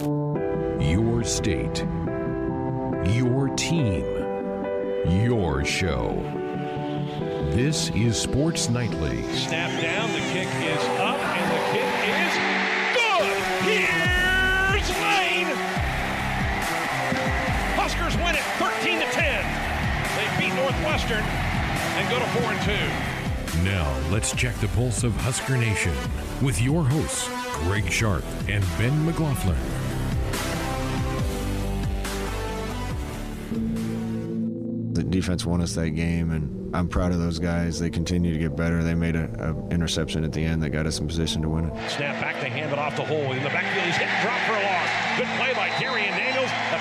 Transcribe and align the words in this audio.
Your 0.00 1.22
state. 1.22 1.84
Your 3.14 3.50
team. 3.58 4.06
Your 5.06 5.66
show. 5.66 6.14
This 7.50 7.90
is 7.90 8.18
Sports 8.18 8.70
Nightly. 8.70 9.22
Snap 9.34 9.82
down, 9.82 10.10
the 10.14 10.20
kick 10.32 10.48
is 10.48 10.82
up, 10.98 11.18
and 11.18 11.50
the 11.52 11.60
kick 11.72 11.92
is 12.08 12.32
good. 12.96 13.36
Here's 13.68 14.88
Lane. 14.96 15.52
Huskers 17.76 18.16
win 18.16 18.34
it 18.34 18.44
13 18.56 18.98
to 18.98 19.06
10. 19.12 19.44
They 20.16 20.26
beat 20.40 20.54
Northwestern 20.54 21.22
and 21.22 22.08
go 22.08 22.18
to 22.18 22.26
4 22.40 22.50
and 22.50 22.62
2. 22.64 23.62
Now, 23.62 23.94
let's 24.10 24.34
check 24.34 24.54
the 24.56 24.68
pulse 24.68 25.04
of 25.04 25.14
Husker 25.16 25.58
Nation 25.58 25.92
with 26.40 26.62
your 26.62 26.82
hosts, 26.82 27.28
Greg 27.64 27.92
Sharp 27.92 28.24
and 28.48 28.64
Ben 28.78 29.04
McLaughlin. 29.04 29.81
Defense 35.12 35.44
won 35.44 35.60
us 35.60 35.74
that 35.74 35.90
game, 35.90 36.30
and 36.32 36.74
I'm 36.74 36.88
proud 36.88 37.12
of 37.12 37.18
those 37.18 37.38
guys. 37.38 37.78
They 37.78 37.90
continue 37.90 38.32
to 38.32 38.38
get 38.38 38.56
better. 38.56 38.82
They 38.82 38.94
made 38.94 39.14
an 39.14 39.68
interception 39.70 40.24
at 40.24 40.32
the 40.32 40.42
end 40.42 40.62
that 40.62 40.70
got 40.70 40.86
us 40.86 40.98
in 40.98 41.06
position 41.06 41.42
to 41.42 41.48
win 41.50 41.66
it. 41.66 41.90
Snap 41.90 42.18
back, 42.20 42.40
they 42.40 42.48
hand 42.48 42.72
it 42.72 42.78
off 42.78 42.96
to 42.96 43.04
Hole. 43.04 43.32
In 43.32 43.42
the 43.42 43.50
backfield, 43.50 43.86
he's 43.86 43.96
hit, 43.96 44.08
drop 44.22 44.40
for 44.40 44.52
a 44.52 44.64
loss. 44.64 44.88
Good 45.18 45.28
play 45.36 45.52
by 45.54 45.68
Darrion. 45.78 46.21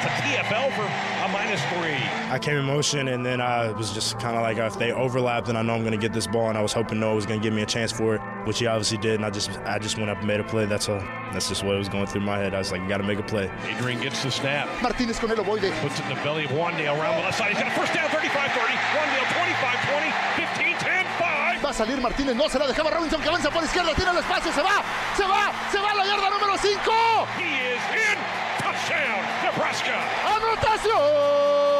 That's 0.01 0.19
a 0.19 0.23
TFL 0.23 0.71
for 0.73 0.81
a 0.81 1.27
minus 1.31 1.61
three. 1.65 2.01
I 2.31 2.39
came 2.39 2.57
in 2.57 2.65
motion, 2.65 3.09
and 3.09 3.23
then 3.23 3.39
I 3.39 3.71
was 3.71 3.93
just 3.93 4.17
kind 4.19 4.35
of 4.35 4.41
like, 4.41 4.57
if 4.57 4.79
they 4.79 4.91
overlapped, 4.91 5.45
then 5.45 5.55
I 5.55 5.61
know 5.61 5.75
I'm 5.75 5.81
going 5.81 5.91
to 5.91 5.97
get 5.97 6.11
this 6.11 6.25
ball, 6.25 6.49
and 6.49 6.57
I 6.57 6.61
was 6.61 6.73
hoping 6.73 6.99
Noah 6.99 7.13
was 7.13 7.27
going 7.27 7.39
to 7.39 7.43
give 7.43 7.53
me 7.53 7.61
a 7.61 7.67
chance 7.67 7.91
for 7.91 8.15
it, 8.15 8.21
which 8.45 8.57
he 8.57 8.65
obviously 8.65 8.97
did, 8.97 9.15
and 9.15 9.25
I 9.25 9.29
just 9.29 9.51
I 9.65 9.77
just 9.77 9.97
went 9.97 10.09
up 10.09 10.17
and 10.17 10.27
made 10.27 10.39
a 10.39 10.43
play. 10.43 10.65
That's 10.65 10.89
all. 10.89 11.03
That's 11.33 11.47
just 11.47 11.63
what 11.63 11.75
it 11.75 11.77
was 11.77 11.87
going 11.87 12.07
through 12.07 12.21
my 12.21 12.37
head. 12.39 12.55
I 12.55 12.57
was 12.57 12.71
like, 12.71 12.81
you 12.81 12.89
got 12.89 12.97
to 12.97 13.03
make 13.03 13.19
a 13.19 13.23
play. 13.23 13.51
Adrian 13.69 14.01
gets 14.01 14.23
the 14.23 14.31
snap. 14.31 14.67
Martínez 14.81 15.19
con 15.19 15.29
el 15.29 15.37
ovoide. 15.37 15.71
Puts 15.81 15.99
it 15.99 16.03
in 16.09 16.15
the 16.15 16.23
belly 16.23 16.45
of 16.45 16.51
Wan'Dale 16.51 16.97
around 16.97 17.17
the 17.17 17.23
left 17.23 17.37
side. 17.37 17.49
He's 17.51 17.59
got 17.59 17.67
a 17.67 17.75
first 17.77 17.93
down, 17.93 18.09
35-30. 18.09 18.73
Wan'Dale 18.97 19.27
25-20, 19.37 20.81
15-10, 20.81 21.05
5. 21.19 21.61
Va 21.61 21.69
a 21.69 21.73
salir 21.73 22.01
Martínez, 22.01 22.35
no 22.35 22.49
se 22.49 22.57
la 22.57 22.65
dejaba 22.65 22.89
Robinson 22.89 23.21
que 23.21 23.29
avanza 23.29 23.51
por 23.51 23.63
izquierda, 23.63 23.93
tiene 23.93 24.09
el 24.11 24.17
espacio, 24.17 24.51
se 24.51 24.61
va, 24.63 24.83
se 25.15 25.23
va, 25.23 25.53
se 25.71 25.77
va 25.77 25.91
a 25.91 25.95
la 25.95 26.05
yarda 26.05 26.29
número 26.31 26.57
5. 26.57 26.91
He 27.37 27.75
is 27.75 27.81
in. 27.93 28.50
Touchdown, 28.81 29.21
Nebraska. 29.43 29.93
¡Anotación! 30.25 31.70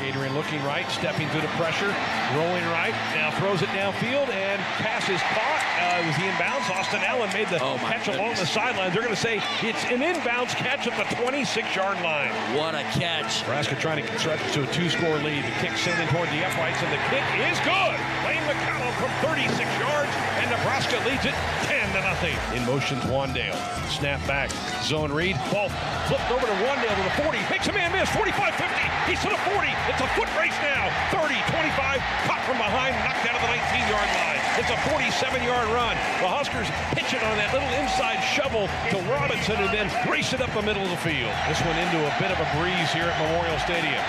Adrian 0.00 0.34
looking 0.34 0.62
right, 0.64 0.88
stepping 0.90 1.28
through 1.30 1.42
the 1.42 1.54
pressure, 1.58 1.94
rolling 2.36 2.64
right, 2.74 2.94
now 3.14 3.30
throws 3.38 3.62
it 3.62 3.68
downfield, 3.70 4.28
and 4.30 4.60
pass 4.82 5.08
is 5.08 5.20
caught. 5.32 5.62
Uh, 5.78 6.02
it 6.02 6.06
was 6.06 6.16
the 6.16 6.26
inbounds. 6.30 6.70
Austin 6.70 7.00
Allen 7.04 7.30
made 7.32 7.48
the 7.48 7.58
Oh, 7.62 7.76
catch 7.78 8.08
along 8.08 8.34
the 8.36 8.46
sideline. 8.46 8.92
They're 8.92 9.02
going 9.02 9.14
to 9.14 9.20
say 9.20 9.42
it's 9.62 9.84
an 9.90 10.00
inbounds 10.00 10.54
catch 10.54 10.86
at 10.86 10.94
the 10.96 11.06
26-yard 11.16 12.00
line. 12.02 12.30
What 12.56 12.74
a 12.74 12.82
catch. 12.98 13.40
Nebraska 13.42 13.74
trying 13.76 14.04
to 14.04 14.18
stretch 14.18 14.40
to 14.54 14.62
a 14.62 14.72
two-score 14.72 15.16
lead. 15.18 15.44
The 15.44 15.54
kick 15.62 15.76
sent 15.78 15.98
in 16.00 16.08
toward 16.08 16.28
the 16.30 16.44
uprights, 16.44 16.82
and 16.82 16.92
the 16.92 17.00
kick 17.10 17.24
is 17.50 17.58
good. 17.66 17.96
Lane 18.26 18.42
McCallum 18.46 18.92
from 19.00 19.10
36 19.26 19.58
yards, 19.78 20.10
and 20.40 20.50
Nebraska 20.50 20.98
leads 21.08 21.24
it 21.26 21.34
10 21.66 21.73
to 21.94 22.02
nothing. 22.02 22.34
In 22.54 22.66
motion's 22.66 23.02
Wan'Dale. 23.06 23.54
Snap 23.86 24.18
back, 24.26 24.50
zone 24.82 25.12
read, 25.12 25.38
ball 25.50 25.70
flipped 26.10 26.30
over 26.30 26.42
to 26.42 26.56
Wan'Dale 26.66 26.90
to 26.90 27.04
the 27.06 27.16
40. 27.22 27.38
Makes 27.50 27.68
a 27.70 27.72
man 27.72 27.94
miss, 27.94 28.10
45-50. 28.10 29.06
He's 29.06 29.22
to 29.22 29.30
the 29.30 29.42
40. 29.54 29.70
It's 29.86 30.02
a 30.02 30.10
foot 30.18 30.28
race 30.34 30.56
now. 30.58 30.90
30, 31.14 31.38
25, 31.54 32.02
caught 32.26 32.42
from 32.42 32.58
behind, 32.58 32.98
knocked 33.06 33.22
out 33.30 33.38
of 33.38 33.42
the 33.46 33.52
19-yard 33.54 34.10
line. 34.10 34.42
It's 34.58 34.70
a 34.70 34.78
47-yard 34.90 35.68
run. 35.70 35.94
The 36.18 36.30
Huskers 36.30 36.66
pitch 36.98 37.14
it 37.14 37.22
on 37.22 37.38
that 37.38 37.54
little 37.54 37.70
inside 37.78 38.18
shovel 38.22 38.66
to 38.90 38.96
Robinson 39.10 39.58
and 39.62 39.70
then 39.70 39.86
race 40.10 40.32
it 40.34 40.42
up 40.42 40.50
the 40.54 40.62
middle 40.62 40.82
of 40.82 40.90
the 40.90 41.02
field. 41.02 41.30
This 41.46 41.62
one 41.62 41.78
into 41.78 41.98
a 42.02 42.12
bit 42.18 42.34
of 42.34 42.38
a 42.42 42.48
breeze 42.58 42.90
here 42.90 43.06
at 43.06 43.16
Memorial 43.22 43.58
Stadium. 43.62 44.02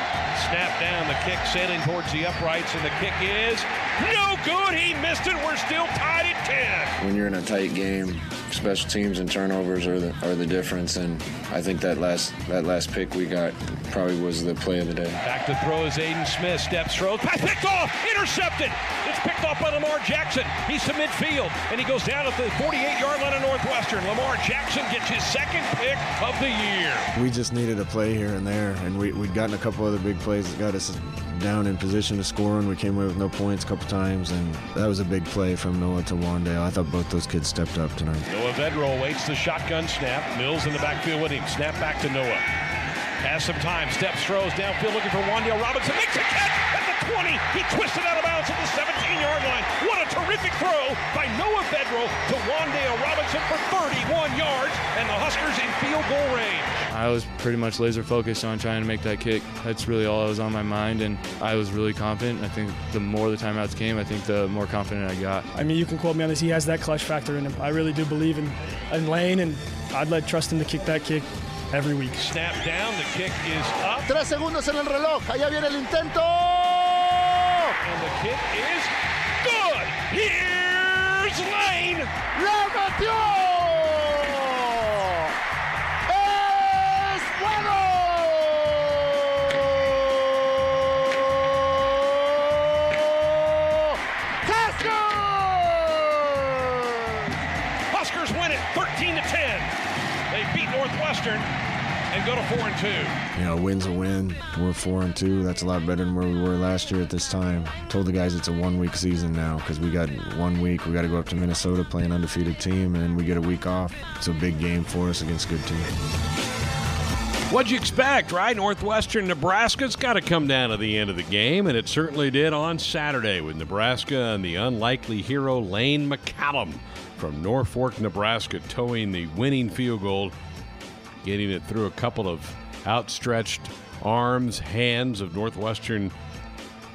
Snap 0.50 0.74
down, 0.82 1.08
the 1.08 1.18
kick 1.22 1.40
sailing 1.50 1.82
towards 1.82 2.12
the 2.12 2.26
uprights, 2.26 2.74
and 2.76 2.84
the 2.84 2.94
kick 2.98 3.14
is 3.22 3.62
no 4.02 4.38
good. 4.44 4.76
He 4.76 4.94
missed 5.02 5.26
it. 5.28 5.36
We're 5.46 5.56
still 5.56 5.88
tied 5.98 6.26
at 6.28 6.38
10. 6.46 7.06
When 7.06 7.16
you're 7.16 7.28
in 7.28 7.36
a 7.36 7.42
tight 7.42 7.74
game, 7.76 8.22
special 8.56 8.90
teams 8.90 9.20
and 9.20 9.30
turnovers 9.30 9.86
are 9.86 10.00
the 10.00 10.14
are 10.24 10.36
the 10.36 10.46
difference. 10.46 10.96
And 10.96 11.22
I 11.52 11.62
think 11.62 11.82
that 11.82 11.98
last 11.98 12.34
that 12.48 12.64
last 12.64 12.92
pick 12.92 13.14
we 13.14 13.26
got 13.26 13.54
probably 13.92 14.20
was 14.20 14.44
the 14.44 14.56
play 14.56 14.80
of 14.80 14.88
the 14.88 14.94
day. 14.94 15.12
Back 15.26 15.46
to 15.48 15.56
throw 15.64 15.86
is 15.86 15.98
Aidan 15.98 16.26
Smith. 16.26 16.62
Steps, 16.62 16.96
throws, 16.96 17.20
pass 17.20 17.40
picked 17.42 17.66
off, 17.66 17.92
intercepted. 18.16 18.72
It's 19.08 19.20
picked 19.20 19.44
off 19.44 19.60
by 19.62 19.70
Lamar 19.70 20.00
Jackson. 20.00 20.44
He's 20.68 20.84
to 20.86 20.94
midfield, 20.94 21.52
and 21.72 21.80
he 21.80 21.86
goes 21.86 22.04
down 22.04 22.26
at 22.26 22.36
the 22.38 22.44
48-yard 22.62 23.22
line 23.22 23.34
of 23.34 23.42
Northwestern. 23.42 24.06
Lamar 24.08 24.36
Jackson 24.38 24.84
gets 24.92 25.08
his 25.08 25.24
second 25.24 25.64
pick 25.78 25.98
of 26.22 26.38
the 26.40 26.50
year. 26.50 26.94
We 27.22 27.30
just 27.30 27.54
needed 27.54 27.80
a 27.80 27.86
play 27.86 28.14
here 28.14 28.34
and 28.34 28.46
there, 28.46 28.72
and 28.84 28.98
we, 28.98 29.12
we'd 29.14 29.34
gotten 29.34 29.56
a 29.56 29.60
couple 29.60 29.86
other 29.86 30.00
big 30.00 30.20
plays 30.20 30.50
that 30.50 30.60
got 30.60 30.76
us 30.76 30.98
down 31.40 31.68
in 31.68 31.78
position 31.78 32.18
to 32.18 32.24
score, 32.24 32.60
and 32.60 32.68
we 32.68 32.76
came 32.76 32.98
away 32.98 33.06
with 33.06 33.18
no 33.18 33.30
points 33.30 33.64
a 33.64 33.68
couple 33.68 33.88
times, 33.88 34.32
and 34.32 34.56
that 34.76 34.88
was 34.88 35.00
a 35.00 35.06
big 35.06 35.26
play 35.26 35.56
from 35.56 35.80
Noah 35.80 36.04
to 36.04 36.14
Wan'Dale. 36.16 36.62
I 36.62 36.70
thought 36.70 36.92
both 36.92 37.10
those 37.10 37.28
kids 37.28 37.48
stepped 37.48 37.78
up 37.78 37.94
tonight. 37.96 38.22
Noah 38.46 38.54
Vedral 38.54 39.02
waits 39.02 39.26
the 39.26 39.34
shotgun 39.34 39.88
snap. 39.88 40.38
Mills 40.38 40.68
in 40.68 40.74
the 40.74 40.78
backfield 40.78 41.20
with 41.20 41.32
him. 41.32 41.44
Snap 41.48 41.74
back 41.80 42.00
to 42.02 42.10
Noah. 42.10 42.38
Has 43.26 43.44
some 43.44 43.56
time. 43.56 43.90
Steps, 43.90 44.24
throws 44.24 44.52
downfield 44.52 44.94
looking 44.94 45.10
for 45.10 45.18
Wan'Dale 45.18 45.60
Robinson. 45.60 45.96
Makes 45.96 46.16
a 46.16 46.20
catch 46.20 46.95
20. 47.14 47.30
He 47.54 47.62
twisted 47.76 48.04
out 48.04 48.18
of 48.18 48.24
bounds 48.24 48.50
at 48.50 48.58
the 48.58 48.70
17-yard 48.74 49.44
line. 49.44 49.66
What 49.86 50.02
a 50.02 50.08
terrific 50.10 50.54
throw 50.58 50.96
by 51.14 51.26
Noah 51.38 51.66
Vedral 51.70 52.08
to 52.30 52.36
Wan'Dale 52.50 52.98
Robinson 53.02 53.42
for 53.50 53.58
31 53.70 54.38
yards. 54.38 54.74
And 54.98 55.10
the 55.10 55.14
Huskers 55.14 55.58
in 55.60 55.70
field 55.82 56.06
goal 56.10 56.36
range. 56.36 56.66
I 56.96 57.10
was 57.10 57.26
pretty 57.40 57.58
much 57.58 57.80
laser 57.80 58.04
focused 58.04 58.46
on 58.46 58.58
trying 58.58 58.82
to 58.82 58.88
make 58.88 59.02
that 59.02 59.20
kick. 59.20 59.44
That's 59.64 59.88
really 59.88 60.06
all 60.06 60.24
that 60.24 60.30
was 60.30 60.40
on 60.40 60.54
my 60.54 60.64
mind, 60.64 61.02
and 61.02 61.18
I 61.42 61.56
was 61.56 61.72
really 61.72 61.94
confident. 61.94 62.42
I 62.42 62.48
think 62.48 62.72
the 62.94 63.02
more 63.02 63.30
the 63.30 63.36
timeouts 63.36 63.76
came, 63.76 63.98
I 63.98 64.04
think 64.06 64.24
the 64.26 64.48
more 64.48 64.66
confident 64.66 65.12
I 65.12 65.16
got. 65.16 65.46
I 65.56 65.64
mean, 65.64 65.78
you 65.78 65.86
can 65.86 65.98
quote 65.98 66.16
me 66.16 66.24
on 66.24 66.30
this. 66.30 66.40
He 66.40 66.48
has 66.50 66.66
that 66.68 66.80
clutch 66.80 67.04
factor 67.04 67.38
in 67.38 67.46
him. 67.46 67.54
I 67.60 67.70
really 67.70 67.92
do 67.92 68.06
believe 68.06 68.38
in, 68.38 68.50
in 68.94 69.08
Lane, 69.08 69.40
and 69.40 69.56
I'd 69.94 70.10
let 70.10 70.26
trust 70.26 70.54
him 70.54 70.60
to 70.60 70.66
kick 70.66 70.86
that 70.86 71.04
kick 71.04 71.24
every 71.74 71.94
week. 71.94 72.14
Snap 72.16 72.54
down. 72.66 72.96
The 72.96 73.04
kick 73.14 73.32
is 73.50 73.66
up. 73.84 74.00
Tres 74.08 74.30
segundos 74.30 74.68
en 74.70 74.78
el 74.78 74.86
reloj. 74.86 75.22
Allá 75.30 75.50
viene 75.50 75.68
el 75.68 75.76
intento. 75.76 76.45
Kick 78.22 78.40
is 78.56 78.84
good. 79.44 79.86
Here's 80.12 81.40
Lane. 81.52 82.00
¡La 82.44 82.60
metió! 82.74 83.18
¡Es 86.10 87.24
bueno! 87.42 87.76
Huskers 97.92 98.32
win 98.34 98.52
it 98.52 98.60
13 98.74 99.16
to 99.16 99.22
10. 99.22 99.62
They 100.32 100.44
beat 100.54 100.70
Northwestern 100.72 101.42
and 102.16 102.26
go 102.26 102.34
to 102.34 102.44
4 102.44 102.60
and 102.60 102.78
2. 102.78 103.16
You 103.40 103.46
know, 103.46 103.58
win's 103.58 103.86
a 103.86 103.92
win. 103.92 104.34
We're 104.58 104.72
four 104.72 105.02
and 105.02 105.14
two. 105.14 105.44
That's 105.44 105.62
a 105.62 105.66
lot 105.66 105.86
better 105.86 106.06
than 106.06 106.16
where 106.16 106.26
we 106.26 106.42
were 106.42 106.56
last 106.56 106.90
year 106.90 107.02
at 107.02 107.10
this 107.10 107.30
time. 107.30 107.66
Told 107.90 108.06
the 108.06 108.14
guys 108.14 108.34
it's 108.34 108.48
a 108.48 108.54
one-week 108.54 108.96
season 108.96 109.34
now 109.34 109.58
because 109.58 109.78
we 109.78 109.92
got 109.92 110.08
one 110.38 110.62
week. 110.62 110.86
We 110.86 110.94
got 110.94 111.02
to 111.02 111.10
go 111.10 111.18
up 111.18 111.28
to 111.30 111.36
Minnesota, 111.36 111.84
play 111.84 112.06
an 112.06 112.14
undefeated 112.14 112.58
team, 112.62 112.96
and 112.96 113.18
we 113.18 113.26
get 113.26 113.36
a 113.36 113.42
week 113.42 113.68
off. 113.68 113.94
It's 114.16 114.28
a 114.28 114.32
big 114.32 114.58
game 114.58 114.86
for 114.86 115.10
us 115.10 115.22
against 115.22 115.48
a 115.48 115.50
good 115.50 115.64
team. 115.66 115.78
What'd 117.52 117.70
you 117.70 117.78
expect, 117.78 118.32
right? 118.32 118.56
Northwestern 118.56 119.28
Nebraska's 119.28 119.98
got 119.98 120.14
to 120.14 120.22
come 120.22 120.48
down 120.48 120.70
to 120.70 120.78
the 120.78 120.98
end 120.98 121.10
of 121.10 121.18
the 121.18 121.24
game, 121.24 121.68
and 121.68 121.78
it 121.78 121.90
certainly 121.90 122.32
did 122.32 122.54
on 122.54 122.80
Saturday 122.80 123.42
with 123.42 123.58
Nebraska 123.58 124.34
and 124.34 124.46
the 124.46 124.56
unlikely 124.56 125.22
hero 125.22 125.60
Lane 125.60 126.10
McCallum 126.10 126.74
from 127.18 127.42
Norfolk, 127.42 128.00
Nebraska, 128.00 128.60
toeing 128.62 129.12
the 129.12 129.28
winning 129.28 129.70
field 129.70 130.02
goal, 130.02 130.32
getting 131.26 131.50
it 131.50 131.64
through 131.64 131.88
a 131.88 131.92
couple 131.92 132.30
of 132.30 132.40
outstretched 132.86 133.60
arms, 134.04 134.60
hands 134.60 135.22
of 135.22 135.36
Northwestern 135.36 136.12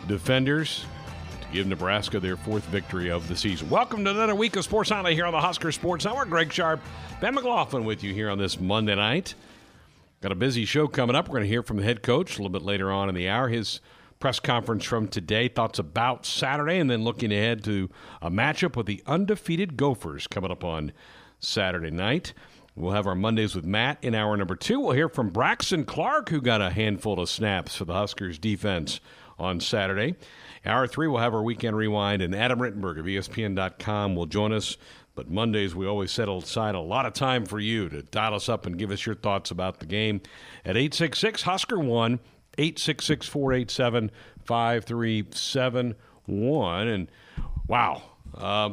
defenders 0.07 0.85
to 1.41 1.49
give 1.53 1.67
Nebraska 1.67 2.21
their 2.21 2.37
fourth 2.37 2.65
victory 2.67 3.11
of 3.11 3.27
the 3.27 3.35
season. 3.35 3.69
Welcome 3.69 4.05
to 4.05 4.13
another 4.13 4.37
week 4.37 4.55
of 4.55 4.63
Sports 4.63 4.91
Nightly 4.91 5.17
here 5.17 5.27
on 5.27 5.33
the 5.33 5.41
Husker 5.41 5.73
Sports 5.73 6.07
Hour. 6.07 6.25
Greg 6.27 6.53
Sharp, 6.53 6.81
Ben 7.21 7.35
McLaughlin 7.35 7.85
with 7.85 8.05
you 8.05 8.15
here 8.15 8.31
on 8.31 8.39
this 8.39 8.61
Monday 8.61 8.95
night. 8.95 9.35
Got 10.21 10.31
a 10.31 10.37
busy 10.37 10.65
show 10.65 10.87
coming 10.87 11.17
up. 11.17 11.27
We're 11.27 11.39
going 11.39 11.45
to 11.45 11.49
hear 11.49 11.65
from 11.65 11.79
the 11.79 11.83
head 11.83 12.05
coach 12.05 12.39
a 12.39 12.43
little 12.43 12.53
bit 12.53 12.63
later 12.63 12.93
on 12.93 13.09
in 13.09 13.17
the 13.17 13.29
hour. 13.29 13.49
His 13.49 13.81
press 14.21 14.39
conference 14.39 14.85
from 14.85 15.09
today, 15.09 15.49
thoughts 15.49 15.81
about 15.81 16.25
Saturday, 16.25 16.79
and 16.79 16.89
then 16.89 17.03
looking 17.03 17.33
ahead 17.33 17.65
to 17.65 17.91
a 18.23 18.31
matchup 18.31 18.77
with 18.77 18.87
the 18.87 19.03
undefeated 19.09 19.77
Gophers 19.77 20.29
coming 20.29 20.53
up 20.53 20.63
on 20.63 20.93
Saturday 21.41 21.91
night. 21.91 22.33
We'll 22.77 22.93
have 22.93 23.07
our 23.07 23.15
Mondays 23.15 23.55
with 23.55 23.65
Matt 23.65 23.99
in 24.03 24.15
hour 24.15 24.37
number 24.37 24.55
two. 24.55 24.81
We'll 24.81 24.93
hear 24.93 25.09
from 25.09 25.31
Braxton 25.31 25.85
Clark, 25.85 26.29
who 26.29 26.41
got 26.41 26.63
a 26.63 26.71
handful 26.71 27.19
of 27.19 27.29
snaps 27.29 27.75
for 27.75 27.85
the 27.85 27.95
Huskers 27.95 28.39
defense 28.39 29.01
on 29.39 29.61
Saturday. 29.61 30.15
Hour 30.65 30.87
three, 30.87 31.09
we'll 31.09 31.21
have 31.21 31.35
our 31.35 31.43
weekend 31.43 31.77
rewind, 31.77 32.23
and 32.23 32.35
Adam 32.35 32.61
Rittenberg 32.61 32.99
of 32.99 33.07
ESPN.com 33.07 34.15
will 34.15 34.27
join 34.27 34.53
us. 34.53 34.77
But 35.15 35.31
Mondays, 35.31 35.75
we 35.75 35.87
always 35.87 36.13
set 36.13 36.29
aside 36.29 36.75
a 36.75 36.81
lot 36.81 37.07
of 37.07 37.13
time 37.13 37.45
for 37.45 37.59
you 37.59 37.89
to 37.89 38.03
dial 38.03 38.35
us 38.35 38.49
up 38.49 38.67
and 38.67 38.79
give 38.79 38.93
us 38.93 39.05
your 39.05 39.17
thoughts 39.17 39.51
about 39.51 39.81
the 39.81 39.87
game 39.87 40.21
at 40.65 40.77
866 40.77 41.43
Husker 41.43 41.81
1, 41.81 42.21
866 42.57 43.27
487 43.27 44.11
5371. 44.45 46.89
And 46.89 47.11
wow, 47.67 48.03
uh, 48.35 48.71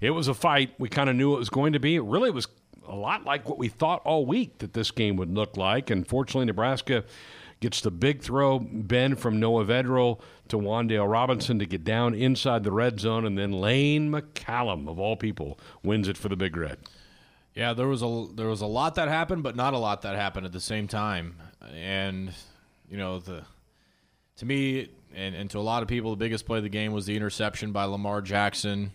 it 0.00 0.10
was 0.10 0.28
a 0.28 0.34
fight. 0.34 0.74
We 0.78 0.88
kind 0.88 1.08
of 1.08 1.16
knew 1.16 1.34
it 1.34 1.38
was 1.38 1.50
going 1.50 1.72
to 1.72 1.80
be. 1.80 1.96
It 1.96 2.04
really 2.04 2.30
was 2.30 2.46
a 2.90 2.96
lot 2.96 3.24
like 3.24 3.48
what 3.48 3.58
we 3.58 3.68
thought 3.68 4.02
all 4.04 4.26
week 4.26 4.58
that 4.58 4.74
this 4.74 4.90
game 4.90 5.16
would 5.16 5.32
look 5.32 5.56
like. 5.56 5.90
And 5.90 6.06
fortunately, 6.06 6.46
Nebraska 6.46 7.04
gets 7.60 7.80
the 7.80 7.90
big 7.90 8.22
throw 8.22 8.58
Ben 8.58 9.14
from 9.14 9.38
Noah 9.38 9.64
Vedral 9.64 10.20
to 10.48 10.58
Wan'Dale 10.58 11.10
Robinson 11.10 11.58
to 11.58 11.66
get 11.66 11.84
down 11.84 12.14
inside 12.14 12.64
the 12.64 12.72
red 12.72 12.98
zone, 12.98 13.24
and 13.24 13.38
then 13.38 13.52
Lane 13.52 14.10
McCallum 14.10 14.88
of 14.88 14.98
all 14.98 15.16
people 15.16 15.58
wins 15.82 16.08
it 16.08 16.16
for 16.16 16.28
the 16.28 16.36
Big 16.36 16.56
Red. 16.56 16.78
Yeah, 17.54 17.72
there 17.72 17.86
was 17.86 18.02
a 18.02 18.26
there 18.34 18.48
was 18.48 18.60
a 18.60 18.66
lot 18.66 18.94
that 18.94 19.08
happened, 19.08 19.42
but 19.42 19.56
not 19.56 19.74
a 19.74 19.78
lot 19.78 20.02
that 20.02 20.16
happened 20.16 20.46
at 20.46 20.52
the 20.52 20.60
same 20.60 20.88
time. 20.88 21.36
And 21.74 22.32
you 22.88 22.96
know 22.96 23.18
the 23.18 23.44
to 24.36 24.46
me 24.46 24.88
and, 25.14 25.34
and 25.34 25.50
to 25.50 25.58
a 25.58 25.60
lot 25.60 25.82
of 25.82 25.88
people, 25.88 26.10
the 26.10 26.16
biggest 26.16 26.46
play 26.46 26.58
of 26.58 26.64
the 26.64 26.70
game 26.70 26.92
was 26.92 27.06
the 27.06 27.16
interception 27.16 27.72
by 27.72 27.84
Lamar 27.84 28.22
Jackson. 28.22 28.92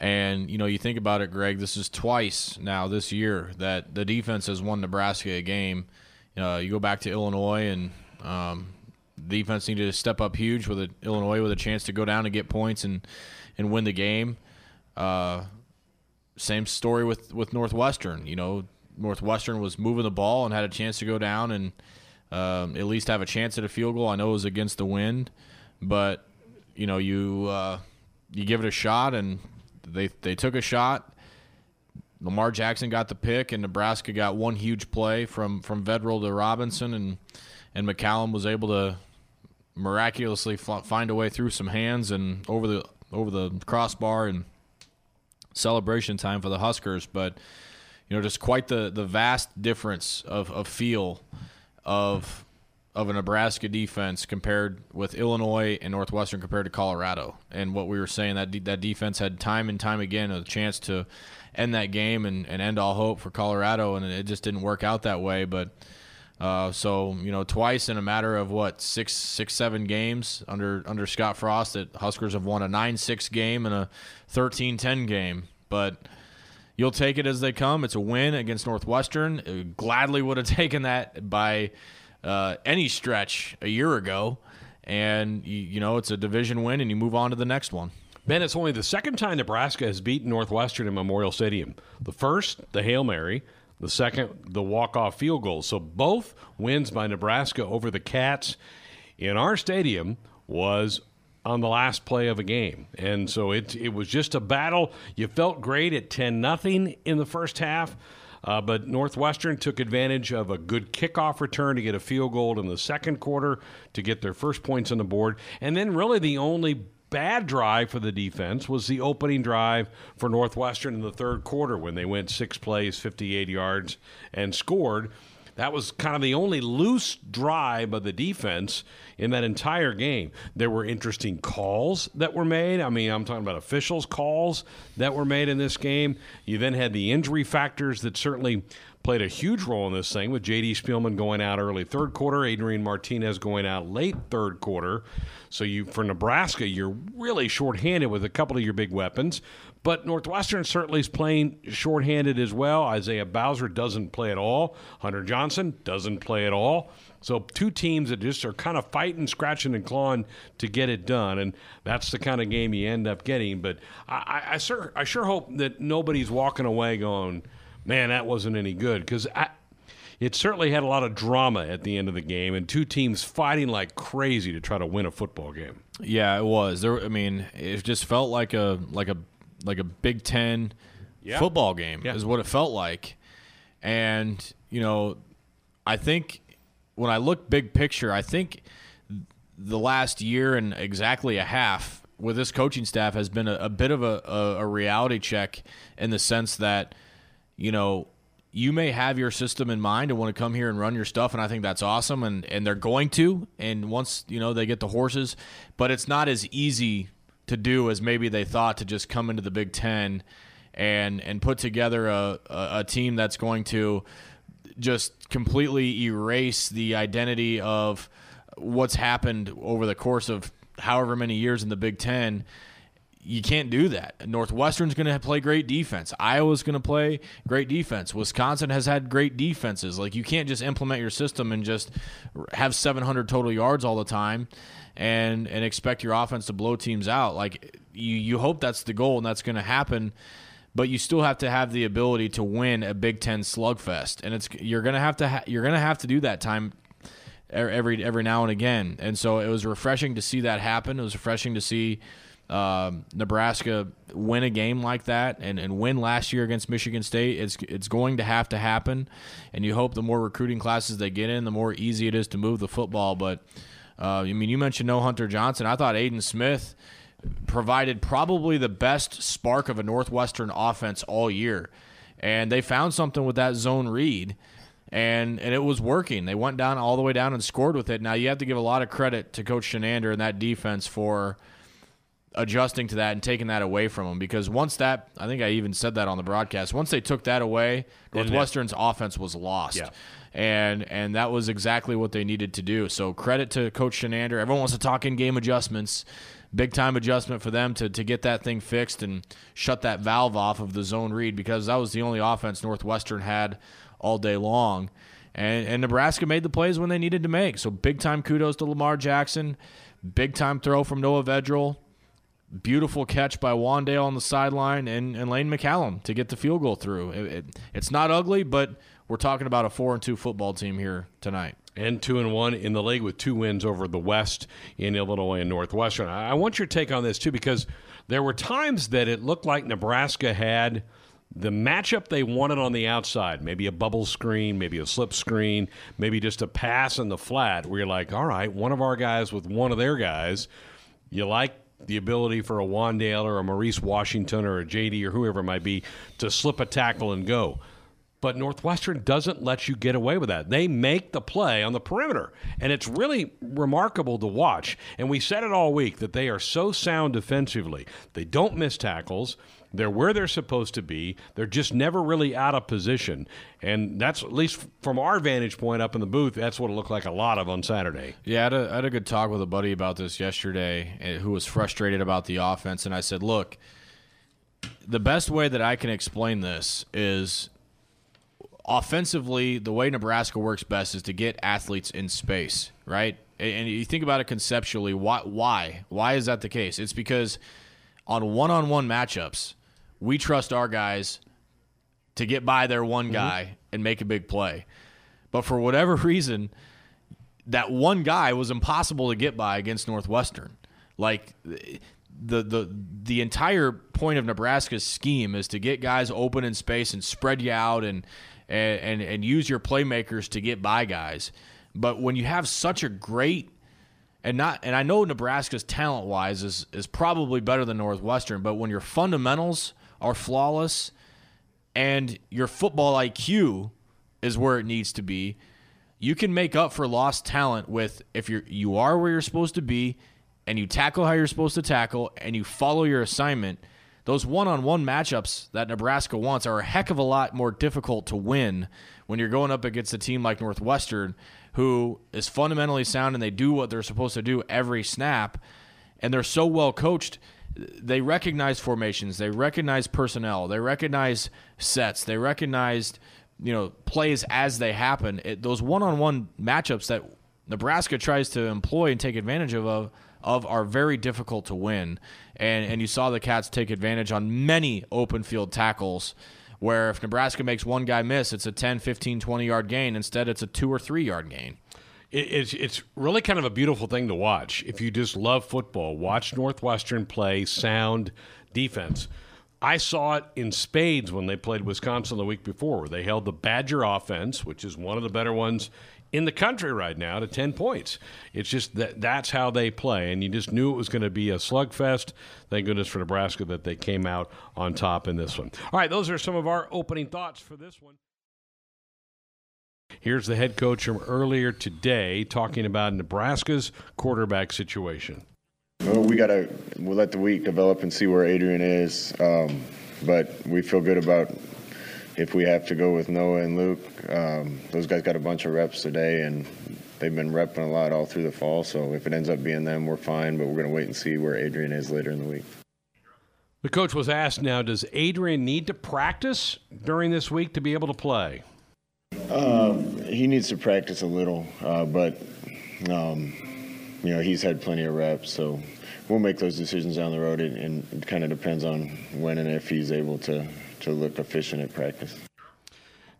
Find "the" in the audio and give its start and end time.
3.94-4.04, 9.18-9.40, 13.84-13.92, 20.04-20.10, 24.78-24.86, 33.08-33.14, 42.66-42.84, 43.30-43.50, 46.48-46.58, 48.68-48.90, 48.90-49.04, 87.36-87.44, 88.72-88.82, 92.00-92.12, 92.72-92.82, 93.80-93.88, 94.46-94.62, 97.90-97.98, 101.60-101.68, 107.16-107.24, 112.66-112.78, 114.98-115.04, 116.18-116.38, 117.98-118.12, 118.86-119.00, 121.00-121.12, 126.22-126.32, 128.02-128.14, 136.94-137.12, 162.10-162.18, 171.82-171.96, 172.14-172.20, 189.58-189.78, 196.10-196.18, 204.80-204.88, 209.42-209.50, 216.68-216.94, 219.84-219.94, 221.68-221.76, 233.96-234.06, 238.84-238.92, 241.72-241.84, 259.94-260.02, 261.44-261.50, 262.60-262.68, 268.56-268.68, 276.96-277.02, 286.16-286.22, 300.72-300.82, 301.92-302.02, 306.42-306.50, 314.14-314.20, 316.30-316.36, 322.72-322.82, 323.88-323.98, 331.34-331.50, 332.72-332.88, 337.08-337.18, 341.86-341.96, 351.12-351.22, 351.72-351.80, 366.00-366.06, 372.24-372.36, 374.86-375.00, 379.58-379.72, 386.42-386.48, 401.44-402.42, 402.42-402.68, 403.02-403.20, 463.10-463.20, 482.16-482.24, 483.26-483.32, 485.02-485.10, 486.24-486.32, 500.26-500.36, 507.10-507.18, 518.24-518.32, 522.18-522.28, 523.62-523.68, 537.12-537.20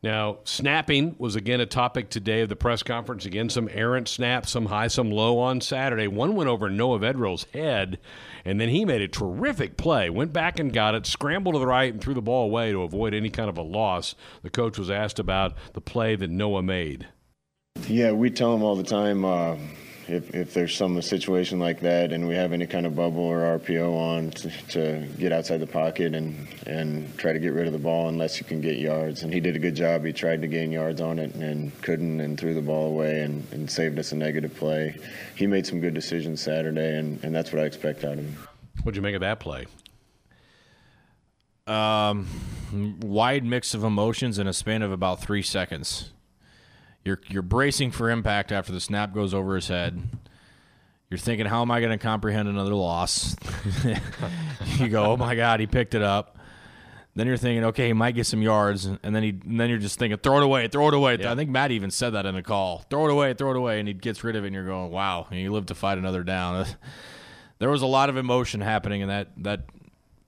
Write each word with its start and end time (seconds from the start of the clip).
Now, 0.02 0.38
snapping 0.44 1.14
was 1.18 1.36
again 1.36 1.60
a 1.60 1.66
topic 1.66 2.08
today 2.08 2.40
of 2.40 2.48
the 2.48 2.56
press 2.56 2.82
conference. 2.82 3.26
Again, 3.26 3.50
some 3.50 3.68
errant 3.70 4.08
snaps, 4.08 4.50
some 4.50 4.66
high, 4.66 4.88
some 4.88 5.10
low 5.10 5.38
on 5.38 5.60
Saturday. 5.60 6.06
One 6.06 6.34
went 6.34 6.48
over 6.48 6.70
Noah 6.70 6.98
Vedral's 6.98 7.44
head, 7.52 7.98
and 8.46 8.58
then 8.58 8.70
he 8.70 8.86
made 8.86 9.02
a 9.02 9.08
terrific 9.08 9.76
play. 9.76 10.08
Went 10.08 10.32
back 10.32 10.58
and 10.58 10.72
got 10.72 10.94
it, 10.94 11.04
scrambled 11.04 11.54
to 11.54 11.58
the 11.58 11.66
right, 11.66 11.92
and 11.92 12.00
threw 12.00 12.14
the 12.14 12.22
ball 12.22 12.46
away 12.46 12.72
to 12.72 12.82
avoid 12.82 13.12
any 13.12 13.28
kind 13.28 13.50
of 13.50 13.58
a 13.58 13.62
loss. 13.62 14.14
The 14.42 14.48
coach 14.48 14.78
was 14.78 14.90
asked 14.90 15.18
about 15.18 15.52
the 15.74 15.82
play 15.82 16.16
that 16.16 16.30
Noah 16.30 16.62
made. 16.62 17.08
Yeah, 17.86 18.12
we 18.12 18.30
tell 18.30 18.54
him 18.54 18.62
all 18.62 18.76
the 18.76 18.82
time. 18.82 19.22
Uh, 19.22 19.56
if, 20.10 20.34
if 20.34 20.54
there's 20.54 20.76
some 20.76 21.00
situation 21.02 21.58
like 21.58 21.80
that 21.80 22.12
and 22.12 22.26
we 22.26 22.34
have 22.34 22.52
any 22.52 22.66
kind 22.66 22.86
of 22.86 22.94
bubble 22.94 23.22
or 23.22 23.58
RPO 23.58 23.94
on 23.94 24.30
to, 24.30 24.50
to, 24.68 25.06
get 25.18 25.32
outside 25.32 25.58
the 25.58 25.66
pocket 25.66 26.14
and, 26.14 26.48
and 26.66 27.16
try 27.18 27.32
to 27.32 27.38
get 27.38 27.52
rid 27.52 27.66
of 27.66 27.72
the 27.72 27.78
ball 27.78 28.08
unless 28.08 28.38
you 28.38 28.44
can 28.44 28.60
get 28.60 28.78
yards. 28.78 29.22
And 29.22 29.32
he 29.32 29.40
did 29.40 29.56
a 29.56 29.58
good 29.58 29.74
job. 29.74 30.04
He 30.04 30.12
tried 30.12 30.42
to 30.42 30.48
gain 30.48 30.72
yards 30.72 31.00
on 31.00 31.18
it 31.18 31.34
and 31.34 31.78
couldn't 31.82 32.20
and 32.20 32.38
threw 32.38 32.54
the 32.54 32.62
ball 32.62 32.86
away 32.86 33.22
and, 33.22 33.46
and 33.52 33.70
saved 33.70 33.98
us 33.98 34.12
a 34.12 34.16
negative 34.16 34.54
play. 34.54 34.96
He 35.36 35.46
made 35.46 35.66
some 35.66 35.80
good 35.80 35.94
decisions 35.94 36.40
Saturday, 36.40 36.96
and, 36.96 37.22
and 37.24 37.34
that's 37.34 37.52
what 37.52 37.62
I 37.62 37.66
expect 37.66 38.04
out 38.04 38.14
of 38.14 38.20
him. 38.20 38.36
What'd 38.82 38.96
you 38.96 39.02
make 39.02 39.14
of 39.14 39.20
that 39.20 39.40
play? 39.40 39.66
Um, 41.66 42.26
wide 43.00 43.44
mix 43.44 43.74
of 43.74 43.84
emotions 43.84 44.38
in 44.38 44.46
a 44.46 44.52
span 44.52 44.82
of 44.82 44.92
about 44.92 45.20
three 45.20 45.42
seconds. 45.42 46.10
You're 47.04 47.20
you're 47.28 47.42
bracing 47.42 47.90
for 47.90 48.10
impact 48.10 48.52
after 48.52 48.72
the 48.72 48.80
snap 48.80 49.14
goes 49.14 49.32
over 49.32 49.54
his 49.54 49.68
head. 49.68 50.00
You're 51.08 51.18
thinking, 51.18 51.46
how 51.46 51.62
am 51.62 51.70
I 51.70 51.80
going 51.80 51.90
to 51.90 51.98
comprehend 51.98 52.48
another 52.48 52.74
loss? 52.74 53.34
you 54.78 54.88
go, 54.88 55.06
oh 55.06 55.16
my 55.16 55.34
God, 55.34 55.58
he 55.58 55.66
picked 55.66 55.94
it 55.94 56.02
up. 56.02 56.38
Then 57.16 57.26
you're 57.26 57.36
thinking, 57.36 57.64
okay, 57.64 57.88
he 57.88 57.92
might 57.92 58.14
get 58.14 58.26
some 58.26 58.40
yards, 58.40 58.84
and 58.84 58.98
then 59.02 59.24
he, 59.24 59.30
and 59.30 59.58
then 59.58 59.68
you're 59.68 59.80
just 59.80 59.98
thinking, 59.98 60.18
throw 60.18 60.36
it 60.36 60.44
away, 60.44 60.68
throw 60.68 60.86
it 60.86 60.94
away. 60.94 61.18
Yeah. 61.18 61.32
I 61.32 61.34
think 61.34 61.50
Matt 61.50 61.72
even 61.72 61.90
said 61.90 62.10
that 62.10 62.24
in 62.24 62.36
a 62.36 62.42
call, 62.42 62.84
throw 62.88 63.06
it 63.06 63.10
away, 63.10 63.34
throw 63.34 63.50
it 63.50 63.56
away, 63.56 63.80
and 63.80 63.88
he 63.88 63.94
gets 63.94 64.22
rid 64.22 64.36
of 64.36 64.44
it, 64.44 64.46
and 64.46 64.54
you're 64.54 64.64
going, 64.64 64.92
wow, 64.92 65.26
and 65.28 65.40
you 65.40 65.50
live 65.52 65.66
to 65.66 65.74
fight 65.74 65.98
another 65.98 66.22
down. 66.22 66.64
there 67.58 67.68
was 67.68 67.82
a 67.82 67.86
lot 67.86 68.08
of 68.08 68.16
emotion 68.16 68.60
happening 68.60 69.00
in 69.00 69.08
that 69.08 69.28
that 69.38 69.64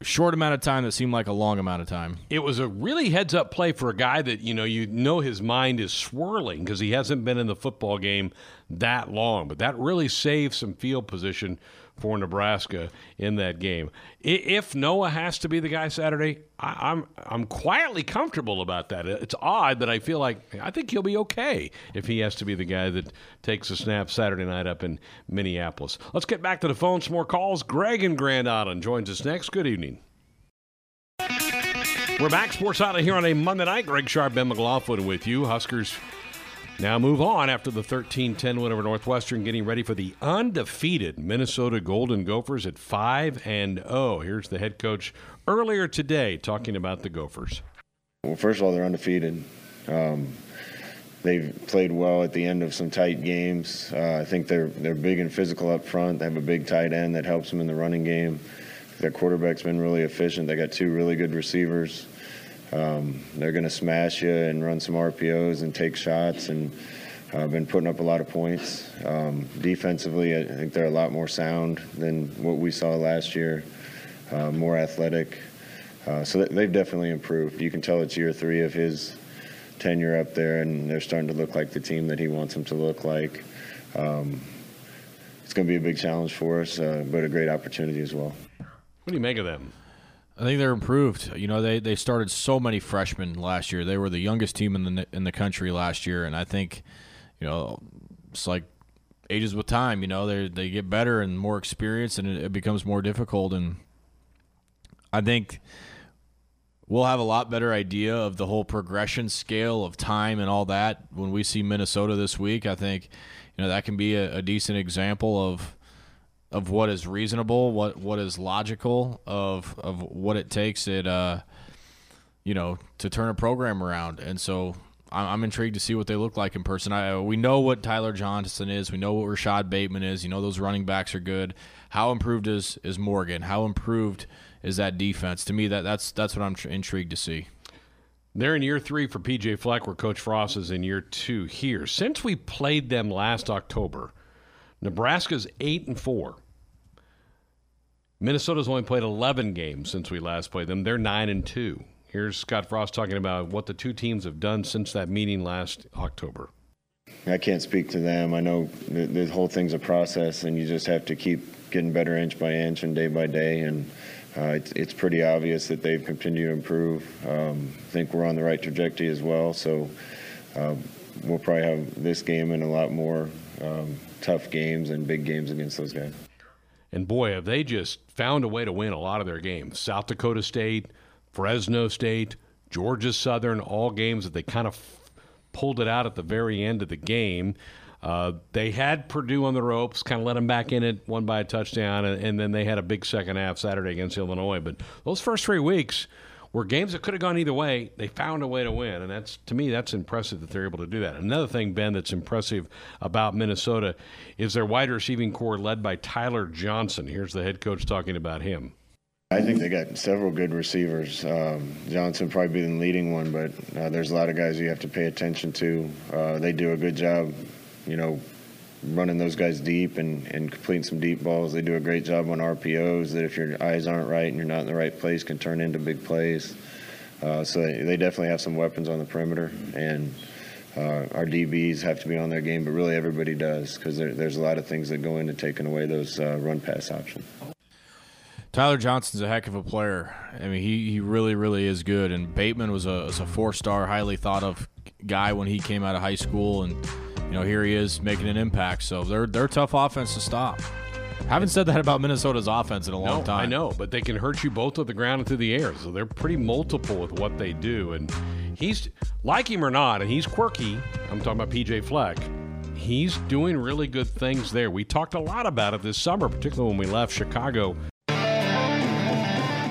short 0.03 0.35
amount 0.35 0.55
of 0.55 0.61
time 0.61 0.85
that 0.85 0.93
seemed 0.93 1.13
like 1.13 1.27
a 1.27 1.33
long 1.33 1.59
amount 1.59 1.83
of 1.83 1.89
time. 1.89 2.19
It 2.31 2.41
was 2.41 2.59
a 2.59 2.69
really 2.69 3.11
heads 3.11 3.35
up 3.35 3.51
play 3.51 3.73
for 3.73 3.89
a 3.91 3.97
guy 3.97 4.23
that, 4.23 4.41
you 4.41 4.55
know, 4.55 4.65
you 4.65 4.87
know 4.87 5.21
his 5.21 5.43
mind 5.43 5.81
is 5.81 5.93
swirling 5.93 6.65
because 6.65 6.81
he 6.81 6.93
hasn't 6.93 7.25
been 7.25 7.39
in 7.39 7.47
the 7.47 7.57
football 7.57 7.99
game 7.99 8.33
that 8.71 9.11
long. 9.11 9.49
But 9.49 9.59
that 9.59 9.79
really 9.79 10.09
saved 10.09 10.55
some 10.55 10.75
field 10.75 11.07
position 11.07 11.59
for 12.03 12.19
Nebraska 12.19 12.91
in 13.17 13.37
that 13.37 13.61
game. 13.61 13.89
If 14.21 14.75
Noah 14.75 15.09
has 15.09 15.39
to 15.39 15.49
be 15.49 15.61
the 15.61 15.69
guy 15.69 15.87
Saturday, 15.87 16.41
I, 16.59 16.91
am 16.91 17.07
I'm, 17.17 17.25
I'm 17.27 17.47
quietly 17.47 18.03
comfortable 18.03 18.61
about 18.61 18.89
that. 18.89 19.07
It's 19.07 19.37
odd 19.41 19.79
that 19.79 19.89
I 19.89 20.01
feel 20.01 20.19
like 20.19 20.57
I 20.61 20.73
think 20.73 20.91
he'll 20.91 21.03
be 21.03 21.17
okay 21.19 21.71
if 21.95 22.09
he 22.09 22.19
has 22.19 22.35
to 22.37 22.45
be 22.45 22.57
the 22.57 22.65
guy 22.65 22.91
that 22.91 23.13
takes 23.43 23.71
a 23.71 23.77
snap 23.77 24.11
Saturday 24.11 24.45
night 24.45 24.67
up 24.67 24.83
in 24.83 24.99
Minneapolis. 25.29 25.97
Let's 26.13 26.27
get 26.27 26.43
back 26.43 26.61
to 26.63 26.69
the 26.69 26.75
phone. 26.75 27.01
Some 27.01 27.13
more 27.13 27.25
calls. 27.25 27.63
Greg 27.63 28.03
in 28.03 28.17
Grand 28.17 28.49
Island 28.49 28.83
joins 28.83 29.09
us 29.09 29.25
next. 29.25 29.51
Good 29.51 29.69
evening. 29.69 30.01
We're 32.19 32.31
back, 32.31 32.53
Sports 32.53 32.81
Island, 32.81 33.05
here 33.05 33.15
on 33.15 33.25
a 33.25 33.33
Monday 33.33 33.65
night. 33.65 33.87
Greg 33.87 34.09
Sharp, 34.09 34.35
Ben 34.35 34.49
McLaughlin 34.49 35.07
with 35.07 35.29
you. 35.29 35.45
Huskers 35.45 35.95
now 36.83 36.99
move 36.99 37.21
on 37.21 37.49
after 37.49 37.71
the 37.71 37.83
13 37.83 38.35
10 38.35 38.61
win 38.61 38.73
over 38.73 38.83
Northwestern, 38.83 39.45
getting 39.45 39.65
ready 39.65 39.85
for 39.85 39.95
the 39.95 40.15
undefeated 40.21 41.17
Minnesota 41.17 41.81
Golden 41.81 42.25
Gophers 42.25 42.67
at 42.67 42.77
5 42.77 43.47
and 43.47 43.79
0. 43.79 44.19
Here's 44.21 44.49
the 44.49 44.59
head 44.59 44.81
coach 44.81 45.15
earlier 45.47 45.87
today 45.87 46.37
talking 46.37 46.75
about 46.75 47.03
the 47.03 47.09
Gophers. 47.09 47.63
Well, 48.25 48.35
first 48.35 48.61
of 48.61 48.67
all, 48.67 48.73
they're 48.73 48.85
undefeated. 48.85 49.45
Um, 49.87 50.29
they've 51.23 51.57
played 51.69 51.93
well 51.93 52.25
at 52.25 52.33
the 52.33 52.45
end 52.45 52.65
of 52.65 52.75
some 52.75 52.91
tight 52.91 53.23
games. 53.23 53.93
Uh, 53.93 54.19
I 54.21 54.25
think 54.25 54.49
they're 54.49 54.67
they're 54.69 54.97
big 54.97 55.21
and 55.21 55.33
physical 55.33 55.71
up 55.71 55.85
front. 55.85 56.19
They 56.19 56.25
have 56.25 56.37
a 56.37 56.41
big 56.41 56.67
tight 56.67 56.93
end 56.93 57.15
that 57.15 57.25
helps 57.25 57.49
them 57.51 57.61
in 57.61 57.69
the 57.69 57.77
running 57.77 58.03
game. 58.03 58.41
Their 58.99 59.13
quarterback's 59.13 59.63
been 59.63 59.81
really 59.81 60.03
efficient. 60.03 60.49
They 60.49 60.57
got 60.57 60.73
two 60.73 60.91
really 60.93 61.15
good 61.15 61.33
receivers. 61.33 62.07
Um, 62.73 63.23
they're 63.35 63.53
going 63.53 63.65
to 63.65 63.71
smash 63.71 64.23
you 64.23 64.35
and 64.35 64.65
run 64.65 64.81
some 64.81 64.95
RPOs 64.95 65.63
and 65.63 65.75
take 65.75 65.95
shots 65.95 66.49
and 66.49 66.73
uh, 67.33 67.47
been 67.47 67.67
putting 67.67 67.89
up 67.89 68.01
a 68.01 68.03
lot 68.03 68.21
of 68.21 68.29
points. 68.29 68.91
Um, 69.05 69.49
defensively, 69.61 70.37
I 70.37 70.45
think 70.45 70.73
they're 70.73 70.87
a 70.87 70.91
lot 70.91 71.13
more 71.13 71.29
sound 71.29 71.79
than 71.97 72.29
what 72.43 72.57
we 72.59 72.71
saw 72.71 72.95
last 72.95 73.35
year, 73.35 73.65
uh, 74.31 74.51
more 74.51 74.77
athletic. 74.77 75.39
Uh, 76.07 76.25
so 76.25 76.45
they've 76.45 76.73
definitely 76.73 77.11
improved. 77.11 77.61
You 77.61 77.71
can 77.71 77.81
tell 77.81 78.01
it's 78.03 78.17
year 78.17 78.33
three 78.33 78.63
of 78.63 78.73
his 78.73 79.17
tenure 79.79 80.19
up 80.19 80.35
there, 80.35 80.63
and 80.63 80.91
they're 80.91 81.01
starting 81.01 81.29
to 81.29 81.35
look 81.35 81.55
like 81.55 81.71
the 81.71 81.81
team 81.81 82.07
that 82.09 82.19
he 82.19 82.29
wants 82.29 82.55
them 82.55 82.65
to 82.65 82.75
look 82.75 83.05
like. 83.05 83.45
Um, 83.95 84.41
it's 85.45 85.53
going 85.53 85.67
to 85.67 85.71
be 85.71 85.77
a 85.77 85.81
big 85.81 85.99
challenge 85.99 86.33
for 86.33 86.61
us, 86.61 86.79
uh, 86.79 87.05
but 87.11 87.25
a 87.25 87.29
great 87.29 87.49
opportunity 87.49 88.01
as 88.01 88.15
well. 88.15 88.35
What 88.59 89.09
do 89.09 89.15
you 89.15 89.21
make 89.21 89.39
of 89.39 89.45
them? 89.45 89.73
I 90.39 90.45
think 90.45 90.59
they're 90.59 90.73
improved. 90.73 91.37
You 91.37 91.47
know, 91.47 91.61
they, 91.61 91.79
they 91.79 91.95
started 91.95 92.31
so 92.31 92.59
many 92.59 92.81
freshmen 92.81 93.35
last 93.35 93.71
year. 93.71 93.85
They 93.85 93.99
were 93.99 94.09
the 94.09 94.19
youngest 94.19 94.57
team 94.57 94.75
in 94.75 94.95
the 94.95 95.07
in 95.13 95.25
the 95.25 95.33
country 95.33 95.71
last 95.71 96.07
year, 96.07 96.25
and 96.25 96.35
I 96.35 96.45
think, 96.45 96.83
you 97.41 97.47
know, 97.47 97.79
it's 98.31 98.47
like 98.47 98.65
ages 99.29 99.55
with 99.55 99.67
time. 99.67 100.01
You 100.01 100.09
know, 100.09 100.27
they 100.27 100.49
they 100.49 100.71
get 100.71 100.89
better 100.89 101.21
and 101.21 101.39
more 101.39 101.59
experience, 101.59 102.19
and 102.19 102.27
it, 102.27 102.45
it 102.45 102.53
becomes 102.53 102.85
more 102.87 103.03
difficult. 103.03 103.53
And 103.53 103.77
I 105.13 105.21
think 105.21 105.61
we'll 106.89 107.05
have 107.05 107.21
a 107.21 107.25
lot 107.25 107.51
better 107.51 107.73
idea 107.73 108.17
of 108.17 108.39
the 108.39 108.47
whole 108.47 108.65
progression 108.65 109.29
scale 109.29 109.85
of 109.85 109.97
time 109.97 110.41
and 110.41 110.49
all 110.49 110.65
that 110.67 111.05
when 111.15 111.31
we 111.31 111.43
see 111.43 111.63
Minnesota 111.63 112.17
this 112.17 112.39
week. 112.39 112.65
I 112.65 112.75
think, 112.75 113.11
you 113.57 113.63
know, 113.63 113.69
that 113.69 113.85
can 113.85 113.97
be 113.97 114.15
a, 114.15 114.37
a 114.37 114.43
decent 114.43 114.79
example 114.79 115.53
of 115.53 115.77
of 116.53 116.71
what 116.71 116.89
is 116.89 117.07
reasonable, 117.07 117.73
what 117.73 117.97
what 117.97 118.19
is 118.19 118.39
logical, 118.39 119.21
of 119.27 119.79
of 119.79 120.03
what 120.03 120.37
it 120.37 120.51
takes 120.51 120.87
it, 120.87 121.07
uh, 121.07 121.41
you 122.45 122.55
know, 122.55 122.79
to 122.99 123.11
turn 123.11 123.29
a 123.29 123.35
program 123.35 123.83
around. 123.83 124.21
And 124.21 124.41
so 124.41 124.75
I'm, 125.11 125.27
I'm 125.27 125.45
intrigued 125.45 125.75
to 125.75 125.81
see 125.81 125.95
what 125.95 126.07
they 126.07 126.17
look 126.17 126.37
like 126.37 126.55
in 126.55 126.65
person. 126.65 126.93
I, 126.93 127.19
we 127.19 127.37
know 127.37 127.61
what 127.61 127.83
Tyler 127.83 128.13
Johnson 128.13 128.69
is. 128.71 128.93
We 128.93 128.99
know 128.99 129.15
what 129.15 129.27
Rashod 129.27 129.71
Bateman 129.71 130.03
is. 130.03 130.25
You 130.25 130.31
know 130.31 130.41
those 130.41 130.59
running 130.59 130.85
backs 130.85 131.15
are 131.15 131.21
good. 131.21 131.55
How 131.91 132.11
improved 132.11 132.47
is 132.47 132.79
is 132.83 132.99
Morgan? 132.99 133.43
How 133.43 133.65
improved 133.65 134.27
is 134.63 134.77
that 134.77 134.99
defense? 134.99 135.45
To 135.47 135.53
me, 135.53 135.69
that 135.69 135.83
that's 135.83 136.13
that's 136.13 136.37
what 136.37 136.45
I'm 136.45 136.55
tr- 136.55 136.69
intrigued 136.69 137.11
to 137.11 137.17
see. 137.17 137.49
They're 138.35 138.57
in 138.57 138.63
year 138.63 138.81
three 138.81 139.07
for 139.07 139.19
PJ 139.19 139.59
Fleck, 139.59 139.87
where 139.87 139.95
Coach 139.95 140.19
Frost 140.19 140.57
is 140.57 140.71
in 140.71 140.83
year 140.83 141.03
two 141.03 141.45
here. 141.45 141.87
Since 141.87 142.25
we 142.25 142.35
played 142.35 142.89
them 142.89 143.11
last 143.11 143.51
October, 143.51 144.13
Nebraska's 144.81 145.47
eight 145.61 145.87
and 145.87 146.01
four. 146.01 146.37
Minnesota's 148.23 148.69
only 148.69 148.83
played 148.83 149.03
11 149.03 149.53
games 149.53 149.91
since 149.91 150.09
we 150.09 150.21
last 150.21 150.53
played 150.53 150.69
them. 150.69 150.85
They're 150.85 150.97
9 150.97 151.29
and 151.29 151.45
2. 151.45 151.83
Here's 152.07 152.37
Scott 152.37 152.69
Frost 152.69 152.95
talking 152.95 153.17
about 153.17 153.49
what 153.49 153.67
the 153.67 153.75
two 153.75 153.93
teams 153.93 154.23
have 154.23 154.39
done 154.39 154.63
since 154.63 154.93
that 154.93 155.09
meeting 155.09 155.43
last 155.43 155.89
October. 155.97 156.51
I 157.27 157.37
can't 157.39 157.61
speak 157.61 157.89
to 157.91 157.99
them. 157.99 158.33
I 158.33 158.39
know 158.39 158.67
the, 158.87 159.07
the 159.07 159.27
whole 159.27 159.49
thing's 159.49 159.73
a 159.73 159.79
process, 159.79 160.45
and 160.45 160.57
you 160.57 160.69
just 160.69 160.87
have 160.87 161.05
to 161.07 161.17
keep 161.17 161.71
getting 161.73 161.93
better 161.93 162.17
inch 162.17 162.39
by 162.39 162.53
inch 162.53 162.85
and 162.85 162.95
day 162.95 163.09
by 163.09 163.27
day. 163.27 163.63
And 163.63 163.91
uh, 164.37 164.53
it's, 164.53 164.71
it's 164.77 164.93
pretty 164.93 165.25
obvious 165.25 165.67
that 165.67 165.83
they've 165.83 166.05
continued 166.05 166.47
to 166.47 166.53
improve. 166.53 167.27
Um, 167.27 167.73
I 167.77 167.91
think 167.91 168.15
we're 168.15 168.25
on 168.25 168.37
the 168.37 168.45
right 168.45 168.63
trajectory 168.63 169.09
as 169.09 169.21
well. 169.21 169.53
So 169.53 169.91
uh, 170.55 170.77
we'll 171.25 171.41
probably 171.41 171.65
have 171.65 172.01
this 172.01 172.23
game 172.23 172.53
and 172.53 172.63
a 172.63 172.69
lot 172.69 172.93
more 172.93 173.29
um, 173.61 173.99
tough 174.21 174.49
games 174.49 174.91
and 174.91 175.09
big 175.09 175.25
games 175.25 175.51
against 175.51 175.77
those 175.77 175.93
guys. 175.93 176.15
And 176.93 177.09
boy, 177.09 177.33
have 177.33 177.47
they 177.47 177.65
just 177.65 178.01
found 178.11 178.45
a 178.45 178.49
way 178.49 178.65
to 178.65 178.73
win 178.73 178.93
a 178.93 178.99
lot 178.99 179.21
of 179.21 179.27
their 179.27 179.39
games. 179.39 179.79
South 179.79 180.07
Dakota 180.07 180.43
State, 180.43 180.87
Fresno 181.33 181.89
State, 181.89 182.37
Georgia 182.71 183.13
Southern, 183.13 183.61
all 183.61 183.91
games 183.91 184.25
that 184.25 184.35
they 184.35 184.43
kind 184.43 184.67
of 184.67 184.75
f- 184.75 185.13
pulled 185.53 185.81
it 185.81 185.89
out 185.89 186.07
at 186.07 186.15
the 186.15 186.23
very 186.23 186.63
end 186.63 186.83
of 186.83 186.89
the 186.89 186.97
game. 186.97 187.55
Uh, 188.03 188.33
they 188.53 188.73
had 188.73 189.09
Purdue 189.09 189.45
on 189.45 189.55
the 189.55 189.63
ropes, 189.63 190.03
kind 190.03 190.21
of 190.21 190.27
let 190.27 190.35
them 190.35 190.47
back 190.47 190.73
in 190.73 190.83
it, 190.83 191.09
won 191.09 191.25
by 191.25 191.41
a 191.41 191.45
touchdown, 191.45 192.05
and, 192.05 192.23
and, 192.23 192.41
then 192.41 192.51
they 192.51 192.65
had 192.65 192.77
a 192.77 192.83
big 192.83 193.05
second 193.05 193.37
half 193.37 193.59
Saturday 193.59 193.93
against 193.93 194.19
Illinois. 194.19 194.59
But 194.59 194.77
those 195.05 195.21
first 195.21 195.45
three 195.45 195.61
weeks, 195.61 196.09
were 196.53 196.65
games 196.65 196.93
that 196.93 197.03
could 197.03 197.15
have 197.15 197.21
gone 197.21 197.39
either 197.39 197.53
way. 197.53 197.91
They 197.97 198.09
found 198.09 198.43
a 198.43 198.47
way 198.47 198.65
to 198.65 198.71
win, 198.71 199.03
and 199.03 199.11
that's 199.11 199.39
to 199.47 199.55
me 199.55 199.71
that's 199.71 199.95
impressive 199.95 200.41
that 200.41 200.51
they're 200.51 200.67
able 200.67 200.79
to 200.79 200.87
do 200.87 201.01
that. 201.01 201.17
Another 201.17 201.47
thing, 201.47 201.73
Ben, 201.73 201.93
that's 201.93 202.13
impressive 202.13 202.67
about 203.01 203.35
Minnesota 203.35 203.97
is 204.39 204.55
their 204.55 204.67
wide 204.67 204.91
receiving 204.91 205.33
corps 205.33 205.59
led 205.59 205.83
by 205.83 205.97
Tyler 205.97 206.47
Johnson. 206.47 207.07
Here's 207.07 207.33
the 207.33 207.43
head 207.43 207.61
coach 207.61 207.87
talking 207.87 208.17
about 208.17 208.43
him. 208.43 208.75
I 209.31 209.41
think 209.41 209.61
they 209.61 209.71
got 209.71 209.97
several 209.97 210.31
good 210.31 210.53
receivers. 210.53 211.25
Um, 211.25 211.75
Johnson 211.89 212.29
probably 212.29 212.49
being 212.49 212.79
the 212.79 212.81
leading 212.81 213.13
one, 213.13 213.33
but 213.33 213.53
uh, 213.79 213.89
there's 213.89 214.11
a 214.11 214.15
lot 214.15 214.29
of 214.29 214.37
guys 214.37 214.61
you 214.61 214.69
have 214.69 214.81
to 214.81 214.89
pay 214.89 215.07
attention 215.07 215.53
to. 215.55 215.89
Uh, 216.13 216.39
they 216.39 216.53
do 216.53 216.73
a 216.73 216.77
good 216.77 216.97
job, 216.97 217.33
you 217.87 217.97
know, 217.97 218.21
running 218.83 219.19
those 219.19 219.37
guys 219.37 219.61
deep 219.61 219.99
and, 219.99 220.27
and 220.29 220.51
completing 220.51 220.83
some 220.83 221.01
deep 221.01 221.23
balls. 221.23 221.53
They 221.53 221.63
do 221.63 221.77
a 221.77 221.81
great 221.81 222.05
job 222.05 222.29
on 222.29 222.39
RPOs 222.39 223.13
that 223.13 223.25
if 223.25 223.37
your 223.37 223.63
eyes 223.63 223.87
aren't 223.87 224.09
right 224.09 224.27
and 224.27 224.37
you're 224.37 224.45
not 224.45 224.61
in 224.61 224.67
the 224.67 224.75
right 224.75 224.97
place 224.99 225.23
can 225.23 225.39
turn 225.39 225.61
into 225.61 225.79
big 225.79 226.05
plays. 226.05 226.55
Uh, 227.23 227.45
so 227.45 227.61
they, 227.61 227.83
they 227.83 227.97
definitely 227.97 228.29
have 228.29 228.41
some 228.41 228.57
weapons 228.57 228.89
on 228.89 228.99
the 228.99 229.05
perimeter, 229.05 229.53
and 229.77 230.13
uh, 230.77 231.07
our 231.15 231.25
DBs 231.25 231.81
have 231.83 232.01
to 232.01 232.09
be 232.09 232.17
on 232.17 232.31
their 232.31 232.41
game, 232.41 232.65
but 232.65 232.73
really 232.73 232.97
everybody 232.97 233.35
does 233.35 233.79
because 233.79 233.97
there, 233.97 234.13
there's 234.13 234.37
a 234.37 234.41
lot 234.41 234.59
of 234.59 234.67
things 234.67 234.89
that 234.89 234.99
go 234.99 235.19
into 235.19 235.33
taking 235.33 235.67
away 235.67 235.87
those 235.87 236.19
uh, 236.19 236.37
run 236.41 236.59
pass 236.61 236.91
options. 236.91 237.25
Tyler 238.51 238.77
Johnson's 238.77 239.23
a 239.23 239.29
heck 239.29 239.47
of 239.47 239.55
a 239.55 239.63
player. 239.63 240.15
I 240.39 240.49
mean, 240.49 240.63
he, 240.63 240.91
he 240.91 241.01
really, 241.01 241.35
really 241.35 241.65
is 241.65 241.85
good. 241.85 242.11
And 242.11 242.35
Bateman 242.35 242.71
was 242.71 242.85
a, 242.85 243.05
was 243.05 243.21
a 243.21 243.27
four 243.27 243.53
star, 243.53 243.87
highly 243.87 244.17
thought 244.17 244.43
of 244.43 244.69
guy 245.07 245.33
when 245.33 245.47
he 245.47 245.59
came 245.59 245.85
out 245.85 245.95
of 245.95 246.03
high 246.03 246.17
school. 246.17 246.65
And, 246.65 246.77
you 247.33 247.39
know, 247.39 247.47
here 247.47 247.65
he 247.65 247.75
is 247.75 248.03
making 248.03 248.29
an 248.29 248.37
impact. 248.37 248.83
So 248.83 249.05
they're, 249.05 249.27
they're 249.27 249.47
a 249.47 249.49
tough 249.49 249.73
offense 249.73 250.13
to 250.13 250.21
stop. 250.21 250.61
Haven't 251.29 251.49
said 251.49 251.65
that 251.65 251.81
about 251.81 252.03
Minnesota's 252.03 252.47
offense 252.47 252.89
in 252.89 252.93
a 252.93 252.99
long 252.99 253.21
no, 253.21 253.25
time. 253.25 253.41
I 253.41 253.47
know, 253.47 253.73
but 253.79 253.91
they 253.91 254.03
can 254.03 254.17
hurt 254.17 254.45
you 254.45 254.51
both 254.51 254.75
to 254.75 254.85
the 254.85 254.93
ground 254.93 255.21
and 255.21 255.27
through 255.27 255.39
the 255.39 255.55
air. 255.55 255.75
So 255.77 255.91
they're 255.91 256.05
pretty 256.05 256.37
multiple 256.37 256.97
with 256.97 257.13
what 257.13 257.39
they 257.39 257.55
do. 257.55 257.95
And 257.95 258.13
he's, 258.55 258.91
like 259.25 259.51
him 259.51 259.65
or 259.65 259.71
not, 259.71 260.03
and 260.03 260.11
he's 260.11 260.27
quirky. 260.27 260.79
I'm 261.11 261.21
talking 261.21 261.41
about 261.41 261.49
PJ 261.49 261.85
Fleck. 261.85 262.19
He's 262.75 263.17
doing 263.29 263.57
really 263.57 263.87
good 263.87 264.09
things 264.09 264.53
there. 264.53 264.71
We 264.71 264.85
talked 264.85 265.15
a 265.15 265.21
lot 265.21 265.47
about 265.47 265.73
it 265.73 265.81
this 265.81 265.97
summer, 265.97 266.29
particularly 266.29 266.69
when 266.69 266.77
we 266.77 266.85
left 266.85 267.15
Chicago 267.15 267.75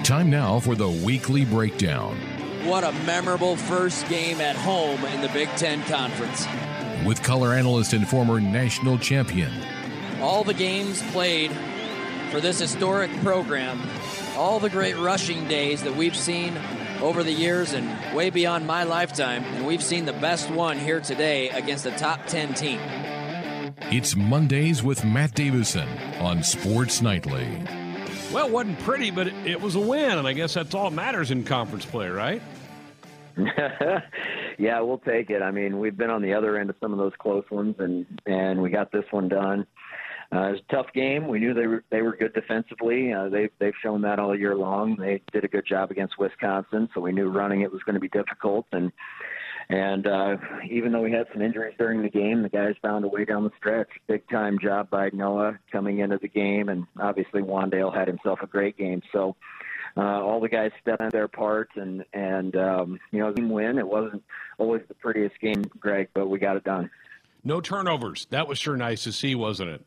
Time 0.03 0.31
now 0.31 0.59
for 0.59 0.73
the 0.73 0.89
weekly 0.89 1.45
breakdown. 1.45 2.17
What 2.65 2.83
a 2.83 2.91
memorable 3.05 3.55
first 3.55 4.09
game 4.09 4.41
at 4.41 4.55
home 4.55 5.05
in 5.05 5.21
the 5.21 5.29
Big 5.29 5.47
Ten 5.49 5.83
Conference. 5.83 6.47
With 7.05 7.23
color 7.23 7.53
analyst 7.53 7.93
and 7.93 8.07
former 8.07 8.39
national 8.39 8.97
champion. 8.99 9.51
All 10.21 10.43
the 10.43 10.53
games 10.53 11.01
played 11.11 11.51
for 12.29 12.39
this 12.39 12.59
historic 12.59 13.11
program, 13.21 13.81
all 14.37 14.59
the 14.59 14.69
great 14.69 14.95
rushing 14.97 15.47
days 15.47 15.81
that 15.83 15.95
we've 15.95 16.15
seen 16.15 16.57
over 17.01 17.23
the 17.23 17.31
years 17.31 17.73
and 17.73 18.15
way 18.15 18.29
beyond 18.29 18.67
my 18.67 18.83
lifetime, 18.83 19.43
and 19.43 19.65
we've 19.65 19.83
seen 19.83 20.05
the 20.05 20.13
best 20.13 20.49
one 20.51 20.77
here 20.77 21.01
today 21.01 21.49
against 21.49 21.85
a 21.85 21.91
top 21.91 22.25
10 22.27 22.53
team. 22.53 22.79
It's 23.91 24.15
Mondays 24.15 24.83
with 24.83 25.03
Matt 25.03 25.33
Davison 25.33 25.89
on 26.19 26.43
Sports 26.43 27.01
Nightly. 27.01 27.47
Well, 28.31 28.47
it 28.47 28.51
wasn't 28.53 28.79
pretty, 28.79 29.11
but 29.11 29.27
it, 29.27 29.33
it 29.45 29.61
was 29.61 29.75
a 29.75 29.79
win, 29.79 30.17
and 30.17 30.27
I 30.27 30.33
guess 30.33 30.53
that's 30.53 30.73
all 30.73 30.89
that 30.89 30.95
matters 30.95 31.31
in 31.31 31.43
conference 31.43 31.85
play, 31.85 32.09
right? 32.09 32.41
yeah, 34.61 34.79
we'll 34.79 34.99
take 34.99 35.31
it. 35.31 35.41
I 35.41 35.49
mean, 35.49 35.79
we've 35.79 35.97
been 35.97 36.11
on 36.11 36.21
the 36.21 36.33
other 36.33 36.57
end 36.57 36.69
of 36.69 36.75
some 36.79 36.91
of 36.91 36.99
those 36.99 37.13
close 37.17 37.43
ones, 37.49 37.75
and 37.79 38.05
and 38.27 38.61
we 38.61 38.69
got 38.69 38.91
this 38.91 39.05
one 39.09 39.27
done. 39.27 39.65
Uh, 40.33 40.49
it 40.49 40.51
was 40.51 40.61
a 40.69 40.73
tough 40.73 40.85
game. 40.93 41.27
We 41.27 41.39
knew 41.39 41.55
they 41.55 41.65
were 41.65 41.83
they 41.89 42.03
were 42.03 42.15
good 42.15 42.33
defensively. 42.33 43.11
Uh, 43.11 43.27
they 43.29 43.49
they've 43.59 43.73
shown 43.81 44.01
that 44.03 44.19
all 44.19 44.37
year 44.37 44.55
long. 44.55 44.95
They 44.97 45.23
did 45.33 45.43
a 45.43 45.47
good 45.47 45.65
job 45.67 45.89
against 45.89 46.19
Wisconsin, 46.19 46.87
so 46.93 47.01
we 47.01 47.11
knew 47.11 47.29
running 47.29 47.61
it 47.61 47.71
was 47.71 47.81
going 47.83 47.95
to 47.95 47.99
be 47.99 48.07
difficult. 48.09 48.67
And 48.71 48.91
and 49.69 50.05
uh, 50.05 50.37
even 50.69 50.91
though 50.91 51.01
we 51.01 51.11
had 51.11 51.25
some 51.33 51.41
injuries 51.41 51.73
during 51.79 52.03
the 52.03 52.09
game, 52.09 52.43
the 52.43 52.49
guys 52.49 52.75
found 52.83 53.03
a 53.03 53.07
way 53.07 53.25
down 53.25 53.43
the 53.43 53.51
stretch. 53.57 53.89
Big 54.07 54.29
time 54.29 54.59
job 54.61 54.91
by 54.91 55.09
Noah 55.11 55.57
coming 55.71 55.99
into 55.99 56.19
the 56.21 56.27
game, 56.27 56.69
and 56.69 56.85
obviously 56.99 57.41
Wan'Dale 57.41 57.95
had 57.95 58.07
himself 58.07 58.39
a 58.43 58.47
great 58.47 58.77
game. 58.77 59.01
So 59.11 59.35
uh, 59.97 60.01
all 60.01 60.39
the 60.39 60.49
guys 60.49 60.71
stepped 60.81 61.01
in 61.01 61.09
their 61.09 61.27
parts, 61.27 61.71
and 61.75 62.03
and 62.13 62.55
um, 62.55 62.99
you 63.11 63.19
know, 63.19 63.31
team 63.33 63.49
win. 63.49 63.77
It 63.77 63.87
wasn't 63.87 64.23
always 64.57 64.81
the 64.87 64.93
prettiest 64.93 65.39
game, 65.39 65.63
Greg, 65.79 66.09
but 66.13 66.27
we 66.27 66.39
got 66.39 66.57
it 66.57 66.63
done. 66.63 66.89
No 67.43 67.59
turnovers. 67.61 68.27
That 68.29 68.47
was 68.47 68.59
sure 68.59 68.77
nice 68.77 69.03
to 69.03 69.11
see, 69.11 69.35
wasn't 69.35 69.71
it? 69.71 69.85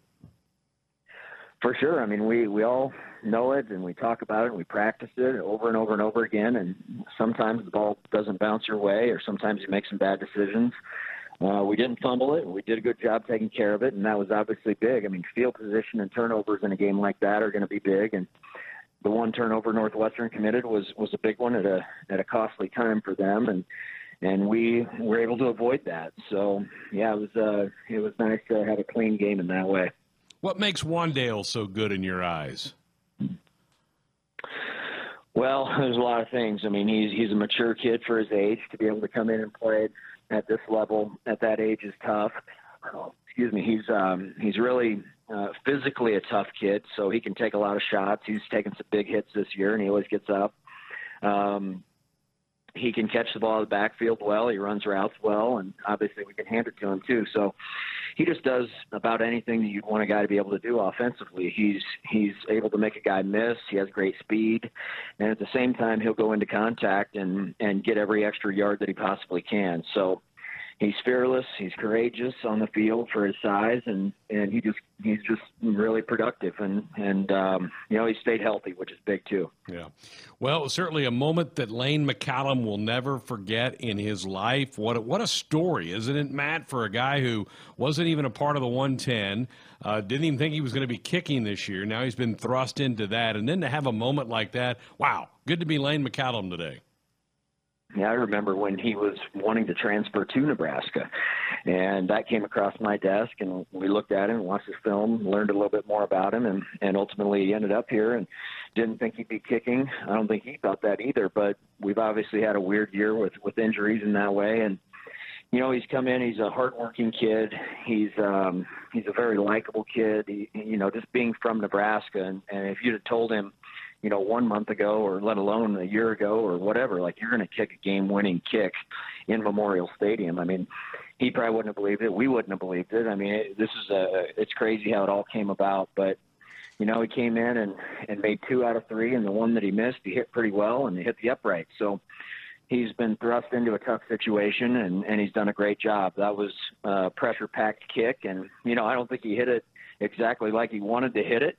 For 1.63 1.75
sure. 1.79 2.03
I 2.03 2.07
mean, 2.07 2.27
we 2.27 2.49
we 2.49 2.63
all 2.65 2.93
know 3.23 3.53
it 3.53 3.71
and 3.71 3.83
we 3.83 3.95
talk 3.95 4.21
about 4.21 4.45
it 4.45 4.49
and 4.49 4.57
we 4.57 4.65
practice 4.65 5.09
it 5.17 5.41
over 5.41 5.69
and 5.69 5.77
over 5.77 5.95
and 5.95 6.03
over 6.03 6.25
again. 6.25 6.57
And 6.57 6.75
sometimes 7.17 7.65
the 7.65 7.71
ball 7.71 7.99
doesn't 8.13 8.39
bounce 8.39 8.65
your 8.69 8.77
way, 8.77 9.09
or 9.11 9.21
sometimes 9.25 9.63
you 9.63 9.69
make 9.69 9.87
some 9.89 9.99
bad 9.99 10.21
decisions. 10.21 10.73
Uh, 11.41 11.65
we 11.65 11.77
didn't 11.77 12.01
fumble 12.01 12.35
it. 12.35 12.47
We 12.47 12.63
did 12.63 12.79
a 12.79 12.81
good 12.81 13.01
job 13.01 13.27
taking 13.27 13.51
care 13.51 13.75
of 13.75 13.83
it, 13.83 13.95
and 13.95 14.05
that 14.05 14.19
was 14.19 14.31
obviously 14.31 14.75
big. 14.75 15.05
I 15.05 15.09
mean, 15.09 15.25
field 15.35 15.55
position 15.55 16.01
and 16.01 16.13
turnovers 16.13 16.61
in 16.63 16.73
a 16.73 16.77
game 16.77 17.01
like 17.01 17.19
that 17.21 17.43
are 17.43 17.51
going 17.51 17.63
to 17.63 17.69
be 17.69 17.81
big. 17.81 18.15
And 18.15 18.27
the 19.05 19.11
one 19.11 19.31
turnover 19.31 19.73
Northwestern 19.73 20.31
committed 20.31 20.65
was 20.65 20.85
was 20.97 21.11
a 21.13 21.19
big 21.19 21.39
one 21.39 21.55
at 21.55 21.67
a 21.67 21.87
at 22.11 22.19
a 22.19 22.25
costly 22.25 22.71
time 22.71 23.01
for 23.05 23.15
them, 23.15 23.49
and 23.49 23.65
and 24.23 24.49
we 24.49 24.87
were 24.99 25.21
able 25.21 25.39
to 25.39 25.47
avoid 25.47 25.83
that. 25.85 26.13
So 26.31 26.65
yeah, 26.91 27.15
it 27.15 27.21
was 27.21 27.37
uh, 27.37 27.95
it 27.95 28.01
was 28.01 28.15
nice 28.19 28.41
to 28.49 28.65
have 28.65 28.79
a 28.79 28.85
clean 28.85 29.17
game 29.17 29.39
in 29.39 29.47
that 29.49 29.69
way. 29.69 29.91
What 30.41 30.59
makes 30.59 30.83
Wan'Dale 30.83 31.47
so 31.47 31.67
good 31.67 31.93
in 31.93 32.03
your 32.03 32.23
eyes? 32.25 32.75
Well, 35.35 35.71
there's 35.79 35.97
a 35.97 36.01
lot 36.01 36.21
of 36.23 36.29
things. 36.31 36.63
I 36.65 36.69
mean, 36.69 36.89
he's 36.89 37.13
he's 37.17 37.31
a 37.31 37.37
mature 37.37 37.75
kid 37.75 38.03
for 38.07 38.19
his 38.19 38.33
age. 38.33 38.59
To 38.71 38.79
be 38.79 38.87
able 38.87 39.03
to 39.03 39.09
come 39.09 39.29
in 39.31 39.41
and 39.41 39.53
play 39.53 39.89
at 40.31 40.49
this 40.49 40.61
level 40.69 41.13
at 41.27 41.41
that 41.41 41.61
age 41.61 41.81
is 41.83 41.95
tough. 42.05 42.33
excuse 43.27 43.53
me. 43.53 43.63
He's 43.63 43.89
um, 43.95 44.35
he's 44.41 44.59
really 44.59 45.03
uh, 45.33 45.49
physically 45.65 46.17
a 46.17 46.21
tough 46.21 46.47
kid, 46.59 46.85
so 46.97 47.11
he 47.11 47.21
can 47.21 47.35
take 47.35 47.55
a 47.55 47.59
lot 47.59 47.77
of 47.77 47.83
shots. 47.91 48.23
He's 48.27 48.41
taken 48.51 48.73
some 48.73 48.87
big 48.91 49.07
hits 49.07 49.29
this 49.35 49.47
year, 49.57 49.75
and 49.75 49.83
he 49.83 49.89
always 49.89 50.07
gets 50.09 50.29
up. 50.29 50.55
Um, 51.23 51.83
he 52.75 52.93
can 52.93 53.09
catch 53.09 53.29
the 53.33 53.41
ball 53.41 53.59
in 53.59 53.63
the 53.63 53.67
backfield 53.67 54.19
well. 54.21 54.49
He 54.49 54.59
runs 54.59 54.85
routes 54.85 55.15
well, 55.23 55.59
and 55.59 55.73
obviously 55.87 56.25
we 56.27 56.35
can 56.35 56.47
hand 56.47 56.67
it 56.67 56.75
to 56.81 56.89
him 56.89 57.01
too. 57.07 57.25
So 57.33 57.55
he 58.17 58.25
just 58.25 58.43
does 58.43 58.67
about 58.93 59.23
anything 59.23 59.63
that 59.63 59.69
you'd 59.69 59.87
want 59.87 60.03
a 60.03 60.07
guy 60.07 60.23
to 60.23 60.29
be 60.29 60.37
able 60.37 60.51
to 60.51 60.59
do 60.59 60.81
offensively. 60.81 61.53
He's 61.55 61.83
he's 62.11 62.35
able 62.51 62.71
to 62.71 62.79
make 62.79 62.97
a 62.97 63.01
guy 63.01 63.23
miss. 63.23 63.57
He 63.71 63.77
has 63.77 63.89
great 63.91 64.17
speed, 64.19 64.71
and 65.21 65.31
at 65.31 65.39
the 65.39 65.47
same 65.55 65.75
time 65.75 66.01
he'll 66.01 66.15
go 66.15 66.33
into 66.33 66.47
contact 66.47 67.15
and 67.17 67.55
and 67.61 67.85
get 67.85 67.97
every 67.97 68.25
extra 68.25 68.53
yard 68.53 68.81
that 68.81 68.89
he 68.89 68.95
possibly 68.95 69.43
can. 69.43 69.85
So 69.95 70.21
he's 70.79 70.95
fearless. 71.05 71.45
He's 71.59 71.73
courageous 71.79 72.35
on 72.45 72.59
the 72.59 72.67
field 72.69 73.09
for 73.13 73.27
his 73.27 73.37
size, 73.43 73.83
and 73.87 74.13
and 74.31 74.53
he 74.53 74.61
just 74.61 74.79
he's 75.03 75.21
just 75.27 75.43
really 75.63 76.03
productive, 76.03 76.55
and 76.59 76.85
and 76.97 77.31
um, 77.33 77.71
you 77.89 77.97
know 77.97 78.07
he 78.07 78.15
stayed 78.21 78.41
healthy, 78.41 78.73
which 78.73 78.91
is 78.91 78.99
big 79.05 79.25
too. 79.27 79.51
Yeah, 79.69 79.89
well, 80.41 80.69
certainly 80.69 81.05
a 81.05 81.11
moment 81.11 81.57
that 81.57 81.71
Lane 81.71 82.07
McCallum 82.07 82.65
will 82.65 82.79
never 82.79 83.19
forget 83.19 83.81
in 83.81 83.99
his 83.99 84.27
life. 84.27 84.79
What 84.79 84.97
a, 84.97 85.01
what 85.01 85.21
a 85.21 85.27
story, 85.27 85.93
isn't 85.93 86.17
it, 86.17 86.31
Matt? 86.31 86.69
For 86.69 86.85
a 86.85 86.91
guy 86.91 87.21
who 87.21 87.47
wasn't 87.77 88.09
even 88.09 88.25
a 88.25 88.31
part 88.31 88.57
of 88.57 88.63
the 88.63 88.69
110, 88.69 89.49
uh, 89.83 90.01
didn't 90.01 90.25
even 90.25 90.39
think 90.39 90.55
he 90.55 90.61
was 90.61 90.73
going 90.73 90.83
to 90.83 90.89
be 90.89 90.99
kicking 90.99 91.45
this 91.45 91.69
year. 91.69 91.85
Now 91.85 92.05
he's 92.05 92.15
been 92.15 92.35
thrust 92.35 92.81
into 92.81 93.07
that, 93.09 93.37
and 93.37 93.49
then 93.49 93.61
to 93.61 93.69
have 93.69 93.87
a 93.87 93.93
moment 93.93 94.29
like 94.29 94.53
that, 94.53 94.79
wow, 94.99 95.29
good 95.47 95.61
to 95.61 95.67
be 95.67 95.79
Lane 95.79 96.07
McCallum 96.07 96.51
today. 96.51 96.81
I 97.97 98.13
remember 98.13 98.57
when 98.57 98.77
he 98.77 98.97
was 98.97 99.17
wanting 99.35 99.67
to 99.67 99.75
transfer 99.75 100.25
to 100.25 100.41
Nebraska, 100.41 101.09
and 101.65 102.09
that 102.09 102.29
came 102.29 102.45
across 102.45 102.75
my 102.81 102.97
desk, 102.97 103.31
and 103.41 103.65
we 103.73 103.89
looked 103.89 104.11
at 104.11 104.31
him, 104.31 104.43
watched 104.43 104.67
his 104.67 104.75
film, 104.83 105.23
learned 105.25 105.51
a 105.51 105.53
little 105.53 105.69
bit 105.69 105.87
more 105.87 106.03
about 106.03 106.35
him, 106.35 106.47
and 106.47 106.63
and 106.81 106.97
ultimately 106.97 107.45
he 107.47 107.55
ended 107.55 107.73
up 107.73 107.87
here, 107.89 108.17
and 108.17 108.27
didn't 108.75 108.99
think 108.99 109.15
he'd 109.17 109.29
be 109.29 109.43
kicking. 109.49 109.89
I 110.09 110.15
don't 110.15 110.27
think 110.27 110.43
he 110.43 110.59
thought 110.61 110.83
that 110.83 111.01
either, 111.01 111.31
but 111.33 111.57
we've 111.81 111.99
obviously 111.99 112.41
had 112.43 112.57
a 112.57 112.61
weird 112.61 112.93
year 112.93 113.15
with 113.15 113.33
with 113.43 113.59
injuries 113.59 114.03
in 114.05 114.13
that 114.15 114.35
way, 114.35 114.63
and 114.63 114.79
you 115.53 115.61
know 115.61 115.71
he's 115.71 115.85
come 115.91 116.09
in. 116.09 116.21
He's 116.21 116.41
a 116.41 116.51
hardworking 116.51 117.13
kid. 117.13 117.55
He's 117.87 118.11
um, 118.19 118.67
he's 118.93 119.05
a 119.07 119.13
very 119.13 119.39
likable 119.39 119.85
kid. 119.95 120.25
He, 120.27 120.51
you 120.53 120.77
know, 120.77 120.91
just 120.91 121.11
being 121.13 121.33
from 121.41 121.61
Nebraska, 121.61 122.25
and, 122.25 122.43
and 122.51 122.67
if 122.67 122.79
you'd 122.83 122.95
have 122.95 123.05
told 123.05 123.31
him 123.31 123.53
you 124.05 124.11
know, 124.11 124.21
one 124.21 124.47
month 124.47 124.69
ago 124.69 124.99
or 124.99 125.23
let 125.23 125.39
alone 125.39 125.81
a 125.81 125.83
year 125.83 126.11
ago 126.11 126.39
or 126.39 126.59
whatever, 126.59 127.01
like 127.01 127.19
you're 127.19 127.31
going 127.31 127.41
to 127.41 127.49
kick 127.49 127.73
a 127.73 127.83
game 127.83 128.07
winning 128.07 128.43
kick 128.49 128.75
in 129.29 129.43
Memorial 129.43 129.89
Stadium. 129.97 130.39
I 130.39 130.45
mean, 130.45 130.67
he 131.19 131.31
probably 131.31 131.57
wouldn't 131.57 131.71
have 131.71 131.83
believed 131.83 132.03
it. 132.03 132.13
We 132.13 132.29
wouldn't 132.29 132.53
have 132.53 132.59
believed 132.59 132.93
it. 132.93 133.07
I 133.07 133.15
mean, 133.15 133.33
it, 133.33 133.57
this 133.57 133.71
is 133.71 133.91
a, 133.91 134.27
it's 134.37 134.53
crazy 134.53 134.93
how 134.93 135.05
it 135.05 135.09
all 135.09 135.25
came 135.25 135.49
about, 135.49 135.89
but 135.97 136.19
you 136.79 136.85
know, 136.85 137.01
he 137.01 137.09
came 137.09 137.39
in 137.39 137.57
and, 137.57 137.75
and 138.07 138.21
made 138.21 138.41
two 138.47 138.63
out 138.63 138.77
of 138.77 138.87
three 138.89 139.15
and 139.15 139.25
the 139.25 139.33
one 139.33 139.55
that 139.55 139.63
he 139.63 139.71
missed, 139.71 140.01
he 140.05 140.11
hit 140.13 140.31
pretty 140.33 140.51
well 140.51 140.87
and 140.87 140.99
he 140.99 141.03
hit 141.03 141.17
the 141.23 141.31
upright. 141.31 141.67
So, 141.79 141.99
he's 142.69 142.93
been 142.93 143.17
thrust 143.17 143.53
into 143.53 143.75
a 143.75 143.79
tough 143.79 144.01
situation 144.09 144.77
and, 144.77 145.05
and 145.05 145.21
he's 145.21 145.33
done 145.33 145.49
a 145.49 145.53
great 145.53 145.79
job. 145.79 146.15
That 146.17 146.35
was 146.37 146.51
a 146.83 147.11
pressure 147.11 147.47
packed 147.47 147.85
kick. 147.95 148.21
And, 148.25 148.49
you 148.65 148.75
know, 148.75 148.87
I 148.87 148.95
don't 148.95 149.09
think 149.09 149.23
he 149.23 149.37
hit 149.37 149.49
it 149.49 149.65
exactly 150.01 150.51
like 150.51 150.71
he 150.71 150.81
wanted 150.81 151.15
to 151.15 151.23
hit 151.23 151.43
it, 151.43 151.59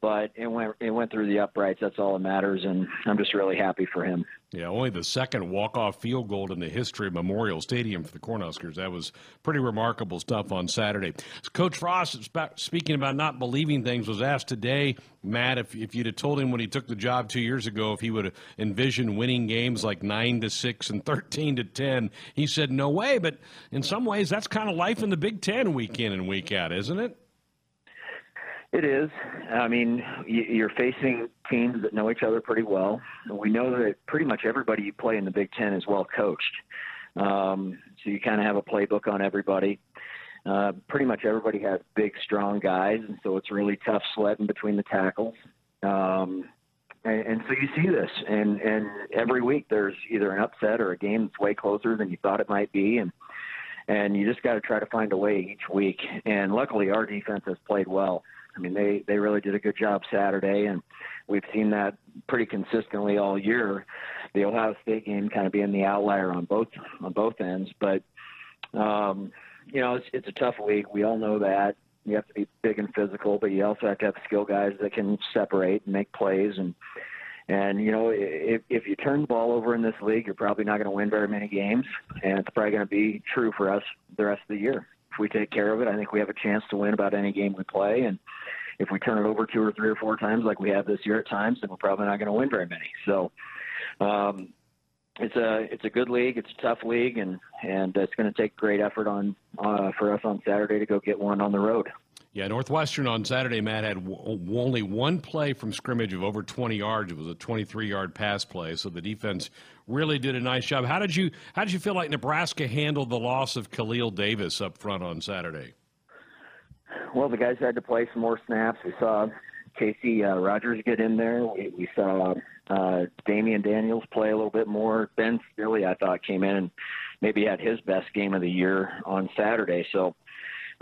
but 0.00 0.30
it 0.34 0.46
went 0.46 0.74
it 0.80 0.90
went 0.90 1.10
through 1.10 1.28
the 1.28 1.40
uprights. 1.40 1.80
That's 1.80 1.98
all 1.98 2.14
that 2.14 2.20
matters, 2.20 2.64
and 2.64 2.88
I'm 3.06 3.18
just 3.18 3.34
really 3.34 3.56
happy 3.56 3.86
for 3.92 4.04
him. 4.04 4.24
Yeah, 4.54 4.66
only 4.66 4.90
the 4.90 5.02
second 5.02 5.48
walk-off 5.48 6.02
field 6.02 6.28
goal 6.28 6.52
in 6.52 6.60
the 6.60 6.68
history 6.68 7.06
of 7.06 7.14
Memorial 7.14 7.62
Stadium 7.62 8.04
for 8.04 8.12
the 8.12 8.18
Cornhuskers. 8.18 8.74
That 8.74 8.92
was 8.92 9.10
pretty 9.42 9.60
remarkable 9.60 10.20
stuff 10.20 10.52
on 10.52 10.68
Saturday. 10.68 11.14
Coach 11.54 11.78
Frost, 11.78 12.28
speaking 12.56 12.94
about 12.94 13.16
not 13.16 13.38
believing 13.38 13.82
things, 13.82 14.06
was 14.06 14.20
asked 14.20 14.48
today, 14.48 14.96
Matt, 15.22 15.56
if, 15.56 15.74
if 15.74 15.94
you'd 15.94 16.04
have 16.04 16.16
told 16.16 16.38
him 16.38 16.50
when 16.50 16.60
he 16.60 16.66
took 16.66 16.86
the 16.86 16.94
job 16.94 17.30
two 17.30 17.40
years 17.40 17.66
ago 17.66 17.94
if 17.94 18.00
he 18.00 18.10
would 18.10 18.26
have 18.26 18.34
envisioned 18.58 19.16
winning 19.16 19.46
games 19.46 19.84
like 19.84 20.02
nine 20.02 20.42
to 20.42 20.50
six 20.50 20.90
and 20.90 21.02
thirteen 21.02 21.56
to 21.56 21.64
ten, 21.64 22.10
he 22.34 22.46
said 22.46 22.70
no 22.70 22.90
way. 22.90 23.16
But 23.16 23.38
in 23.70 23.82
some 23.82 24.04
ways, 24.04 24.28
that's 24.28 24.48
kind 24.48 24.68
of 24.68 24.76
life 24.76 25.02
in 25.02 25.08
the 25.08 25.16
Big 25.16 25.40
Ten 25.40 25.72
week 25.72 25.98
in 25.98 26.12
and 26.12 26.28
week 26.28 26.52
out, 26.52 26.72
isn't 26.72 26.98
it? 26.98 27.16
It 28.72 28.86
is. 28.86 29.10
I 29.52 29.68
mean, 29.68 30.02
you're 30.26 30.70
facing 30.70 31.28
teams 31.50 31.82
that 31.82 31.92
know 31.92 32.10
each 32.10 32.22
other 32.22 32.40
pretty 32.40 32.62
well. 32.62 33.02
We 33.30 33.50
know 33.50 33.70
that 33.70 33.96
pretty 34.06 34.24
much 34.24 34.42
everybody 34.46 34.82
you 34.84 34.94
play 34.94 35.18
in 35.18 35.26
the 35.26 35.30
Big 35.30 35.50
Ten 35.52 35.74
is 35.74 35.86
well 35.86 36.06
coached. 36.16 36.54
Um, 37.16 37.78
so 38.02 38.10
you 38.10 38.18
kind 38.18 38.40
of 38.40 38.46
have 38.46 38.56
a 38.56 38.62
playbook 38.62 39.12
on 39.12 39.20
everybody. 39.20 39.78
Uh, 40.46 40.72
pretty 40.88 41.04
much 41.04 41.24
everybody 41.24 41.60
has 41.60 41.80
big, 41.94 42.12
strong 42.24 42.58
guys, 42.58 42.98
and 43.06 43.18
so 43.22 43.36
it's 43.36 43.50
really 43.50 43.78
tough 43.84 44.02
sledding 44.14 44.46
between 44.46 44.76
the 44.76 44.82
tackles. 44.84 45.34
Um, 45.82 46.48
and, 47.04 47.26
and 47.26 47.40
so 47.46 47.54
you 47.60 47.68
see 47.76 47.88
this, 47.88 48.10
and 48.28 48.60
and 48.60 48.86
every 49.12 49.42
week 49.42 49.66
there's 49.68 49.94
either 50.10 50.32
an 50.32 50.42
upset 50.42 50.80
or 50.80 50.92
a 50.92 50.98
game 50.98 51.26
that's 51.26 51.38
way 51.38 51.54
closer 51.54 51.96
than 51.96 52.10
you 52.10 52.16
thought 52.22 52.40
it 52.40 52.48
might 52.48 52.72
be, 52.72 52.98
and 52.98 53.12
and 53.86 54.16
you 54.16 54.26
just 54.26 54.42
got 54.42 54.54
to 54.54 54.60
try 54.60 54.80
to 54.80 54.86
find 54.86 55.12
a 55.12 55.16
way 55.16 55.38
each 55.52 55.68
week. 55.72 56.00
And 56.24 56.54
luckily, 56.54 56.90
our 56.90 57.06
defense 57.06 57.42
has 57.46 57.56
played 57.66 57.86
well. 57.86 58.24
I 58.56 58.60
mean, 58.60 58.74
they 58.74 59.04
they 59.06 59.18
really 59.18 59.40
did 59.40 59.54
a 59.54 59.58
good 59.58 59.76
job 59.78 60.02
Saturday, 60.10 60.66
and 60.66 60.82
we've 61.26 61.44
seen 61.52 61.70
that 61.70 61.96
pretty 62.28 62.46
consistently 62.46 63.18
all 63.18 63.38
year. 63.38 63.86
The 64.34 64.44
Ohio 64.44 64.74
State 64.82 65.06
game 65.06 65.28
kind 65.28 65.46
of 65.46 65.52
being 65.52 65.72
the 65.72 65.84
outlier 65.84 66.32
on 66.32 66.44
both 66.44 66.68
on 67.02 67.12
both 67.12 67.40
ends, 67.40 67.70
but 67.80 68.02
um, 68.78 69.32
you 69.66 69.80
know, 69.80 69.94
it's 69.94 70.06
it's 70.12 70.28
a 70.28 70.32
tough 70.32 70.56
league. 70.64 70.86
We 70.92 71.04
all 71.04 71.18
know 71.18 71.38
that. 71.38 71.76
You 72.04 72.16
have 72.16 72.26
to 72.28 72.34
be 72.34 72.48
big 72.62 72.78
and 72.78 72.92
physical, 72.94 73.38
but 73.38 73.52
you 73.52 73.64
also 73.64 73.86
have 73.86 73.98
to 73.98 74.06
have 74.06 74.14
skill 74.26 74.44
guys 74.44 74.72
that 74.80 74.92
can 74.92 75.18
separate 75.32 75.82
and 75.84 75.92
make 75.92 76.12
plays 76.12 76.54
and. 76.58 76.74
And 77.48 77.84
you 77.84 77.90
know, 77.90 78.10
if 78.14 78.62
if 78.70 78.86
you 78.86 78.94
turn 78.94 79.22
the 79.22 79.26
ball 79.26 79.50
over 79.50 79.74
in 79.74 79.82
this 79.82 79.96
league, 80.00 80.26
you're 80.26 80.34
probably 80.34 80.64
not 80.64 80.76
going 80.76 80.84
to 80.84 80.92
win 80.92 81.10
very 81.10 81.26
many 81.26 81.48
games, 81.48 81.84
and 82.22 82.38
it's 82.38 82.48
probably 82.54 82.70
going 82.70 82.84
to 82.84 82.86
be 82.86 83.20
true 83.34 83.52
for 83.56 83.68
us 83.68 83.82
the 84.16 84.24
rest 84.24 84.42
of 84.48 84.54
the 84.56 84.62
year. 84.62 84.86
If 85.12 85.18
we 85.18 85.28
take 85.28 85.50
care 85.50 85.72
of 85.72 85.80
it, 85.80 85.88
I 85.88 85.96
think 85.96 86.12
we 86.12 86.20
have 86.20 86.30
a 86.30 86.34
chance 86.42 86.64
to 86.70 86.76
win 86.76 86.94
about 86.94 87.14
any 87.14 87.32
game 87.32 87.54
we 87.56 87.64
play. 87.64 88.02
And 88.02 88.18
if 88.78 88.88
we 88.90 88.98
turn 88.98 89.18
it 89.18 89.28
over 89.28 89.46
two 89.46 89.62
or 89.62 89.72
three 89.72 89.90
or 89.90 89.96
four 89.96 90.16
times, 90.16 90.44
like 90.44 90.60
we 90.60 90.70
have 90.70 90.86
this 90.86 91.00
year 91.04 91.20
at 91.20 91.28
times, 91.28 91.58
then 91.60 91.70
we're 91.70 91.76
probably 91.76 92.06
not 92.06 92.18
going 92.18 92.26
to 92.26 92.32
win 92.32 92.50
very 92.50 92.66
many. 92.66 92.90
So, 93.06 93.30
um, 94.00 94.52
it's 95.20 95.36
a 95.36 95.66
it's 95.70 95.84
a 95.84 95.90
good 95.90 96.08
league. 96.08 96.38
It's 96.38 96.48
a 96.58 96.62
tough 96.62 96.78
league, 96.84 97.18
and 97.18 97.38
and 97.62 97.94
it's 97.96 98.14
going 98.14 98.32
to 98.32 98.42
take 98.42 98.56
great 98.56 98.80
effort 98.80 99.06
on 99.06 99.36
uh, 99.58 99.90
for 99.98 100.14
us 100.14 100.20
on 100.24 100.40
Saturday 100.44 100.78
to 100.78 100.86
go 100.86 101.00
get 101.00 101.18
one 101.18 101.40
on 101.40 101.52
the 101.52 101.58
road. 101.58 101.88
Yeah, 102.34 102.48
Northwestern 102.48 103.06
on 103.06 103.26
Saturday, 103.26 103.60
Matt 103.60 103.84
had 103.84 104.06
w- 104.06 104.58
only 104.58 104.80
one 104.80 105.20
play 105.20 105.52
from 105.52 105.70
scrimmage 105.70 106.14
of 106.14 106.22
over 106.24 106.42
20 106.42 106.76
yards. 106.76 107.12
It 107.12 107.18
was 107.18 107.28
a 107.28 107.34
23-yard 107.34 108.14
pass 108.14 108.42
play, 108.42 108.74
so 108.76 108.88
the 108.88 109.02
defense 109.02 109.50
really 109.86 110.18
did 110.18 110.34
a 110.34 110.40
nice 110.40 110.64
job. 110.64 110.86
How 110.86 110.98
did 110.98 111.14
you 111.14 111.30
How 111.52 111.64
did 111.64 111.74
you 111.74 111.78
feel 111.78 111.94
like 111.94 112.08
Nebraska 112.08 112.66
handled 112.66 113.10
the 113.10 113.18
loss 113.18 113.56
of 113.56 113.70
Khalil 113.70 114.10
Davis 114.10 114.62
up 114.62 114.78
front 114.78 115.02
on 115.02 115.20
Saturday? 115.20 115.74
Well, 117.14 117.28
the 117.28 117.36
guys 117.36 117.56
had 117.60 117.74
to 117.74 117.82
play 117.82 118.08
some 118.14 118.22
more 118.22 118.40
snaps. 118.46 118.78
We 118.82 118.94
saw 118.98 119.26
Casey 119.78 120.24
uh, 120.24 120.36
Rogers 120.36 120.82
get 120.86 121.00
in 121.00 121.18
there. 121.18 121.44
We, 121.44 121.70
we 121.76 121.88
saw 121.94 122.32
uh, 122.70 123.06
Damion 123.28 123.62
Daniels 123.62 124.04
play 124.10 124.30
a 124.30 124.36
little 124.36 124.50
bit 124.50 124.68
more. 124.68 125.10
Ben 125.16 125.38
Stille, 125.52 125.84
I 125.86 125.94
thought, 125.94 126.24
came 126.24 126.44
in 126.44 126.56
and 126.56 126.70
maybe 127.20 127.44
had 127.44 127.60
his 127.60 127.78
best 127.82 128.12
game 128.14 128.32
of 128.32 128.40
the 128.40 128.50
year 128.50 128.90
on 129.04 129.28
Saturday. 129.36 129.86
So 129.92 130.14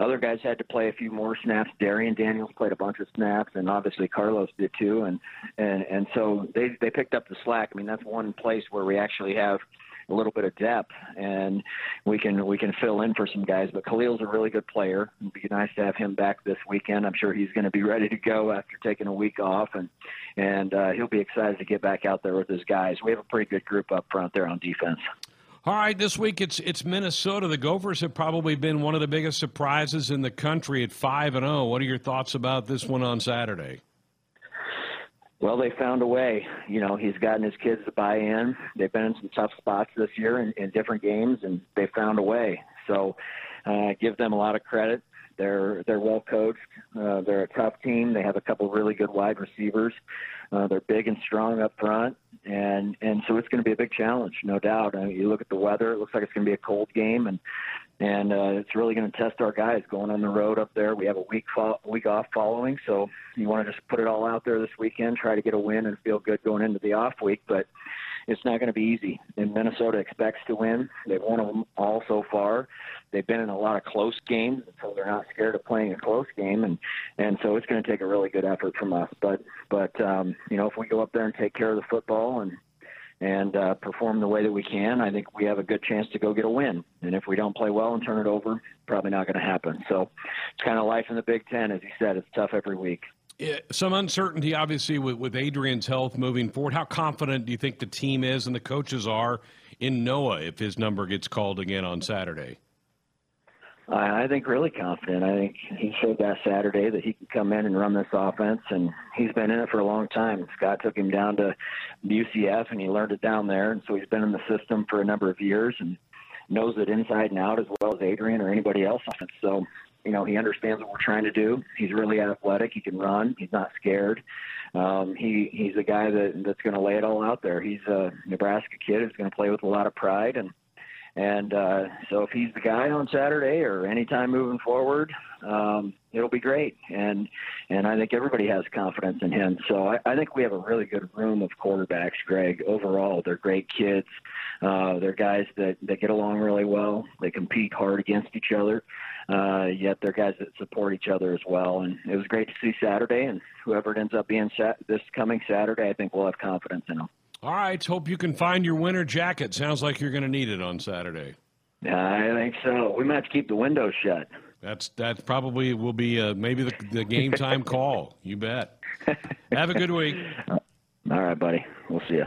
other 0.00 0.18
guys 0.18 0.38
had 0.42 0.58
to 0.58 0.64
play 0.64 0.88
a 0.88 0.92
few 0.92 1.10
more 1.10 1.36
snaps. 1.44 1.70
Darrion 1.80 2.16
Daniels 2.16 2.50
played 2.56 2.72
a 2.72 2.76
bunch 2.76 2.98
of 3.00 3.06
snaps, 3.14 3.52
and 3.54 3.68
obviously 3.68 4.08
Carlos 4.08 4.48
did 4.58 4.70
too. 4.78 5.04
And 5.04 5.20
and 5.58 5.82
and 5.82 6.06
so 6.14 6.48
they 6.54 6.70
they 6.80 6.90
picked 6.90 7.14
up 7.14 7.28
the 7.28 7.36
slack. 7.44 7.70
I 7.74 7.76
mean, 7.76 7.86
that's 7.86 8.04
one 8.04 8.32
place 8.32 8.64
where 8.70 8.84
we 8.84 8.98
actually 8.98 9.34
have 9.34 9.60
a 10.08 10.14
little 10.14 10.32
bit 10.32 10.44
of 10.44 10.54
depth, 10.56 10.90
and 11.16 11.62
we 12.04 12.18
can 12.18 12.44
we 12.46 12.58
can 12.58 12.72
fill 12.80 13.02
in 13.02 13.14
for 13.14 13.26
some 13.26 13.44
guys. 13.44 13.68
But 13.72 13.84
Khalil's 13.84 14.20
a 14.20 14.26
really 14.26 14.50
good 14.50 14.66
player. 14.66 15.10
It'd 15.20 15.32
be 15.32 15.46
nice 15.50 15.70
to 15.76 15.84
have 15.84 15.96
him 15.96 16.14
back 16.14 16.42
this 16.44 16.58
weekend. 16.68 17.06
I'm 17.06 17.14
sure 17.18 17.32
he's 17.32 17.50
going 17.54 17.64
to 17.64 17.70
be 17.70 17.82
ready 17.90 18.08
to 18.08 18.16
go 18.16 18.52
after 18.52 18.76
taking 18.82 19.06
a 19.06 19.12
week 19.12 19.38
off, 19.38 19.70
and 19.74 19.88
and 20.36 20.74
uh, 20.74 20.90
he'll 20.90 21.08
be 21.08 21.20
excited 21.20 21.58
to 21.58 21.64
get 21.64 21.80
back 21.80 22.04
out 22.04 22.22
there 22.22 22.34
with 22.34 22.48
his 22.48 22.64
guys. 22.64 22.96
We 23.04 23.10
have 23.10 23.20
a 23.20 23.24
pretty 23.24 23.48
good 23.48 23.64
group 23.64 23.92
up 23.92 24.06
front 24.10 24.32
there 24.34 24.48
on 24.48 24.58
defense. 24.58 24.98
All 25.66 25.74
right, 25.74 25.96
this 25.96 26.16
week 26.16 26.40
it's 26.40 26.58
it's 26.60 26.86
Minnesota. 26.86 27.46
The 27.46 27.58
Gophers 27.58 28.00
have 28.00 28.14
probably 28.14 28.54
been 28.54 28.80
one 28.80 28.94
of 28.94 29.02
the 29.02 29.08
biggest 29.08 29.38
surprises 29.38 30.10
in 30.10 30.22
the 30.22 30.30
country 30.30 30.82
at 30.82 30.90
five 30.90 31.34
and 31.34 31.44
zero. 31.44 31.60
Oh. 31.60 31.64
What 31.64 31.82
are 31.82 31.84
your 31.84 31.98
thoughts 31.98 32.34
about 32.34 32.66
this 32.66 32.86
one 32.86 33.02
on 33.02 33.20
Saturday? 33.20 33.82
Well, 35.38 35.58
they 35.58 35.70
found 35.78 36.00
a 36.00 36.06
way. 36.06 36.46
You 36.66 36.80
know, 36.80 36.96
he's 36.96 37.16
gotten 37.20 37.42
his 37.42 37.52
kids 37.62 37.82
to 37.84 37.92
buy 37.92 38.16
in. 38.16 38.56
They've 38.74 38.90
been 38.90 39.04
in 39.04 39.14
some 39.20 39.28
tough 39.34 39.50
spots 39.58 39.90
this 39.98 40.08
year 40.16 40.40
in, 40.40 40.54
in 40.56 40.70
different 40.70 41.02
games, 41.02 41.40
and 41.42 41.60
they 41.76 41.88
found 41.94 42.18
a 42.18 42.22
way. 42.22 42.62
So, 42.86 43.16
uh, 43.66 43.90
give 44.00 44.16
them 44.16 44.32
a 44.32 44.36
lot 44.36 44.56
of 44.56 44.64
credit. 44.64 45.02
They're 45.36 45.82
they're 45.86 46.00
well 46.00 46.24
coached. 46.26 46.58
Uh, 46.98 47.20
they're 47.20 47.42
a 47.42 47.48
tough 47.48 47.74
team. 47.84 48.14
They 48.14 48.22
have 48.22 48.36
a 48.36 48.40
couple 48.40 48.70
really 48.70 48.94
good 48.94 49.10
wide 49.10 49.38
receivers. 49.38 49.92
They're 50.50 50.80
big 50.82 51.06
and 51.06 51.16
strong 51.24 51.60
up 51.60 51.72
front, 51.78 52.16
and 52.44 52.96
and 53.00 53.22
so 53.28 53.36
it's 53.36 53.48
going 53.48 53.62
to 53.62 53.64
be 53.64 53.72
a 53.72 53.76
big 53.76 53.92
challenge, 53.92 54.34
no 54.42 54.58
doubt. 54.58 54.96
I 54.96 55.04
mean, 55.04 55.16
you 55.16 55.28
look 55.28 55.40
at 55.40 55.48
the 55.48 55.56
weather; 55.56 55.92
it 55.92 55.98
looks 55.98 56.12
like 56.12 56.22
it's 56.22 56.32
going 56.32 56.44
to 56.44 56.50
be 56.50 56.54
a 56.54 56.58
cold 56.58 56.88
game, 56.94 57.26
and 57.26 57.38
and 58.00 58.32
uh, 58.32 58.58
it's 58.58 58.74
really 58.74 58.94
going 58.94 59.10
to 59.10 59.16
test 59.16 59.40
our 59.40 59.52
guys 59.52 59.82
going 59.90 60.10
on 60.10 60.20
the 60.20 60.28
road 60.28 60.58
up 60.58 60.70
there. 60.74 60.94
We 60.94 61.06
have 61.06 61.16
a 61.16 61.24
week 61.28 61.44
fo- 61.54 61.80
week 61.84 62.06
off 62.06 62.26
following, 62.32 62.78
so 62.86 63.08
you 63.36 63.48
want 63.48 63.66
to 63.66 63.72
just 63.72 63.86
put 63.88 64.00
it 64.00 64.06
all 64.06 64.26
out 64.26 64.44
there 64.44 64.58
this 64.58 64.70
weekend, 64.78 65.18
try 65.18 65.34
to 65.34 65.42
get 65.42 65.54
a 65.54 65.58
win 65.58 65.86
and 65.86 65.96
feel 66.02 66.18
good 66.18 66.42
going 66.42 66.62
into 66.62 66.80
the 66.80 66.94
off 66.94 67.14
week, 67.22 67.42
but 67.46 67.66
it's 68.26 68.44
not 68.44 68.58
going 68.58 68.68
to 68.68 68.72
be 68.72 68.82
easy. 68.82 69.20
And 69.36 69.52
Minnesota 69.52 69.98
expects 69.98 70.40
to 70.46 70.54
win. 70.54 70.88
They've 71.06 71.22
won 71.22 71.38
them 71.38 71.64
all 71.76 72.02
so 72.08 72.24
far. 72.30 72.68
They've 73.12 73.26
been 73.26 73.40
in 73.40 73.48
a 73.48 73.58
lot 73.58 73.76
of 73.76 73.84
close 73.84 74.18
games, 74.28 74.62
so 74.80 74.92
they're 74.94 75.06
not 75.06 75.24
scared 75.32 75.54
of 75.54 75.64
playing 75.64 75.92
a 75.92 75.96
close 75.96 76.26
game, 76.36 76.64
and 76.64 76.78
and 77.18 77.38
so 77.42 77.56
it's 77.56 77.66
going 77.66 77.82
to 77.82 77.90
take 77.90 78.00
a 78.00 78.06
really 78.06 78.28
good 78.28 78.44
effort 78.44 78.76
from 78.76 78.92
us. 78.92 79.08
But 79.20 79.42
but 79.68 79.98
um, 80.00 80.36
you 80.50 80.56
know 80.56 80.68
if 80.68 80.76
we 80.76 80.86
go 80.86 81.00
up 81.00 81.10
there 81.12 81.24
and 81.24 81.34
take 81.34 81.54
care 81.54 81.70
of 81.70 81.76
the 81.76 81.86
football 81.90 82.40
and 82.40 82.52
and 83.20 83.54
uh, 83.54 83.74
perform 83.74 84.20
the 84.20 84.28
way 84.28 84.42
that 84.42 84.52
we 84.52 84.62
can, 84.62 85.00
I 85.00 85.10
think 85.10 85.36
we 85.36 85.44
have 85.44 85.58
a 85.58 85.62
good 85.62 85.82
chance 85.82 86.06
to 86.12 86.18
go 86.18 86.32
get 86.32 86.44
a 86.44 86.48
win. 86.48 86.82
And 87.02 87.14
if 87.14 87.24
we 87.28 87.36
don't 87.36 87.54
play 87.54 87.70
well 87.70 87.92
and 87.92 88.02
turn 88.04 88.18
it 88.18 88.28
over, 88.28 88.62
probably 88.86 89.10
not 89.10 89.26
going 89.26 89.38
to 89.38 89.46
happen. 89.46 89.84
So 89.88 90.10
it's 90.54 90.64
kind 90.64 90.78
of 90.78 90.86
life 90.86 91.06
in 91.10 91.16
the 91.16 91.22
Big 91.22 91.46
Ten, 91.48 91.70
as 91.70 91.82
you 91.82 91.90
said. 91.98 92.16
It's 92.16 92.28
tough 92.34 92.50
every 92.54 92.76
week. 92.76 93.02
Yeah, 93.38 93.58
some 93.72 93.92
uncertainty, 93.92 94.54
obviously, 94.54 94.98
with, 94.98 95.16
with 95.16 95.36
Adrian's 95.36 95.86
health 95.86 96.16
moving 96.16 96.50
forward. 96.50 96.74
How 96.74 96.84
confident 96.84 97.46
do 97.46 97.52
you 97.52 97.58
think 97.58 97.78
the 97.78 97.86
team 97.86 98.24
is 98.24 98.46
and 98.46 98.54
the 98.54 98.60
coaches 98.60 99.06
are 99.06 99.40
in 99.78 100.04
Noah 100.04 100.42
if 100.42 100.58
his 100.58 100.78
number 100.78 101.06
gets 101.06 101.28
called 101.28 101.58
again 101.58 101.84
on 101.84 102.02
Saturday? 102.02 102.58
I 103.92 104.28
think 104.28 104.46
really 104.46 104.70
confident. 104.70 105.24
I 105.24 105.34
think 105.36 105.56
he 105.76 105.92
showed 106.00 106.18
that 106.18 106.36
Saturday 106.44 106.90
that 106.90 107.02
he 107.02 107.12
can 107.12 107.26
come 107.32 107.52
in 107.52 107.66
and 107.66 107.76
run 107.76 107.94
this 107.94 108.06
offense, 108.12 108.60
and 108.70 108.90
he's 109.16 109.32
been 109.32 109.50
in 109.50 109.58
it 109.58 109.68
for 109.68 109.80
a 109.80 109.84
long 109.84 110.06
time. 110.08 110.46
Scott 110.56 110.78
took 110.82 110.96
him 110.96 111.10
down 111.10 111.36
to 111.36 111.54
UCF, 112.06 112.70
and 112.70 112.80
he 112.80 112.88
learned 112.88 113.12
it 113.12 113.20
down 113.20 113.48
there, 113.48 113.72
and 113.72 113.82
so 113.88 113.96
he's 113.96 114.08
been 114.08 114.22
in 114.22 114.32
the 114.32 114.40
system 114.48 114.86
for 114.88 115.00
a 115.00 115.04
number 115.04 115.28
of 115.28 115.40
years 115.40 115.74
and 115.80 115.96
knows 116.48 116.74
it 116.78 116.88
inside 116.88 117.30
and 117.30 117.38
out 117.38 117.58
as 117.58 117.66
well 117.80 117.94
as 117.94 118.02
Adrian 118.02 118.40
or 118.40 118.50
anybody 118.50 118.84
else. 118.84 119.02
So, 119.40 119.64
you 120.04 120.12
know, 120.12 120.24
he 120.24 120.36
understands 120.36 120.80
what 120.80 120.90
we're 120.90 121.04
trying 121.04 121.24
to 121.24 121.32
do. 121.32 121.62
He's 121.76 121.92
really 121.92 122.20
athletic. 122.20 122.72
He 122.72 122.80
can 122.80 122.98
run. 122.98 123.34
He's 123.38 123.52
not 123.52 123.70
scared. 123.76 124.22
Um, 124.74 125.14
he 125.16 125.50
he's 125.52 125.76
a 125.76 125.82
guy 125.82 126.10
that 126.10 126.42
that's 126.44 126.60
going 126.62 126.74
to 126.74 126.80
lay 126.80 126.94
it 126.94 127.02
all 127.02 127.24
out 127.24 127.42
there. 127.42 127.60
He's 127.60 127.80
a 127.88 128.12
Nebraska 128.26 128.76
kid 128.84 129.02
who's 129.02 129.12
going 129.16 129.28
to 129.28 129.34
play 129.34 129.50
with 129.50 129.64
a 129.64 129.66
lot 129.66 129.86
of 129.86 129.94
pride 129.96 130.36
and 130.36 130.50
and 131.16 131.52
uh, 131.52 131.84
so 132.08 132.22
if 132.22 132.30
he's 132.30 132.52
the 132.54 132.60
guy 132.60 132.90
on 132.90 133.08
Saturday 133.12 133.62
or 133.62 133.86
anytime 133.86 134.30
moving 134.30 134.58
forward, 134.64 135.12
um, 135.46 135.92
it'll 136.12 136.28
be 136.28 136.38
great. 136.40 136.76
And 136.94 137.28
and 137.68 137.86
I 137.86 137.96
think 137.96 138.12
everybody 138.12 138.46
has 138.46 138.64
confidence 138.72 139.18
in 139.22 139.32
him. 139.32 139.58
So 139.68 139.88
I, 139.88 139.98
I 140.06 140.14
think 140.16 140.36
we 140.36 140.42
have 140.42 140.52
a 140.52 140.58
really 140.58 140.84
good 140.84 141.08
room 141.14 141.42
of 141.42 141.50
quarterbacks, 141.62 142.12
Greg. 142.26 142.62
Overall, 142.66 143.22
they're 143.24 143.36
great 143.36 143.66
kids. 143.76 144.06
Uh, 144.62 144.98
they're 144.98 145.12
guys 145.12 145.46
that, 145.56 145.76
that 145.82 146.00
get 146.00 146.10
along 146.10 146.38
really 146.38 146.64
well. 146.64 147.04
They 147.20 147.30
compete 147.30 147.72
hard 147.72 148.00
against 148.00 148.28
each 148.34 148.52
other. 148.56 148.84
Uh, 149.28 149.66
yet 149.66 149.98
they're 150.02 150.12
guys 150.12 150.34
that 150.38 150.48
support 150.58 150.92
each 150.94 151.08
other 151.08 151.32
as 151.32 151.40
well. 151.46 151.80
And 151.80 151.98
it 152.10 152.16
was 152.16 152.26
great 152.26 152.48
to 152.48 152.54
see 152.60 152.72
Saturday. 152.82 153.24
And 153.24 153.40
whoever 153.64 153.92
it 153.92 153.98
ends 153.98 154.14
up 154.14 154.28
being 154.28 154.50
sat- 154.56 154.78
this 154.88 155.00
coming 155.14 155.40
Saturday, 155.48 155.88
I 155.88 155.92
think 155.92 156.14
we'll 156.14 156.26
have 156.26 156.38
confidence 156.38 156.84
in 156.88 156.98
them. 156.98 157.08
All 157.42 157.54
right. 157.54 157.82
Hope 157.84 158.08
you 158.08 158.16
can 158.16 158.34
find 158.34 158.64
your 158.64 158.74
winter 158.74 159.04
jacket. 159.04 159.54
Sounds 159.54 159.82
like 159.82 160.00
you're 160.00 160.10
going 160.10 160.22
to 160.22 160.28
need 160.28 160.48
it 160.48 160.60
on 160.60 160.78
Saturday. 160.78 161.34
Yeah, 161.82 162.30
I 162.30 162.34
think 162.34 162.54
so. 162.62 162.94
We 162.96 163.04
might 163.04 163.14
have 163.14 163.24
to 163.24 163.30
keep 163.30 163.48
the 163.48 163.56
windows 163.56 163.94
shut. 164.02 164.28
That's 164.60 164.88
that 164.96 165.24
probably 165.24 165.72
will 165.72 165.94
be 165.94 166.20
uh, 166.20 166.34
maybe 166.34 166.64
the, 166.64 166.74
the 166.92 167.04
game 167.04 167.32
time 167.32 167.62
call. 167.62 168.18
You 168.22 168.36
bet. 168.36 168.78
Have 169.52 169.70
a 169.70 169.74
good 169.74 169.90
week. 169.90 170.16
All 170.50 170.60
right, 171.22 171.38
buddy. 171.38 171.64
We'll 171.88 172.02
see 172.08 172.16
you. 172.16 172.26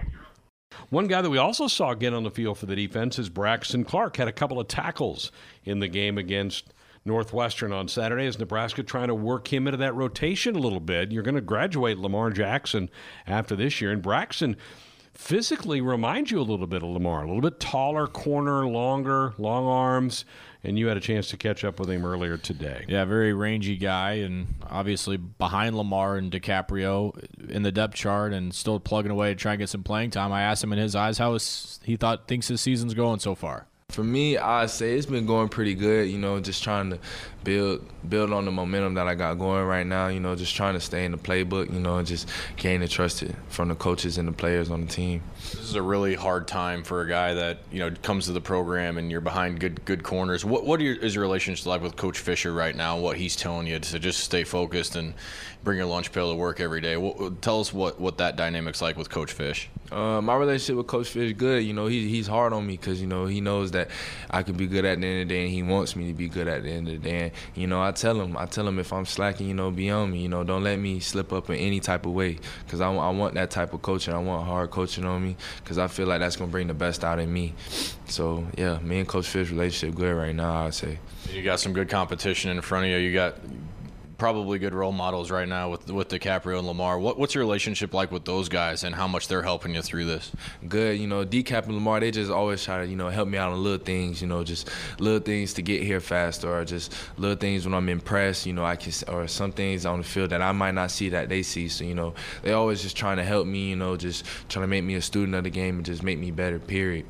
One 0.90 1.08
guy 1.08 1.22
that 1.22 1.30
we 1.30 1.38
also 1.38 1.68
saw 1.68 1.94
get 1.94 2.16
on 2.16 2.24
the 2.24 2.32
field 2.32 2.58
for 2.58 2.66
the 2.66 2.76
defense 2.76 3.20
is 3.20 3.30
Braxton 3.30 3.84
Clark. 3.84 4.18
Had 4.18 4.28
a 4.28 4.34
couple 4.34 4.60
of 4.60 4.68
tackles 4.68 5.32
in 5.64 5.80
the 5.80 5.88
game 5.88 6.18
against 6.18 6.74
Northwestern 7.06 7.72
on 7.72 7.88
Saturday. 7.88 8.26
Is 8.26 8.40
Nebraska 8.40 8.82
trying 8.82 9.10
to 9.10 9.16
work 9.16 9.54
him 9.54 9.68
into 9.68 9.78
that 9.78 9.94
rotation 9.94 10.56
a 10.56 10.60
little 10.60 10.80
bit? 10.80 11.12
You're 11.12 11.22
going 11.22 11.36
to 11.36 11.42
graduate 11.42 12.00
Lamar 12.00 12.32
Jackson 12.32 12.90
after 13.28 13.56
this 13.56 13.80
year, 13.80 13.92
and 13.92 14.02
Braxton 14.02 14.58
physically 15.14 15.82
remind 15.82 16.32
you 16.32 16.40
a 16.40 16.44
little 16.44 16.68
bit 16.68 16.84
of 16.84 16.90
Lamar, 16.90 17.24
a 17.24 17.28
little 17.28 17.42
bit 17.42 17.60
taller, 17.60 18.08
corner, 18.08 18.68
longer, 18.68 19.34
long 19.38 19.66
arms. 19.66 20.26
And 20.66 20.80
you 20.80 20.88
had 20.88 20.96
a 20.96 21.02
chance 21.02 21.30
to 21.30 21.38
catch 21.38 21.66
up 21.66 21.78
with 21.78 21.90
him 21.90 22.06
earlier 22.06 22.38
today. 22.38 22.86
Yeah, 22.88 23.04
very 23.04 23.34
rangy 23.34 23.76
guy, 23.76 24.14
and 24.14 24.56
obviously 24.70 25.18
behind 25.18 25.76
Lamar 25.76 26.16
and 26.16 26.32
DiCaprio 26.32 27.50
in 27.50 27.64
the 27.64 27.72
depth 27.72 27.96
chart, 27.96 28.32
and 28.32 28.54
still 28.54 28.80
plugging 28.80 29.12
away 29.12 29.30
to 29.30 29.36
try 29.36 29.54
and 29.54 29.60
get 29.60 29.68
some 29.68 29.84
playing 29.84 30.12
time. 30.12 30.32
I 30.32 30.44
asked 30.44 30.64
him 30.64 30.72
in 30.72 30.80
his 30.80 30.96
eyes 30.96 31.18
how 31.18 31.38
he 31.84 31.98
thought 31.98 32.30
thinks 32.30 32.48
his 32.48 32.62
season's 32.62 32.94
going 32.94 33.20
so 33.20 33.36
far. 33.36 33.68
For 33.94 34.04
me, 34.04 34.40
I 34.40 34.66
say 34.66 34.98
it's 34.98 35.06
been 35.06 35.28
going 35.28 35.50
pretty 35.50 35.76
good. 35.76 36.10
You 36.10 36.18
know, 36.18 36.40
just 36.40 36.64
trying 36.64 36.90
to 36.90 37.00
build 37.44 37.86
build 38.10 38.34
on 38.34 38.46
the 38.46 38.52
momentum 38.52 38.96
that 38.96 39.08
I 39.08 39.14
got 39.14 39.36
going 39.36 39.64
right 39.66 39.86
now. 39.86 40.08
You 40.08 40.20
know, 40.20 40.36
just 40.36 40.56
trying 40.56 40.74
to 40.74 40.80
stay 40.80 41.06
in 41.06 41.12
the 41.12 41.18
playbook. 41.20 41.72
You 41.72 41.80
know, 41.80 41.98
and 41.98 42.08
just 42.08 42.28
gain 42.58 42.80
the 42.80 42.88
trust 42.88 43.24
from 43.50 43.70
the 43.70 43.76
coaches 43.76 44.18
and 44.18 44.28
the 44.28 44.32
players 44.32 44.72
on 44.72 44.88
the 44.88 44.92
team. 44.92 45.22
This 45.38 45.60
is 45.60 45.76
a 45.76 45.82
really 45.84 46.16
hard 46.16 46.48
time 46.48 46.84
for 46.84 47.02
a 47.02 47.08
guy 47.08 47.36
that 47.36 47.60
you 47.72 47.78
know 47.78 47.92
comes 48.02 48.26
to 48.26 48.32
the 48.32 48.42
program 48.42 48.98
and 48.98 49.12
you're 49.12 49.22
behind 49.22 49.60
good 49.60 49.86
good 49.86 50.02
corners. 50.02 50.44
What 50.44 50.66
what 50.66 50.82
your, 50.82 50.96
is 50.96 51.14
your 51.14 51.22
relationship 51.22 51.68
like 51.68 51.84
with 51.84 51.96
Coach 51.96 52.18
Fisher 52.18 52.52
right 52.52 52.76
now? 52.76 52.98
What 52.98 53.18
he's 53.18 53.36
telling 53.36 53.68
you 53.68 53.78
to 53.78 54.00
just 54.00 54.22
stay 54.22 54.44
focused 54.44 54.96
and 54.96 55.14
bring 55.64 55.78
your 55.78 55.88
lunch 55.88 56.12
pail 56.12 56.30
to 56.32 56.36
work 56.36 56.60
every 56.60 56.82
day. 56.82 56.98
What, 56.98 57.42
tell 57.42 57.60
us 57.60 57.74
what 57.74 58.00
what 58.00 58.18
that 58.18 58.36
dynamic's 58.36 58.82
like 58.82 58.98
with 58.98 59.10
Coach 59.10 59.32
Fish. 59.32 59.70
Uh, 59.92 60.22
my 60.22 60.36
relationship 60.36 60.76
with 60.78 60.88
Coach 60.88 61.10
Fish 61.10 61.32
is 61.32 61.34
good. 61.34 61.64
You 61.64 61.74
know, 61.74 61.86
he, 61.88 62.10
he's 62.10 62.26
hard 62.26 62.52
on 62.52 62.66
me 62.66 62.78
because 62.78 63.00
you 63.00 63.08
know 63.08 63.26
he 63.26 63.42
knows 63.42 63.72
that 63.72 63.90
I 64.30 64.44
can 64.44 64.56
be 64.56 64.66
good 64.68 64.86
at 64.86 65.00
the 65.00 65.08
end 65.08 65.22
of 65.22 65.28
the 65.28 65.34
day, 65.34 65.44
and 65.44 65.52
he 65.52 65.64
wants 65.64 65.96
me 65.96 66.08
to 66.08 66.14
be 66.14 66.28
good 66.28 66.48
at 66.48 66.64
the 66.64 66.70
end 66.70 66.88
of 66.88 66.94
the 66.94 67.10
day. 67.10 67.20
And, 67.26 67.32
you 67.56 67.68
know, 67.68 67.82
I 67.82 67.92
tell 67.92 68.20
him, 68.20 68.36
I 68.36 68.46
tell 68.46 68.68
him 68.68 68.80
if 68.80 68.92
I'm 68.92 69.06
slacking, 69.06 69.48
you 69.48 69.54
know, 69.54 69.72
be 69.72 69.90
on 69.90 70.12
me. 70.12 70.22
You 70.22 70.30
know, 70.30 70.44
don't 70.44 70.64
let 70.64 70.80
me 70.80 71.00
slip 71.00 71.32
up 71.32 71.50
in 71.50 71.58
any 71.58 71.80
type 71.80 72.06
of 72.06 72.14
way 72.14 72.40
because 72.66 72.82
I, 72.82 72.92
I 72.92 73.10
want 73.12 73.36
that 73.36 73.52
type 73.52 73.74
of 73.74 73.82
coaching. 73.82 74.14
I 74.14 74.20
want 74.20 74.46
hard 74.48 74.72
coaching 74.72 75.06
on 75.06 75.24
me 75.24 75.36
because 75.64 75.78
I 75.78 75.88
feel 75.88 76.08
like 76.08 76.20
that's 76.20 76.36
gonna 76.36 76.52
bring 76.52 76.68
the 76.68 76.74
best 76.74 77.04
out 77.04 77.20
of 77.20 77.30
me. 77.30 77.54
So 78.08 78.48
yeah, 78.58 78.80
me 78.80 79.00
and 79.00 79.08
Coach 79.08 79.28
Fish 79.28 79.50
relationship 79.50 79.96
good 79.96 80.16
right 80.16 80.36
now. 80.36 80.66
I'd 80.66 80.74
say. 80.74 81.00
You 81.32 81.42
got 81.44 81.60
some 81.60 81.74
good 81.74 81.90
competition 81.90 82.52
in 82.52 82.62
front 82.62 82.86
of 82.86 82.92
you. 82.92 82.98
You 82.98 83.14
got 83.14 83.36
probably 84.24 84.58
good 84.58 84.74
role 84.74 84.94
models 84.94 85.30
right 85.30 85.50
now 85.50 85.70
with 85.70 85.92
with 85.92 86.08
DiCaprio 86.08 86.58
and 86.58 86.66
Lamar. 86.66 86.98
What, 86.98 87.20
what's 87.20 87.36
your 87.36 87.44
relationship 87.44 87.94
like 87.94 88.10
with 88.10 88.24
those 88.24 88.48
guys, 88.48 88.86
and 88.86 88.96
how 88.96 89.06
much 89.06 89.28
they're 89.28 89.44
helping 89.44 89.76
you 89.76 89.82
through 89.82 90.06
this? 90.06 90.32
Good. 90.66 90.98
You 90.98 91.08
know, 91.08 91.26
DiCap 91.26 91.66
and 91.66 91.74
Lamar, 91.74 92.00
they 92.00 92.10
just 92.10 92.32
always 92.32 92.64
try 92.64 92.78
to 92.78 92.88
you 92.88 92.96
know 92.96 93.10
help 93.10 93.28
me 93.28 93.38
out 93.38 93.52
on 93.52 93.62
little 93.62 93.84
things. 93.84 94.22
You 94.22 94.30
know, 94.30 94.46
just 94.46 94.70
little 94.98 95.20
things 95.20 95.52
to 95.56 95.62
get 95.62 95.84
here 95.84 96.00
faster, 96.00 96.50
or 96.50 96.64
just 96.64 96.96
little 97.18 97.36
things 97.36 97.66
when 97.66 97.74
I'm 97.74 97.90
impressed. 97.90 98.46
You 98.46 98.54
know, 98.54 98.64
I 98.64 98.78
can 98.78 98.94
or 99.10 99.28
some 99.28 99.52
things 99.52 99.86
on 99.86 99.98
the 99.98 100.06
field 100.06 100.30
that 100.30 100.42
I 100.42 100.54
might 100.54 100.74
not 100.74 100.90
see 100.90 101.10
that 101.10 101.28
they 101.28 101.44
see. 101.44 101.68
So 101.68 101.84
you 101.84 101.94
know, 101.94 102.14
they 102.44 102.54
always 102.54 102.82
just 102.82 102.96
trying 102.96 103.18
to 103.18 103.26
help 103.26 103.46
me. 103.46 103.72
You 103.72 103.76
know, 103.76 103.98
just 103.98 104.24
trying 104.48 104.64
to 104.64 104.70
make 104.70 104.86
me 104.86 104.96
a 104.96 105.02
student 105.02 105.36
of 105.36 105.44
the 105.44 105.50
game 105.50 105.76
and 105.76 105.86
just 105.86 106.02
make 106.02 106.18
me 106.18 106.32
better. 106.32 106.60
Period. 106.60 107.08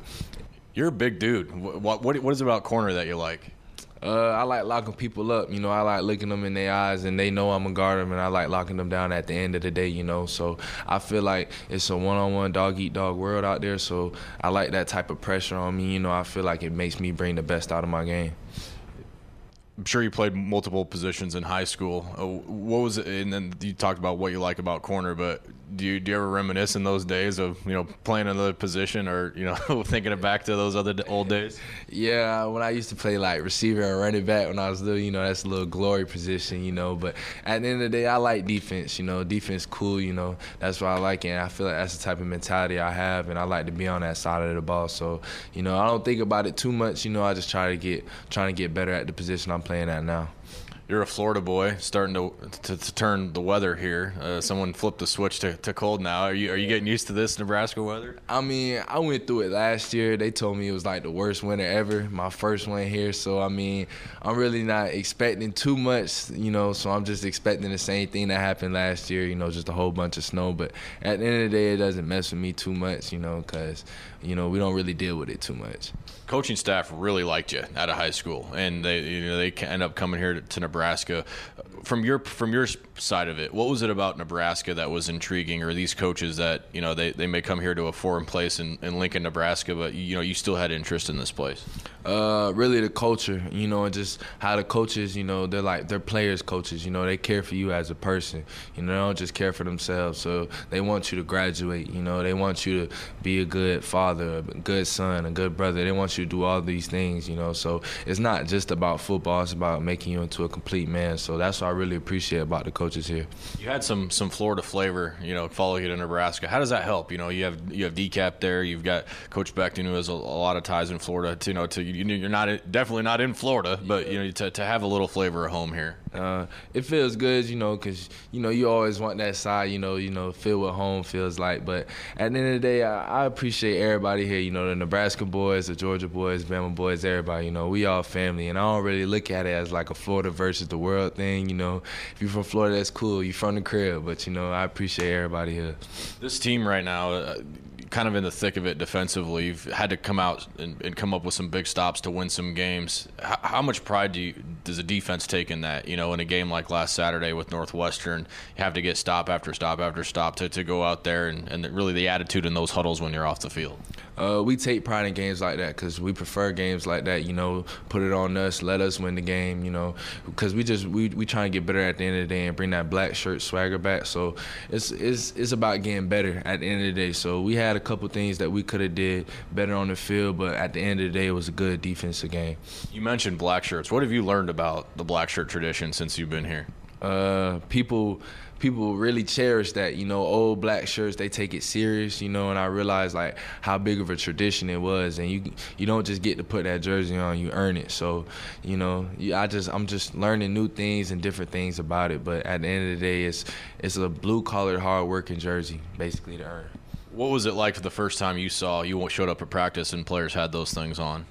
You're 0.74 0.88
a 0.88 0.92
big 0.92 1.20
dude. 1.20 1.54
What 1.54 2.02
what, 2.02 2.18
what 2.18 2.32
is 2.32 2.40
it 2.40 2.44
about 2.44 2.64
corner 2.64 2.94
that 2.94 3.06
you 3.06 3.14
like? 3.14 3.53
Uh, 4.04 4.30
I 4.32 4.42
like 4.42 4.64
locking 4.64 4.92
people 4.92 5.32
up. 5.32 5.50
You 5.50 5.60
know, 5.60 5.70
I 5.70 5.80
like 5.80 6.02
looking 6.02 6.28
them 6.28 6.44
in 6.44 6.52
their 6.52 6.72
eyes, 6.72 7.04
and 7.04 7.18
they 7.18 7.30
know 7.30 7.50
I'm 7.52 7.66
a 7.66 7.72
guard 7.72 8.00
them, 8.00 8.12
and 8.12 8.20
I 8.20 8.26
like 8.26 8.50
locking 8.50 8.76
them 8.76 8.90
down 8.90 9.12
at 9.12 9.26
the 9.26 9.34
end 9.34 9.54
of 9.54 9.62
the 9.62 9.70
day. 9.70 9.88
You 9.88 10.04
know, 10.04 10.26
so 10.26 10.58
I 10.86 10.98
feel 10.98 11.22
like 11.22 11.50
it's 11.70 11.88
a 11.88 11.96
one-on-one 11.96 12.52
dog 12.52 12.78
eat 12.78 12.92
dog 12.92 13.16
world 13.16 13.44
out 13.44 13.62
there. 13.62 13.78
So 13.78 14.12
I 14.42 14.50
like 14.50 14.72
that 14.72 14.88
type 14.88 15.10
of 15.10 15.20
pressure 15.22 15.56
on 15.56 15.76
me. 15.76 15.94
You 15.94 16.00
know, 16.00 16.12
I 16.12 16.22
feel 16.22 16.44
like 16.44 16.62
it 16.62 16.72
makes 16.72 17.00
me 17.00 17.12
bring 17.12 17.36
the 17.36 17.42
best 17.42 17.72
out 17.72 17.82
of 17.82 17.88
my 17.88 18.04
game. 18.04 18.32
I'm 19.78 19.84
sure 19.86 20.02
you 20.02 20.10
played 20.10 20.34
multiple 20.34 20.84
positions 20.84 21.34
in 21.34 21.42
high 21.42 21.64
school. 21.64 22.06
Uh, 22.16 22.26
what 22.26 22.78
was 22.78 22.98
it? 22.98 23.06
And 23.06 23.32
then 23.32 23.54
you 23.60 23.72
talked 23.72 23.98
about 23.98 24.18
what 24.18 24.30
you 24.30 24.38
like 24.38 24.58
about 24.58 24.82
corner, 24.82 25.14
but 25.14 25.42
do 25.76 25.84
you, 25.84 26.00
do 26.00 26.12
you 26.12 26.16
ever 26.16 26.28
reminisce 26.28 26.76
in 26.76 26.84
those 26.84 27.04
days 27.04 27.38
of 27.38 27.64
you 27.66 27.72
know 27.72 27.84
playing 28.04 28.28
another 28.28 28.52
position 28.52 29.08
or 29.08 29.32
you 29.36 29.44
know 29.44 29.54
thinking 29.86 30.16
back 30.20 30.44
to 30.44 30.56
those 30.56 30.76
other 30.76 30.94
old 31.08 31.28
days? 31.28 31.58
Yeah, 31.88 32.44
when 32.46 32.62
I 32.62 32.70
used 32.70 32.88
to 32.90 32.96
play 32.96 33.18
like 33.18 33.42
receiver 33.42 33.82
and 33.82 33.98
running 33.98 34.24
back 34.24 34.48
when 34.48 34.58
I 34.58 34.70
was 34.70 34.82
little, 34.82 34.98
you 34.98 35.10
know 35.10 35.24
that's 35.24 35.44
a 35.44 35.48
little 35.48 35.66
glory 35.66 36.06
position, 36.06 36.64
you 36.64 36.72
know. 36.72 36.94
But 36.94 37.16
at 37.44 37.62
the 37.62 37.68
end 37.68 37.82
of 37.82 37.90
the 37.90 37.96
day, 37.96 38.06
I 38.06 38.16
like 38.16 38.46
defense. 38.46 38.98
You 38.98 39.04
know, 39.04 39.24
defense 39.24 39.66
cool. 39.66 40.00
You 40.00 40.12
know, 40.12 40.36
that's 40.58 40.80
what 40.80 40.88
I 40.88 40.98
like, 40.98 41.24
and 41.24 41.40
I 41.40 41.48
feel 41.48 41.66
like 41.66 41.76
that's 41.76 41.96
the 41.96 42.04
type 42.04 42.20
of 42.20 42.26
mentality 42.26 42.78
I 42.78 42.90
have, 42.90 43.28
and 43.28 43.38
I 43.38 43.44
like 43.44 43.66
to 43.66 43.72
be 43.72 43.88
on 43.88 44.02
that 44.02 44.16
side 44.16 44.42
of 44.42 44.54
the 44.54 44.62
ball. 44.62 44.88
So 44.88 45.20
you 45.54 45.62
know, 45.62 45.78
I 45.78 45.86
don't 45.86 46.04
think 46.04 46.20
about 46.20 46.46
it 46.46 46.56
too 46.56 46.72
much. 46.72 47.04
You 47.04 47.10
know, 47.10 47.24
I 47.24 47.34
just 47.34 47.50
try 47.50 47.70
to 47.70 47.76
get 47.76 48.04
trying 48.30 48.54
to 48.54 48.62
get 48.62 48.74
better 48.74 48.92
at 48.92 49.06
the 49.06 49.12
position 49.12 49.52
I'm 49.52 49.62
playing 49.62 49.88
at 49.88 50.04
now 50.04 50.28
you're 50.86 51.00
a 51.00 51.06
Florida 51.06 51.40
boy, 51.40 51.76
starting 51.78 52.14
to 52.14 52.34
to, 52.62 52.76
to 52.76 52.94
turn 52.94 53.32
the 53.32 53.40
weather 53.40 53.74
here. 53.74 54.14
Uh, 54.20 54.40
someone 54.40 54.74
flipped 54.74 54.98
the 54.98 55.06
switch 55.06 55.40
to, 55.40 55.56
to 55.58 55.72
cold 55.72 56.02
now. 56.02 56.24
Are 56.24 56.34
you 56.34 56.52
are 56.52 56.56
you 56.56 56.68
getting 56.68 56.86
used 56.86 57.06
to 57.06 57.14
this 57.14 57.38
Nebraska 57.38 57.82
weather? 57.82 58.18
I 58.28 58.42
mean, 58.42 58.82
I 58.86 58.98
went 58.98 59.26
through 59.26 59.42
it 59.42 59.52
last 59.52 59.94
year. 59.94 60.16
They 60.16 60.30
told 60.30 60.58
me 60.58 60.68
it 60.68 60.72
was 60.72 60.84
like 60.84 61.02
the 61.02 61.10
worst 61.10 61.42
winter 61.42 61.64
ever. 61.64 62.04
My 62.10 62.28
first 62.28 62.66
one 62.66 62.86
here, 62.86 63.14
so 63.14 63.40
I 63.40 63.48
mean, 63.48 63.86
I'm 64.20 64.36
really 64.36 64.62
not 64.62 64.88
expecting 64.88 65.52
too 65.52 65.76
much, 65.76 66.30
you 66.30 66.50
know. 66.50 66.74
So 66.74 66.90
I'm 66.90 67.04
just 67.04 67.24
expecting 67.24 67.70
the 67.70 67.78
same 67.78 68.08
thing 68.08 68.28
that 68.28 68.40
happened 68.40 68.74
last 68.74 69.08
year, 69.08 69.26
you 69.26 69.36
know, 69.36 69.50
just 69.50 69.70
a 69.70 69.72
whole 69.72 69.92
bunch 69.92 70.18
of 70.18 70.24
snow. 70.24 70.52
But 70.52 70.72
at 71.00 71.18
the 71.18 71.24
end 71.24 71.44
of 71.44 71.50
the 71.50 71.56
day, 71.56 71.72
it 71.72 71.78
doesn't 71.78 72.06
mess 72.06 72.30
with 72.30 72.40
me 72.40 72.52
too 72.52 72.74
much, 72.74 73.10
you 73.10 73.18
know, 73.18 73.38
because 73.38 73.84
you 74.22 74.36
know 74.36 74.50
we 74.50 74.58
don't 74.58 74.74
really 74.74 74.94
deal 74.94 75.16
with 75.16 75.30
it 75.30 75.40
too 75.40 75.54
much 75.54 75.92
coaching 76.26 76.56
staff 76.56 76.90
really 76.92 77.22
liked 77.22 77.52
you 77.52 77.62
out 77.76 77.88
of 77.88 77.96
high 77.96 78.10
school, 78.10 78.48
and 78.54 78.84
they 78.84 79.00
you 79.00 79.26
know 79.26 79.36
they 79.36 79.50
end 79.52 79.82
up 79.82 79.94
coming 79.94 80.18
here 80.18 80.34
to, 80.34 80.40
to, 80.40 80.60
Nebraska. 80.60 80.73
Nebraska 80.74 81.24
from 81.84 82.04
your 82.04 82.18
from 82.18 82.52
your 82.52 82.66
side 82.96 83.28
of 83.28 83.38
it, 83.38 83.52
what 83.52 83.68
was 83.68 83.82
it 83.82 83.90
about 83.90 84.16
Nebraska 84.16 84.74
that 84.74 84.90
was 84.90 85.08
intriguing, 85.08 85.62
or 85.62 85.74
these 85.74 85.94
coaches 85.94 86.36
that 86.36 86.64
you 86.72 86.80
know 86.80 86.94
they, 86.94 87.12
they 87.12 87.26
may 87.26 87.42
come 87.42 87.60
here 87.60 87.74
to 87.74 87.84
a 87.86 87.92
foreign 87.92 88.24
place 88.24 88.60
in, 88.60 88.78
in 88.82 88.98
Lincoln, 88.98 89.22
Nebraska, 89.22 89.74
but 89.74 89.94
you 89.94 90.14
know 90.14 90.20
you 90.20 90.34
still 90.34 90.56
had 90.56 90.70
interest 90.70 91.10
in 91.10 91.18
this 91.18 91.30
place? 91.30 91.64
Uh, 92.04 92.52
really 92.54 92.80
the 92.80 92.88
culture, 92.88 93.42
you 93.50 93.66
know, 93.66 93.84
and 93.84 93.94
just 93.94 94.20
how 94.38 94.56
the 94.56 94.64
coaches, 94.64 95.16
you 95.16 95.24
know, 95.24 95.46
they're 95.46 95.62
like 95.62 95.88
they're 95.88 95.98
players 95.98 96.42
coaches, 96.42 96.84
you 96.84 96.90
know, 96.90 97.04
they 97.04 97.16
care 97.16 97.42
for 97.42 97.54
you 97.54 97.72
as 97.72 97.90
a 97.90 97.94
person, 97.94 98.44
you 98.76 98.82
know, 98.82 98.92
they 98.92 98.98
don't 98.98 99.18
just 99.18 99.34
care 99.34 99.52
for 99.52 99.64
themselves. 99.64 100.18
So 100.18 100.48
they 100.70 100.80
want 100.82 101.10
you 101.10 101.18
to 101.18 101.24
graduate, 101.24 101.90
you 101.90 102.02
know, 102.02 102.22
they 102.22 102.34
want 102.34 102.66
you 102.66 102.86
to 102.86 102.94
be 103.22 103.40
a 103.40 103.44
good 103.44 103.82
father, 103.82 104.38
a 104.38 104.42
good 104.42 104.86
son, 104.86 105.24
a 105.24 105.30
good 105.30 105.56
brother. 105.56 105.82
They 105.82 105.92
want 105.92 106.18
you 106.18 106.24
to 106.24 106.30
do 106.30 106.44
all 106.44 106.60
these 106.60 106.86
things, 106.86 107.28
you 107.28 107.36
know. 107.36 107.52
So 107.52 107.82
it's 108.06 108.20
not 108.20 108.46
just 108.46 108.70
about 108.70 109.00
football; 109.00 109.42
it's 109.42 109.52
about 109.52 109.82
making 109.82 110.12
you 110.12 110.22
into 110.22 110.44
a 110.44 110.48
complete 110.48 110.88
man. 110.88 111.16
So 111.16 111.38
that's 111.38 111.60
what 111.60 111.68
I 111.68 111.70
really 111.74 111.96
appreciate 111.96 112.40
about 112.40 112.64
the 112.64 112.70
coaches 112.70 113.06
here. 113.06 113.26
You 113.58 113.68
had 113.68 113.84
some 113.84 114.10
some 114.10 114.30
Florida 114.30 114.62
flavor, 114.62 115.16
you 115.22 115.34
know, 115.34 115.48
following 115.48 115.82
you 115.82 115.88
to 115.88 115.96
Nebraska. 115.96 116.48
How 116.48 116.58
does 116.58 116.70
that 116.70 116.84
help? 116.84 117.12
You 117.12 117.18
know, 117.18 117.28
you 117.28 117.44
have 117.44 117.72
you 117.72 117.84
have 117.84 117.94
DiCap 117.94 118.40
there. 118.40 118.62
You've 118.62 118.84
got 118.84 119.06
Coach 119.30 119.54
Beckton, 119.54 119.84
who 119.84 119.94
has 119.94 120.08
a, 120.08 120.12
a 120.12 120.14
lot 120.14 120.56
of 120.56 120.62
ties 120.62 120.90
in 120.90 120.98
Florida. 120.98 121.36
To, 121.36 121.50
you 121.50 121.54
know, 121.54 121.66
to 121.66 121.82
you, 121.82 122.04
you're 122.04 122.28
not 122.28 122.70
definitely 122.70 123.02
not 123.02 123.20
in 123.20 123.34
Florida, 123.34 123.78
but 123.84 124.10
you 124.10 124.24
know, 124.24 124.30
to, 124.30 124.50
to 124.50 124.64
have 124.64 124.82
a 124.82 124.86
little 124.86 125.08
flavor 125.08 125.46
of 125.46 125.52
home 125.52 125.72
here. 125.72 125.96
Uh, 126.14 126.46
it 126.72 126.82
feels 126.82 127.16
good, 127.16 127.44
you 127.46 127.56
know, 127.56 127.76
because 127.76 128.08
you 128.30 128.40
know 128.40 128.48
you 128.48 128.68
always 128.70 129.00
want 129.00 129.18
that 129.18 129.34
side, 129.34 129.64
you 129.64 129.78
know, 129.78 129.96
you 129.96 130.10
know, 130.10 130.30
feel 130.30 130.60
what 130.60 130.74
home 130.74 131.02
feels 131.02 131.38
like. 131.38 131.64
But 131.64 131.88
at 132.16 132.32
the 132.32 132.38
end 132.38 132.54
of 132.54 132.54
the 132.54 132.58
day, 132.60 132.84
I, 132.84 133.22
I 133.22 133.24
appreciate 133.24 133.80
everybody 133.80 134.26
here. 134.26 134.38
You 134.38 134.52
know, 134.52 134.68
the 134.68 134.76
Nebraska 134.76 135.24
boys, 135.24 135.66
the 135.66 135.74
Georgia 135.74 136.08
boys, 136.08 136.44
Bama 136.44 136.74
boys, 136.74 137.04
everybody. 137.04 137.46
You 137.46 137.50
know, 137.50 137.68
we 137.68 137.86
all 137.86 138.02
family, 138.02 138.48
and 138.48 138.58
I 138.58 138.62
don't 138.62 138.84
really 138.84 139.06
look 139.06 139.30
at 139.30 139.46
it 139.46 139.50
as 139.50 139.72
like 139.72 139.90
a 139.90 139.94
Florida 139.94 140.30
versus 140.30 140.68
the 140.68 140.78
world 140.78 141.16
thing. 141.16 141.48
You 141.48 141.56
know, 141.56 141.63
if 141.72 142.20
you're 142.20 142.30
from 142.30 142.44
Florida, 142.44 142.76
that's 142.76 142.90
cool. 142.90 143.22
You're 143.22 143.34
from 143.34 143.54
the 143.56 143.60
crib, 143.60 144.04
but 144.04 144.26
you 144.26 144.32
know, 144.32 144.50
I 144.52 144.64
appreciate 144.64 145.12
everybody 145.12 145.52
here. 145.52 145.76
This 146.20 146.38
team 146.38 146.66
right 146.66 146.84
now. 146.84 147.12
Uh, 147.12 147.36
kind 147.94 148.08
of 148.08 148.16
in 148.16 148.24
the 148.24 148.30
thick 148.30 148.56
of 148.56 148.66
it 148.66 148.76
defensively. 148.76 149.46
You've 149.46 149.64
had 149.66 149.90
to 149.90 149.96
come 149.96 150.18
out 150.18 150.48
and, 150.58 150.82
and 150.82 150.96
come 150.96 151.14
up 151.14 151.22
with 151.22 151.32
some 151.32 151.48
big 151.48 151.64
stops 151.64 152.00
to 152.02 152.10
win 152.10 152.28
some 152.28 152.52
games. 152.52 153.06
How, 153.20 153.38
how 153.40 153.62
much 153.62 153.84
pride 153.84 154.10
do 154.10 154.20
you, 154.20 154.34
does 154.64 154.78
a 154.78 154.82
defense 154.82 155.28
take 155.28 155.48
in 155.48 155.60
that? 155.60 155.86
You 155.86 155.96
know, 155.96 156.12
in 156.12 156.18
a 156.18 156.24
game 156.24 156.50
like 156.50 156.70
last 156.70 156.94
Saturday 156.94 157.32
with 157.32 157.52
Northwestern, 157.52 158.26
you 158.56 158.64
have 158.64 158.74
to 158.74 158.82
get 158.82 158.96
stop 158.96 159.28
after 159.28 159.54
stop 159.54 159.78
after 159.78 160.02
stop 160.02 160.34
to, 160.36 160.48
to 160.48 160.64
go 160.64 160.82
out 160.82 161.04
there 161.04 161.28
and, 161.28 161.48
and 161.48 161.64
really 161.70 161.92
the 161.92 162.08
attitude 162.08 162.46
in 162.46 162.54
those 162.54 162.72
huddles 162.72 163.00
when 163.00 163.12
you're 163.12 163.26
off 163.26 163.38
the 163.38 163.50
field. 163.50 163.78
Uh, 164.16 164.42
we 164.44 164.56
take 164.56 164.84
pride 164.84 165.06
in 165.06 165.14
games 165.14 165.40
like 165.40 165.58
that 165.58 165.76
because 165.76 166.00
we 166.00 166.12
prefer 166.12 166.52
games 166.52 166.86
like 166.86 167.04
that. 167.04 167.24
You 167.24 167.32
know, 167.32 167.64
put 167.88 168.02
it 168.02 168.12
on 168.12 168.36
us, 168.36 168.62
let 168.62 168.80
us 168.80 169.00
win 169.00 169.14
the 169.14 169.20
game. 169.20 169.64
You 169.64 169.70
know, 169.70 169.94
because 170.26 170.54
we 170.54 170.64
just 170.64 170.86
we 170.86 171.08
we 171.08 171.26
try 171.26 171.44
and 171.44 171.52
get 171.52 171.66
better 171.66 171.80
at 171.80 171.98
the 171.98 172.04
end 172.04 172.16
of 172.16 172.28
the 172.28 172.34
day 172.34 172.46
and 172.46 172.56
bring 172.56 172.70
that 172.70 172.90
black 172.90 173.14
shirt 173.14 173.42
swagger 173.42 173.78
back. 173.78 174.06
So 174.06 174.36
it's 174.70 174.90
it's 174.90 175.32
it's 175.32 175.52
about 175.52 175.82
getting 175.82 176.08
better 176.08 176.42
at 176.44 176.60
the 176.60 176.68
end 176.68 176.86
of 176.86 176.94
the 176.94 177.00
day. 177.00 177.12
So 177.12 177.40
we 177.40 177.54
had 177.56 177.76
a 177.76 177.80
couple 177.80 178.08
things 178.08 178.38
that 178.38 178.50
we 178.50 178.62
could 178.62 178.80
have 178.80 178.94
did 178.94 179.26
better 179.52 179.74
on 179.74 179.88
the 179.88 179.96
field, 179.96 180.38
but 180.38 180.54
at 180.54 180.72
the 180.72 180.80
end 180.80 181.00
of 181.00 181.12
the 181.12 181.18
day, 181.18 181.26
it 181.26 181.32
was 181.32 181.48
a 181.48 181.52
good 181.52 181.80
defensive 181.80 182.30
game. 182.30 182.56
You 182.92 183.00
mentioned 183.00 183.38
black 183.38 183.64
shirts. 183.64 183.90
What 183.90 184.02
have 184.02 184.12
you 184.12 184.24
learned 184.24 184.50
about 184.50 184.96
the 184.96 185.04
black 185.04 185.28
shirt 185.28 185.48
tradition 185.48 185.92
since 185.92 186.18
you've 186.18 186.30
been 186.30 186.44
here? 186.44 186.66
Uh, 187.02 187.58
people 187.68 188.22
people 188.64 188.96
really 188.96 189.22
cherish 189.24 189.72
that. 189.72 189.96
You 189.96 190.06
know, 190.06 190.22
old 190.22 190.62
black 190.62 190.88
shirts 190.88 191.16
they 191.16 191.28
take 191.28 191.52
it 191.52 191.62
serious. 191.62 192.22
You 192.22 192.30
know, 192.30 192.48
and 192.48 192.58
I 192.58 192.64
realized 192.64 193.14
like 193.14 193.36
how 193.60 193.76
big 193.76 194.00
of 194.00 194.08
a 194.08 194.16
tradition 194.16 194.70
it 194.70 194.80
was, 194.80 195.18
and 195.18 195.30
you 195.30 195.52
you 195.76 195.84
don't 195.84 196.06
just 196.06 196.22
get 196.22 196.38
to 196.38 196.44
put 196.44 196.64
that 196.64 196.80
jersey 196.80 197.18
on, 197.18 197.38
you 197.38 197.50
earn 197.50 197.76
it. 197.76 197.90
So, 197.90 198.24
you 198.62 198.78
know, 198.78 199.06
I 199.34 199.48
just 199.48 199.68
I'm 199.68 199.86
just 199.86 200.14
learning 200.14 200.54
new 200.54 200.68
things 200.68 201.10
and 201.10 201.20
different 201.20 201.50
things 201.50 201.78
about 201.78 202.10
it. 202.10 202.24
But 202.24 202.46
at 202.46 202.62
the 202.62 202.68
end 202.68 202.90
of 202.90 202.98
the 202.98 203.06
day, 203.06 203.24
it's 203.24 203.44
it's 203.80 203.96
a 203.96 204.08
blue 204.08 204.40
collar, 204.40 204.78
hard 204.78 205.08
working 205.08 205.38
jersey, 205.38 205.82
basically 205.98 206.38
to 206.38 206.44
earn. 206.44 206.64
What 207.12 207.30
was 207.30 207.44
it 207.44 207.52
like 207.52 207.74
for 207.74 207.82
the 207.82 207.90
first 207.90 208.18
time 208.18 208.38
you 208.38 208.48
saw 208.48 208.80
you 208.80 209.06
showed 209.10 209.28
up 209.28 209.42
at 209.42 209.50
practice 209.50 209.92
and 209.92 210.06
players 210.06 210.32
had 210.32 210.52
those 210.52 210.72
things 210.72 210.98
on? 210.98 211.26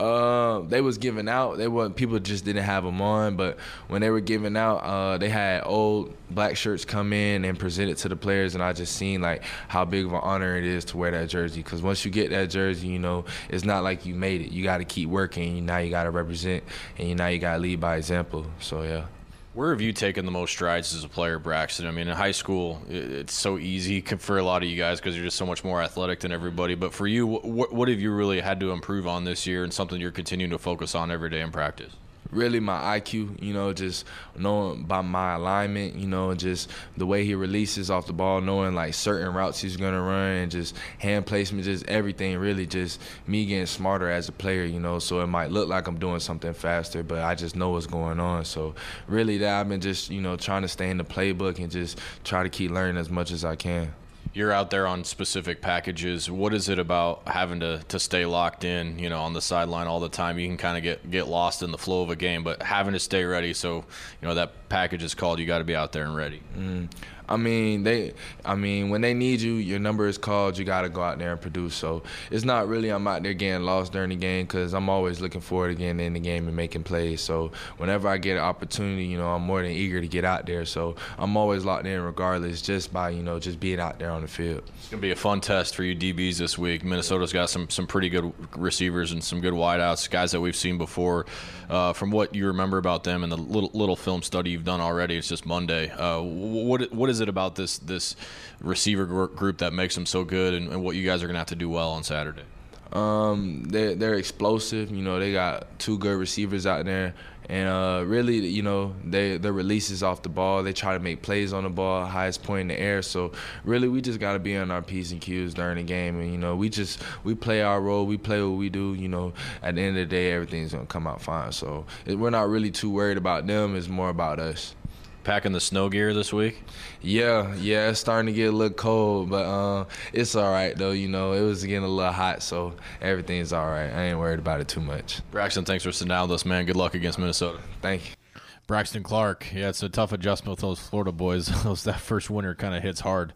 Uh, 0.00 0.60
they 0.60 0.80
was 0.80 0.96
giving 0.96 1.28
out. 1.28 1.58
They 1.58 1.68
wasn't 1.68 1.94
people 1.94 2.18
just 2.18 2.42
didn't 2.46 2.64
have 2.64 2.84
them 2.84 3.02
on, 3.02 3.36
but 3.36 3.58
when 3.88 4.00
they 4.00 4.08
were 4.08 4.20
giving 4.20 4.56
out, 4.56 4.76
uh, 4.78 5.18
they 5.18 5.28
had 5.28 5.62
old 5.66 6.14
black 6.30 6.56
shirts 6.56 6.86
come 6.86 7.12
in 7.12 7.44
and 7.44 7.58
present 7.58 7.90
it 7.90 7.98
to 7.98 8.08
the 8.08 8.16
players, 8.16 8.54
and 8.54 8.64
I 8.64 8.72
just 8.72 8.96
seen 8.96 9.20
like 9.20 9.42
how 9.68 9.84
big 9.84 10.06
of 10.06 10.14
an 10.14 10.20
honor 10.22 10.56
it 10.56 10.64
is 10.64 10.86
to 10.86 10.96
wear 10.96 11.10
that 11.10 11.28
jersey. 11.28 11.62
Because 11.62 11.82
once 11.82 12.02
you 12.02 12.10
get 12.10 12.30
that 12.30 12.48
jersey, 12.48 12.88
you 12.88 12.98
know 12.98 13.26
it's 13.50 13.64
not 13.64 13.84
like 13.84 14.06
you 14.06 14.14
made 14.14 14.40
it. 14.40 14.52
You 14.52 14.64
got 14.64 14.78
to 14.78 14.86
keep 14.86 15.10
working. 15.10 15.66
Now 15.66 15.76
you 15.78 15.90
got 15.90 16.04
to 16.04 16.10
represent, 16.10 16.64
and 16.96 17.06
you 17.06 17.14
now 17.14 17.26
you 17.26 17.38
got 17.38 17.56
to 17.56 17.60
lead 17.60 17.78
by 17.78 17.96
example. 17.96 18.46
So 18.58 18.82
yeah. 18.82 19.04
Where 19.52 19.72
have 19.72 19.80
you 19.80 19.92
taken 19.92 20.26
the 20.26 20.30
most 20.30 20.52
strides 20.52 20.94
as 20.94 21.02
a 21.02 21.08
player, 21.08 21.40
Braxton? 21.40 21.88
I 21.88 21.90
mean, 21.90 22.06
in 22.06 22.16
high 22.16 22.30
school, 22.30 22.82
it's 22.88 23.34
so 23.34 23.58
easy 23.58 24.00
for 24.18 24.38
a 24.38 24.44
lot 24.44 24.62
of 24.62 24.68
you 24.68 24.76
guys 24.76 25.00
because 25.00 25.16
you're 25.16 25.24
just 25.24 25.36
so 25.36 25.46
much 25.46 25.64
more 25.64 25.82
athletic 25.82 26.20
than 26.20 26.30
everybody. 26.30 26.76
But 26.76 26.94
for 26.94 27.08
you, 27.08 27.26
what, 27.26 27.72
what 27.72 27.88
have 27.88 28.00
you 28.00 28.12
really 28.12 28.40
had 28.40 28.60
to 28.60 28.70
improve 28.70 29.08
on 29.08 29.24
this 29.24 29.48
year 29.48 29.64
and 29.64 29.72
something 29.72 30.00
you're 30.00 30.12
continuing 30.12 30.52
to 30.52 30.58
focus 30.58 30.94
on 30.94 31.10
every 31.10 31.30
day 31.30 31.40
in 31.40 31.50
practice? 31.50 31.92
Really 32.30 32.60
my 32.60 32.98
IQ, 32.98 33.42
you 33.42 33.52
know, 33.52 33.72
just 33.72 34.06
knowing 34.36 34.84
by 34.84 35.00
my 35.00 35.34
alignment, 35.34 35.94
you 35.96 36.06
know, 36.06 36.34
just 36.34 36.70
the 36.96 37.06
way 37.06 37.24
he 37.24 37.34
releases 37.34 37.90
off 37.90 38.06
the 38.06 38.12
ball, 38.12 38.40
knowing 38.40 38.74
like 38.74 38.94
certain 38.94 39.32
routes 39.34 39.60
he's 39.60 39.76
gonna 39.76 40.00
run 40.00 40.30
and 40.36 40.50
just 40.50 40.76
hand 40.98 41.26
placement, 41.26 41.64
just 41.64 41.86
everything 41.86 42.38
really 42.38 42.66
just 42.66 43.00
me 43.26 43.46
getting 43.46 43.66
smarter 43.66 44.10
as 44.10 44.28
a 44.28 44.32
player, 44.32 44.64
you 44.64 44.80
know, 44.80 44.98
so 44.98 45.20
it 45.20 45.26
might 45.26 45.50
look 45.50 45.68
like 45.68 45.86
I'm 45.86 45.98
doing 45.98 46.20
something 46.20 46.54
faster, 46.54 47.02
but 47.02 47.20
I 47.20 47.34
just 47.34 47.56
know 47.56 47.70
what's 47.70 47.86
going 47.86 48.20
on. 48.20 48.44
So 48.44 48.74
really 49.06 49.38
that 49.38 49.60
I've 49.60 49.68
been 49.68 49.80
just, 49.80 50.10
you 50.10 50.20
know, 50.20 50.36
trying 50.36 50.62
to 50.62 50.68
stay 50.68 50.90
in 50.90 50.98
the 50.98 51.04
playbook 51.04 51.58
and 51.58 51.70
just 51.70 51.98
try 52.24 52.42
to 52.42 52.48
keep 52.48 52.70
learning 52.70 52.96
as 52.96 53.10
much 53.10 53.32
as 53.32 53.44
I 53.44 53.56
can 53.56 53.92
you're 54.32 54.52
out 54.52 54.70
there 54.70 54.86
on 54.86 55.04
specific 55.04 55.60
packages. 55.60 56.30
What 56.30 56.54
is 56.54 56.68
it 56.68 56.78
about 56.78 57.26
having 57.26 57.60
to, 57.60 57.82
to 57.88 57.98
stay 57.98 58.24
locked 58.26 58.64
in, 58.64 58.98
you 58.98 59.08
know, 59.08 59.20
on 59.22 59.32
the 59.32 59.40
sideline 59.40 59.88
all 59.88 59.98
the 59.98 60.08
time? 60.08 60.38
You 60.38 60.46
can 60.46 60.56
kind 60.56 60.76
of 60.76 60.82
get, 60.82 61.10
get 61.10 61.26
lost 61.26 61.62
in 61.62 61.72
the 61.72 61.78
flow 61.78 62.02
of 62.02 62.10
a 62.10 62.16
game, 62.16 62.44
but 62.44 62.62
having 62.62 62.92
to 62.92 63.00
stay 63.00 63.24
ready 63.24 63.52
so, 63.52 63.76
you 63.76 64.28
know, 64.28 64.34
that 64.34 64.68
package 64.68 65.02
is 65.02 65.14
called, 65.14 65.40
you 65.40 65.46
got 65.46 65.58
to 65.58 65.64
be 65.64 65.74
out 65.74 65.92
there 65.92 66.04
and 66.04 66.14
ready. 66.14 66.42
Mm. 66.56 66.88
I 67.30 67.36
mean, 67.36 67.84
they. 67.84 68.12
I 68.44 68.56
mean, 68.56 68.90
when 68.90 69.00
they 69.00 69.14
need 69.14 69.40
you, 69.40 69.54
your 69.54 69.78
number 69.78 70.08
is 70.08 70.18
called. 70.18 70.58
You 70.58 70.64
got 70.64 70.82
to 70.82 70.88
go 70.88 71.00
out 71.00 71.18
there 71.18 71.30
and 71.30 71.40
produce. 71.40 71.76
So 71.76 72.02
it's 72.30 72.44
not 72.44 72.66
really 72.66 72.88
I'm 72.88 73.06
out 73.06 73.22
there 73.22 73.34
getting 73.34 73.64
lost 73.64 73.92
during 73.92 74.10
the 74.10 74.16
game 74.16 74.46
because 74.46 74.74
I'm 74.74 74.88
always 74.88 75.20
looking 75.20 75.40
forward 75.40 75.68
to 75.68 75.74
getting 75.74 76.00
in 76.00 76.14
the 76.14 76.20
game 76.20 76.48
and 76.48 76.56
making 76.56 76.82
plays. 76.82 77.20
So 77.20 77.52
whenever 77.76 78.08
I 78.08 78.18
get 78.18 78.36
an 78.36 78.42
opportunity, 78.42 79.04
you 79.04 79.16
know, 79.16 79.28
I'm 79.28 79.42
more 79.42 79.62
than 79.62 79.70
eager 79.70 80.00
to 80.00 80.08
get 80.08 80.24
out 80.24 80.44
there. 80.46 80.64
So 80.64 80.96
I'm 81.18 81.36
always 81.36 81.64
locked 81.64 81.86
in 81.86 82.00
regardless, 82.00 82.60
just 82.62 82.92
by 82.92 83.10
you 83.10 83.22
know 83.22 83.38
just 83.38 83.60
being 83.60 83.78
out 83.78 84.00
there 84.00 84.10
on 84.10 84.22
the 84.22 84.28
field. 84.28 84.64
It's 84.78 84.88
gonna 84.88 85.00
be 85.00 85.12
a 85.12 85.16
fun 85.16 85.40
test 85.40 85.76
for 85.76 85.84
you 85.84 85.94
DBs 85.94 86.36
this 86.38 86.58
week. 86.58 86.82
Minnesota's 86.82 87.32
got 87.32 87.48
some 87.48 87.70
some 87.70 87.86
pretty 87.86 88.08
good 88.08 88.32
receivers 88.56 89.12
and 89.12 89.22
some 89.22 89.40
good 89.40 89.54
wideouts, 89.54 90.10
guys 90.10 90.32
that 90.32 90.40
we've 90.40 90.56
seen 90.56 90.78
before. 90.78 91.26
Uh, 91.68 91.92
from 91.92 92.10
what 92.10 92.34
you 92.34 92.48
remember 92.48 92.78
about 92.78 93.04
them 93.04 93.22
and 93.22 93.30
the 93.30 93.36
little 93.36 93.70
little 93.72 93.94
film 93.94 94.22
study 94.22 94.50
you've 94.50 94.64
done 94.64 94.80
already, 94.80 95.16
it's 95.16 95.28
just 95.28 95.46
Monday. 95.46 95.88
Uh, 95.90 96.20
what 96.20 96.92
what 96.92 97.08
is 97.08 97.19
it 97.20 97.28
about 97.28 97.56
this 97.56 97.78
this 97.78 98.16
receiver 98.60 99.06
group 99.06 99.58
that 99.58 99.72
makes 99.72 99.94
them 99.94 100.06
so 100.06 100.24
good, 100.24 100.54
and, 100.54 100.72
and 100.72 100.82
what 100.82 100.96
you 100.96 101.04
guys 101.04 101.22
are 101.22 101.26
going 101.26 101.34
to 101.34 101.40
have 101.40 101.48
to 101.48 101.56
do 101.56 101.68
well 101.68 101.90
on 101.90 102.02
Saturday? 102.02 102.44
Um, 102.92 103.64
they're 103.68 103.94
they're 103.94 104.14
explosive. 104.14 104.90
You 104.90 105.02
know, 105.02 105.18
they 105.18 105.32
got 105.32 105.78
two 105.78 105.98
good 105.98 106.18
receivers 106.18 106.66
out 106.66 106.84
there, 106.84 107.14
and 107.48 107.68
uh, 107.68 108.02
really, 108.04 108.38
you 108.48 108.62
know, 108.62 108.94
they 109.04 109.36
their 109.36 109.52
releases 109.52 110.02
off 110.02 110.22
the 110.22 110.28
ball. 110.28 110.64
They 110.64 110.72
try 110.72 110.94
to 110.94 110.98
make 110.98 111.22
plays 111.22 111.52
on 111.52 111.62
the 111.62 111.70
ball, 111.70 112.04
highest 112.04 112.42
point 112.42 112.62
in 112.62 112.68
the 112.68 112.80
air. 112.80 113.02
So 113.02 113.32
really, 113.64 113.88
we 113.88 114.00
just 114.00 114.18
got 114.18 114.32
to 114.32 114.40
be 114.40 114.56
on 114.56 114.72
our 114.72 114.82
p's 114.82 115.12
and 115.12 115.20
q's 115.20 115.54
during 115.54 115.76
the 115.76 115.84
game, 115.84 116.20
and 116.20 116.32
you 116.32 116.38
know, 116.38 116.56
we 116.56 116.68
just 116.68 117.00
we 117.22 117.34
play 117.36 117.62
our 117.62 117.80
role. 117.80 118.06
We 118.06 118.18
play 118.18 118.42
what 118.42 118.58
we 118.58 118.70
do. 118.70 118.94
You 118.94 119.08
know, 119.08 119.34
at 119.62 119.76
the 119.76 119.82
end 119.82 119.96
of 119.96 120.08
the 120.08 120.12
day, 120.16 120.32
everything's 120.32 120.72
gonna 120.72 120.86
come 120.86 121.06
out 121.06 121.22
fine. 121.22 121.52
So 121.52 121.86
we're 122.06 122.30
not 122.30 122.48
really 122.48 122.72
too 122.72 122.90
worried 122.90 123.18
about 123.18 123.46
them. 123.46 123.76
It's 123.76 123.88
more 123.88 124.08
about 124.08 124.40
us 124.40 124.74
packing 125.24 125.52
the 125.52 125.60
snow 125.60 125.88
gear 125.88 126.14
this 126.14 126.32
week? 126.32 126.62
Yeah, 127.00 127.54
yeah, 127.56 127.90
it's 127.90 128.00
starting 128.00 128.26
to 128.26 128.32
get 128.32 128.52
a 128.52 128.56
little 128.56 128.74
cold, 128.74 129.30
but 129.30 129.44
uh, 129.44 129.84
it's 130.12 130.34
all 130.34 130.50
right 130.50 130.76
though. 130.76 130.92
You 130.92 131.08
know, 131.08 131.32
it 131.32 131.42
was 131.42 131.64
getting 131.64 131.84
a 131.84 131.88
little 131.88 132.12
hot, 132.12 132.42
so 132.42 132.74
everything's 133.00 133.52
all 133.52 133.66
right. 133.66 133.90
I 133.90 134.02
ain't 134.04 134.18
worried 134.18 134.38
about 134.38 134.60
it 134.60 134.68
too 134.68 134.80
much. 134.80 135.20
Braxton, 135.30 135.64
thanks 135.64 135.84
for 135.84 135.92
sitting 135.92 136.08
down 136.08 136.28
with 136.28 136.34
us, 136.34 136.44
man. 136.44 136.66
Good 136.66 136.76
luck 136.76 136.94
against 136.94 137.18
Minnesota. 137.18 137.60
Thank 137.82 138.10
you. 138.10 138.14
Braxton 138.66 139.02
Clark, 139.02 139.52
yeah, 139.52 139.68
it's 139.68 139.82
a 139.82 139.88
tough 139.88 140.12
adjustment 140.12 140.50
with 140.50 140.60
those 140.60 140.78
Florida 140.78 141.10
boys. 141.10 141.46
that 141.84 141.98
first 142.00 142.30
winter 142.30 142.54
kind 142.54 142.74
of 142.74 142.82
hits 142.82 143.00
hard. 143.00 143.32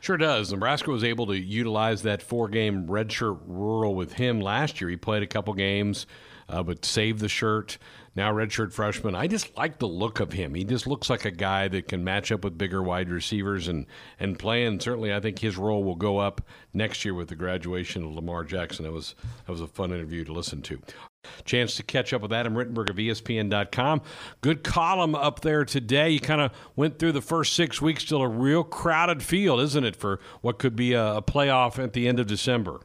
Sure 0.00 0.16
does. 0.16 0.50
Nebraska 0.50 0.90
was 0.90 1.04
able 1.04 1.26
to 1.26 1.38
utilize 1.38 2.02
that 2.02 2.22
four-game 2.22 2.88
redshirt 2.88 3.38
rural 3.46 3.94
with 3.94 4.14
him 4.14 4.40
last 4.40 4.80
year. 4.80 4.90
He 4.90 4.96
played 4.96 5.22
a 5.22 5.28
couple 5.28 5.54
games, 5.54 6.06
uh, 6.48 6.62
but 6.62 6.84
saved 6.84 7.20
the 7.20 7.28
shirt 7.28 7.78
now 8.14 8.32
redshirt 8.32 8.72
freshman. 8.72 9.14
I 9.14 9.26
just 9.26 9.56
like 9.56 9.78
the 9.78 9.88
look 9.88 10.20
of 10.20 10.32
him. 10.32 10.54
He 10.54 10.64
just 10.64 10.86
looks 10.86 11.08
like 11.08 11.24
a 11.24 11.30
guy 11.30 11.68
that 11.68 11.88
can 11.88 12.04
match 12.04 12.30
up 12.30 12.44
with 12.44 12.58
bigger 12.58 12.82
wide 12.82 13.08
receivers 13.08 13.68
and 13.68 13.86
and 14.20 14.38
play. 14.38 14.64
And 14.64 14.80
certainly, 14.82 15.12
I 15.14 15.20
think 15.20 15.38
his 15.38 15.56
role 15.56 15.82
will 15.82 15.96
go 15.96 16.18
up 16.18 16.42
next 16.74 17.04
year 17.04 17.14
with 17.14 17.28
the 17.28 17.36
graduation 17.36 18.04
of 18.04 18.12
Lamar 18.12 18.44
Jackson. 18.44 18.84
That 18.84 18.92
was 18.92 19.14
that 19.46 19.52
was 19.52 19.60
a 19.60 19.66
fun 19.66 19.92
interview 19.92 20.24
to 20.24 20.32
listen 20.32 20.62
to. 20.62 20.80
Chance 21.44 21.76
to 21.76 21.82
catch 21.84 22.12
up 22.12 22.20
with 22.20 22.32
Adam 22.32 22.54
Rittenberg 22.54 22.90
of 22.90 22.96
ESPN.com. 22.96 24.02
Good 24.40 24.64
column 24.64 25.14
up 25.14 25.40
there 25.40 25.64
today. 25.64 26.10
You 26.10 26.20
kind 26.20 26.40
of 26.40 26.52
went 26.74 26.98
through 26.98 27.12
the 27.12 27.20
first 27.20 27.52
six 27.52 27.80
weeks, 27.80 28.02
still 28.02 28.22
a 28.22 28.28
real 28.28 28.64
crowded 28.64 29.22
field, 29.22 29.60
isn't 29.60 29.84
it, 29.84 29.94
for 29.94 30.18
what 30.40 30.58
could 30.58 30.74
be 30.74 30.94
a, 30.94 31.16
a 31.16 31.22
playoff 31.22 31.82
at 31.82 31.92
the 31.92 32.08
end 32.08 32.18
of 32.18 32.26
December? 32.26 32.80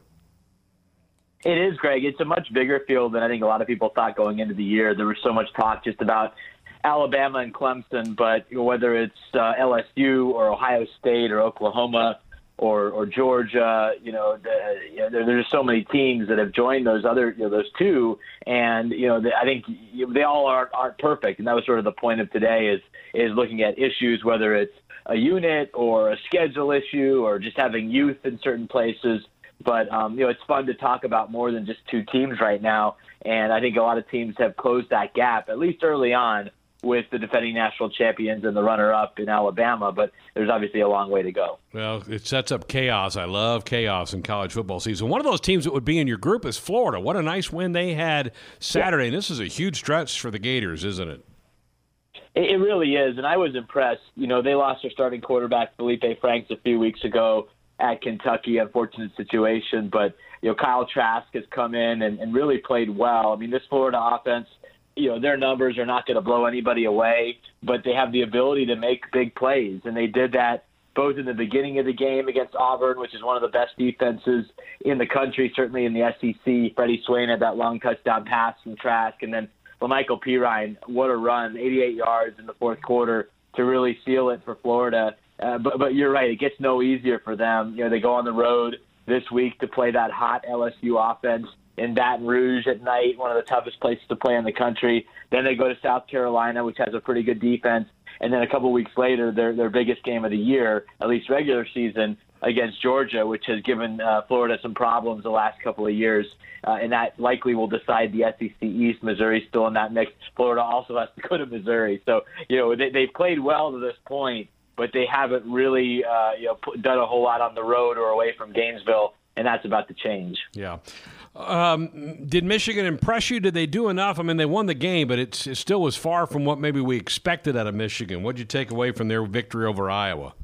It 1.44 1.56
is, 1.56 1.76
Greg. 1.76 2.04
It's 2.04 2.20
a 2.20 2.24
much 2.24 2.52
bigger 2.52 2.80
field 2.86 3.12
than 3.12 3.22
I 3.22 3.28
think 3.28 3.42
a 3.42 3.46
lot 3.46 3.60
of 3.60 3.68
people 3.68 3.90
thought 3.90 4.16
going 4.16 4.40
into 4.40 4.54
the 4.54 4.64
year. 4.64 4.94
There 4.94 5.06
was 5.06 5.18
so 5.22 5.32
much 5.32 5.52
talk 5.54 5.84
just 5.84 6.00
about 6.00 6.34
Alabama 6.82 7.38
and 7.38 7.54
Clemson, 7.54 8.16
but 8.16 8.46
whether 8.52 8.96
it's 8.96 9.18
uh, 9.34 9.54
LSU 9.54 10.30
or 10.30 10.50
Ohio 10.50 10.86
State 10.98 11.30
or 11.30 11.40
Oklahoma 11.40 12.18
or 12.56 12.90
or 12.90 13.06
Georgia, 13.06 13.92
you 14.02 14.10
know, 14.10 14.36
the, 14.42 14.50
you 14.90 14.98
know 14.98 15.10
there, 15.10 15.26
there's 15.26 15.48
so 15.48 15.62
many 15.62 15.84
teams 15.84 16.28
that 16.28 16.38
have 16.38 16.50
joined 16.50 16.86
those 16.86 17.04
other 17.04 17.30
you 17.30 17.44
know, 17.44 17.50
those 17.50 17.70
two, 17.78 18.18
and 18.46 18.90
you 18.90 19.06
know 19.06 19.20
the, 19.20 19.30
I 19.36 19.44
think 19.44 19.64
they 20.12 20.24
all 20.24 20.46
aren't 20.46 20.74
aren't 20.74 20.98
perfect, 20.98 21.38
and 21.38 21.46
that 21.46 21.54
was 21.54 21.64
sort 21.64 21.78
of 21.78 21.84
the 21.84 21.92
point 21.92 22.20
of 22.20 22.32
today 22.32 22.66
is 22.66 22.80
is 23.14 23.32
looking 23.36 23.62
at 23.62 23.78
issues 23.78 24.24
whether 24.24 24.56
it's 24.56 24.74
a 25.06 25.14
unit 25.14 25.70
or 25.72 26.10
a 26.10 26.18
schedule 26.26 26.72
issue 26.72 27.22
or 27.24 27.38
just 27.38 27.56
having 27.56 27.90
youth 27.90 28.18
in 28.24 28.38
certain 28.42 28.66
places 28.66 29.24
but 29.64 29.90
um, 29.90 30.14
you 30.14 30.24
know, 30.24 30.30
it's 30.30 30.42
fun 30.46 30.66
to 30.66 30.74
talk 30.74 31.04
about 31.04 31.30
more 31.30 31.50
than 31.52 31.66
just 31.66 31.80
two 31.90 32.02
teams 32.04 32.40
right 32.40 32.62
now. 32.62 32.96
And 33.22 33.52
I 33.52 33.60
think 33.60 33.76
a 33.76 33.82
lot 33.82 33.98
of 33.98 34.08
teams 34.10 34.36
have 34.38 34.56
closed 34.56 34.90
that 34.90 35.14
gap, 35.14 35.48
at 35.48 35.58
least 35.58 35.82
early 35.82 36.14
on, 36.14 36.50
with 36.84 37.06
the 37.10 37.18
defending 37.18 37.54
national 37.54 37.90
champions 37.90 38.44
and 38.44 38.56
the 38.56 38.62
runner-up 38.62 39.18
in 39.18 39.28
Alabama. 39.28 39.90
But 39.90 40.12
there's 40.34 40.48
obviously 40.48 40.80
a 40.80 40.88
long 40.88 41.10
way 41.10 41.22
to 41.22 41.32
go. 41.32 41.58
Well, 41.72 42.04
it 42.08 42.24
sets 42.26 42.52
up 42.52 42.68
chaos. 42.68 43.16
I 43.16 43.24
love 43.24 43.64
chaos 43.64 44.14
in 44.14 44.22
college 44.22 44.52
football 44.52 44.78
season. 44.78 45.08
One 45.08 45.20
of 45.20 45.26
those 45.26 45.40
teams 45.40 45.64
that 45.64 45.72
would 45.72 45.84
be 45.84 45.98
in 45.98 46.06
your 46.06 46.18
group 46.18 46.44
is 46.44 46.56
Florida. 46.56 47.00
What 47.00 47.16
a 47.16 47.22
nice 47.22 47.52
win 47.52 47.72
they 47.72 47.94
had 47.94 48.30
Saturday. 48.60 49.06
Yeah. 49.06 49.16
This 49.16 49.30
is 49.30 49.40
a 49.40 49.46
huge 49.46 49.76
stretch 49.76 50.20
for 50.20 50.30
the 50.30 50.38
Gators, 50.38 50.84
isn't 50.84 51.08
it? 51.08 51.24
It 52.36 52.60
really 52.60 52.94
is, 52.94 53.18
and 53.18 53.26
I 53.26 53.36
was 53.36 53.56
impressed. 53.56 54.02
You 54.14 54.28
know, 54.28 54.42
they 54.42 54.54
lost 54.54 54.82
their 54.82 54.92
starting 54.92 55.20
quarterback 55.20 55.74
Felipe 55.76 56.04
Franks 56.20 56.48
a 56.52 56.56
few 56.58 56.78
weeks 56.78 57.02
ago 57.02 57.48
at 57.80 58.02
Kentucky. 58.02 58.58
Unfortunate 58.58 59.10
situation, 59.16 59.88
but 59.92 60.16
you 60.42 60.48
know 60.48 60.54
Kyle 60.54 60.86
Trask 60.86 61.26
has 61.34 61.44
come 61.54 61.74
in 61.74 62.02
and, 62.02 62.18
and 62.18 62.34
really 62.34 62.58
played 62.58 62.94
well. 62.94 63.32
I 63.32 63.36
mean, 63.36 63.50
this 63.50 63.62
Florida 63.68 63.98
offense, 64.00 64.46
you 64.96 65.08
know, 65.08 65.20
their 65.20 65.36
numbers 65.36 65.78
are 65.78 65.86
not 65.86 66.06
going 66.06 66.16
to 66.16 66.20
blow 66.20 66.46
anybody 66.46 66.84
away, 66.84 67.38
but 67.62 67.80
they 67.84 67.92
have 67.92 68.12
the 68.12 68.22
ability 68.22 68.66
to 68.66 68.76
make 68.76 69.02
big 69.12 69.34
plays, 69.34 69.80
and 69.84 69.96
they 69.96 70.06
did 70.06 70.32
that 70.32 70.64
both 70.98 71.16
in 71.16 71.24
the 71.24 71.32
beginning 71.32 71.78
of 71.78 71.86
the 71.86 71.92
game 71.92 72.26
against 72.26 72.56
Auburn, 72.56 72.98
which 72.98 73.14
is 73.14 73.22
one 73.22 73.36
of 73.36 73.42
the 73.42 73.56
best 73.56 73.70
defenses 73.78 74.46
in 74.84 74.98
the 74.98 75.06
country, 75.06 75.52
certainly 75.54 75.84
in 75.84 75.94
the 75.94 76.10
SEC. 76.20 76.74
Freddie 76.74 77.00
Swain 77.06 77.28
had 77.28 77.38
that 77.38 77.56
long 77.56 77.78
touchdown 77.78 78.24
pass 78.24 78.56
from 78.64 78.74
Trask, 78.74 79.22
and 79.22 79.32
then 79.32 79.48
Michael 79.80 80.18
Perine, 80.18 80.76
what 80.88 81.08
a 81.08 81.16
run, 81.16 81.56
88 81.56 81.94
yards 81.94 82.38
in 82.40 82.46
the 82.46 82.54
fourth 82.54 82.82
quarter 82.82 83.28
to 83.54 83.64
really 83.64 83.96
seal 84.04 84.30
it 84.30 84.40
for 84.44 84.56
Florida. 84.56 85.14
Uh, 85.40 85.58
but 85.58 85.78
but 85.78 85.94
you're 85.94 86.10
right. 86.10 86.30
It 86.30 86.40
gets 86.40 86.56
no 86.58 86.82
easier 86.82 87.20
for 87.20 87.36
them. 87.36 87.74
You 87.76 87.84
know, 87.84 87.90
they 87.90 88.00
go 88.00 88.14
on 88.14 88.24
the 88.24 88.32
road 88.32 88.76
this 89.06 89.22
week 89.30 89.58
to 89.60 89.68
play 89.68 89.90
that 89.90 90.10
hot 90.10 90.44
LSU 90.48 90.98
offense 90.98 91.46
in 91.76 91.94
Baton 91.94 92.26
Rouge 92.26 92.66
at 92.66 92.82
night, 92.82 93.16
one 93.16 93.30
of 93.30 93.36
the 93.36 93.48
toughest 93.48 93.80
places 93.80 94.04
to 94.08 94.16
play 94.16 94.34
in 94.34 94.44
the 94.44 94.52
country. 94.52 95.06
Then 95.30 95.44
they 95.44 95.54
go 95.54 95.68
to 95.68 95.76
South 95.82 96.08
Carolina, 96.08 96.64
which 96.64 96.76
has 96.78 96.92
a 96.92 97.00
pretty 97.00 97.22
good 97.22 97.40
defense. 97.40 97.88
And 98.20 98.32
then 98.32 98.42
a 98.42 98.48
couple 98.48 98.72
weeks 98.72 98.90
later, 98.96 99.30
their 99.30 99.54
their 99.54 99.70
biggest 99.70 100.02
game 100.02 100.24
of 100.24 100.30
the 100.30 100.36
year, 100.36 100.86
at 101.00 101.08
least 101.08 101.30
regular 101.30 101.66
season, 101.72 102.16
against 102.42 102.82
Georgia, 102.82 103.26
which 103.26 103.44
has 103.46 103.62
given 103.62 104.00
uh, 104.00 104.22
Florida 104.26 104.58
some 104.60 104.74
problems 104.74 105.22
the 105.22 105.30
last 105.30 105.60
couple 105.62 105.86
of 105.86 105.92
years, 105.92 106.26
uh, 106.66 106.78
and 106.80 106.92
that 106.92 107.18
likely 107.18 107.54
will 107.54 107.68
decide 107.68 108.12
the 108.12 108.24
SEC 108.38 108.62
East. 108.62 109.02
Missouri 109.02 109.46
still 109.48 109.68
in 109.68 109.74
that 109.74 109.92
mix. 109.92 110.10
Florida 110.36 110.62
also 110.62 110.98
has 110.98 111.08
to 111.14 111.28
go 111.28 111.36
to 111.36 111.46
Missouri, 111.46 112.02
so 112.04 112.22
you 112.48 112.56
know 112.56 112.74
they, 112.74 112.90
they've 112.90 113.12
played 113.14 113.38
well 113.38 113.70
to 113.70 113.78
this 113.78 113.96
point, 114.04 114.48
but 114.78 114.90
they 114.94 115.04
haven't 115.04 115.44
really 115.50 116.02
uh, 116.04 116.32
you 116.38 116.46
know 116.46 116.54
put, 116.54 116.80
done 116.80 116.96
a 116.96 117.04
whole 117.04 117.22
lot 117.22 117.42
on 117.42 117.54
the 117.54 117.62
road 117.62 117.98
or 117.98 118.08
away 118.08 118.32
from 118.38 118.52
Gainesville, 118.52 119.12
and 119.36 119.46
that's 119.46 119.66
about 119.66 119.88
to 119.88 119.94
change. 119.94 120.38
Yeah. 120.54 120.78
Um, 121.34 122.24
did 122.26 122.44
Michigan 122.44 122.86
impress 122.86 123.28
you? 123.28 123.38
Did 123.40 123.54
they 123.54 123.66
do 123.66 123.88
enough? 123.88 124.18
I 124.18 124.22
mean, 124.22 124.38
they 124.38 124.46
won 124.46 124.66
the 124.66 124.74
game, 124.74 125.08
but 125.08 125.18
it 125.18 125.34
still 125.34 125.82
was 125.82 125.96
far 125.96 126.26
from 126.26 126.44
what 126.44 126.58
maybe 126.58 126.80
we 126.80 126.96
expected 126.96 127.56
out 127.56 127.66
of 127.66 127.74
Michigan. 127.74 128.22
What 128.22 128.36
did 128.36 128.40
you 128.40 128.46
take 128.46 128.70
away 128.70 128.92
from 128.92 129.08
their 129.08 129.24
victory 129.24 129.66
over 129.66 129.90
Iowa? 129.90 130.34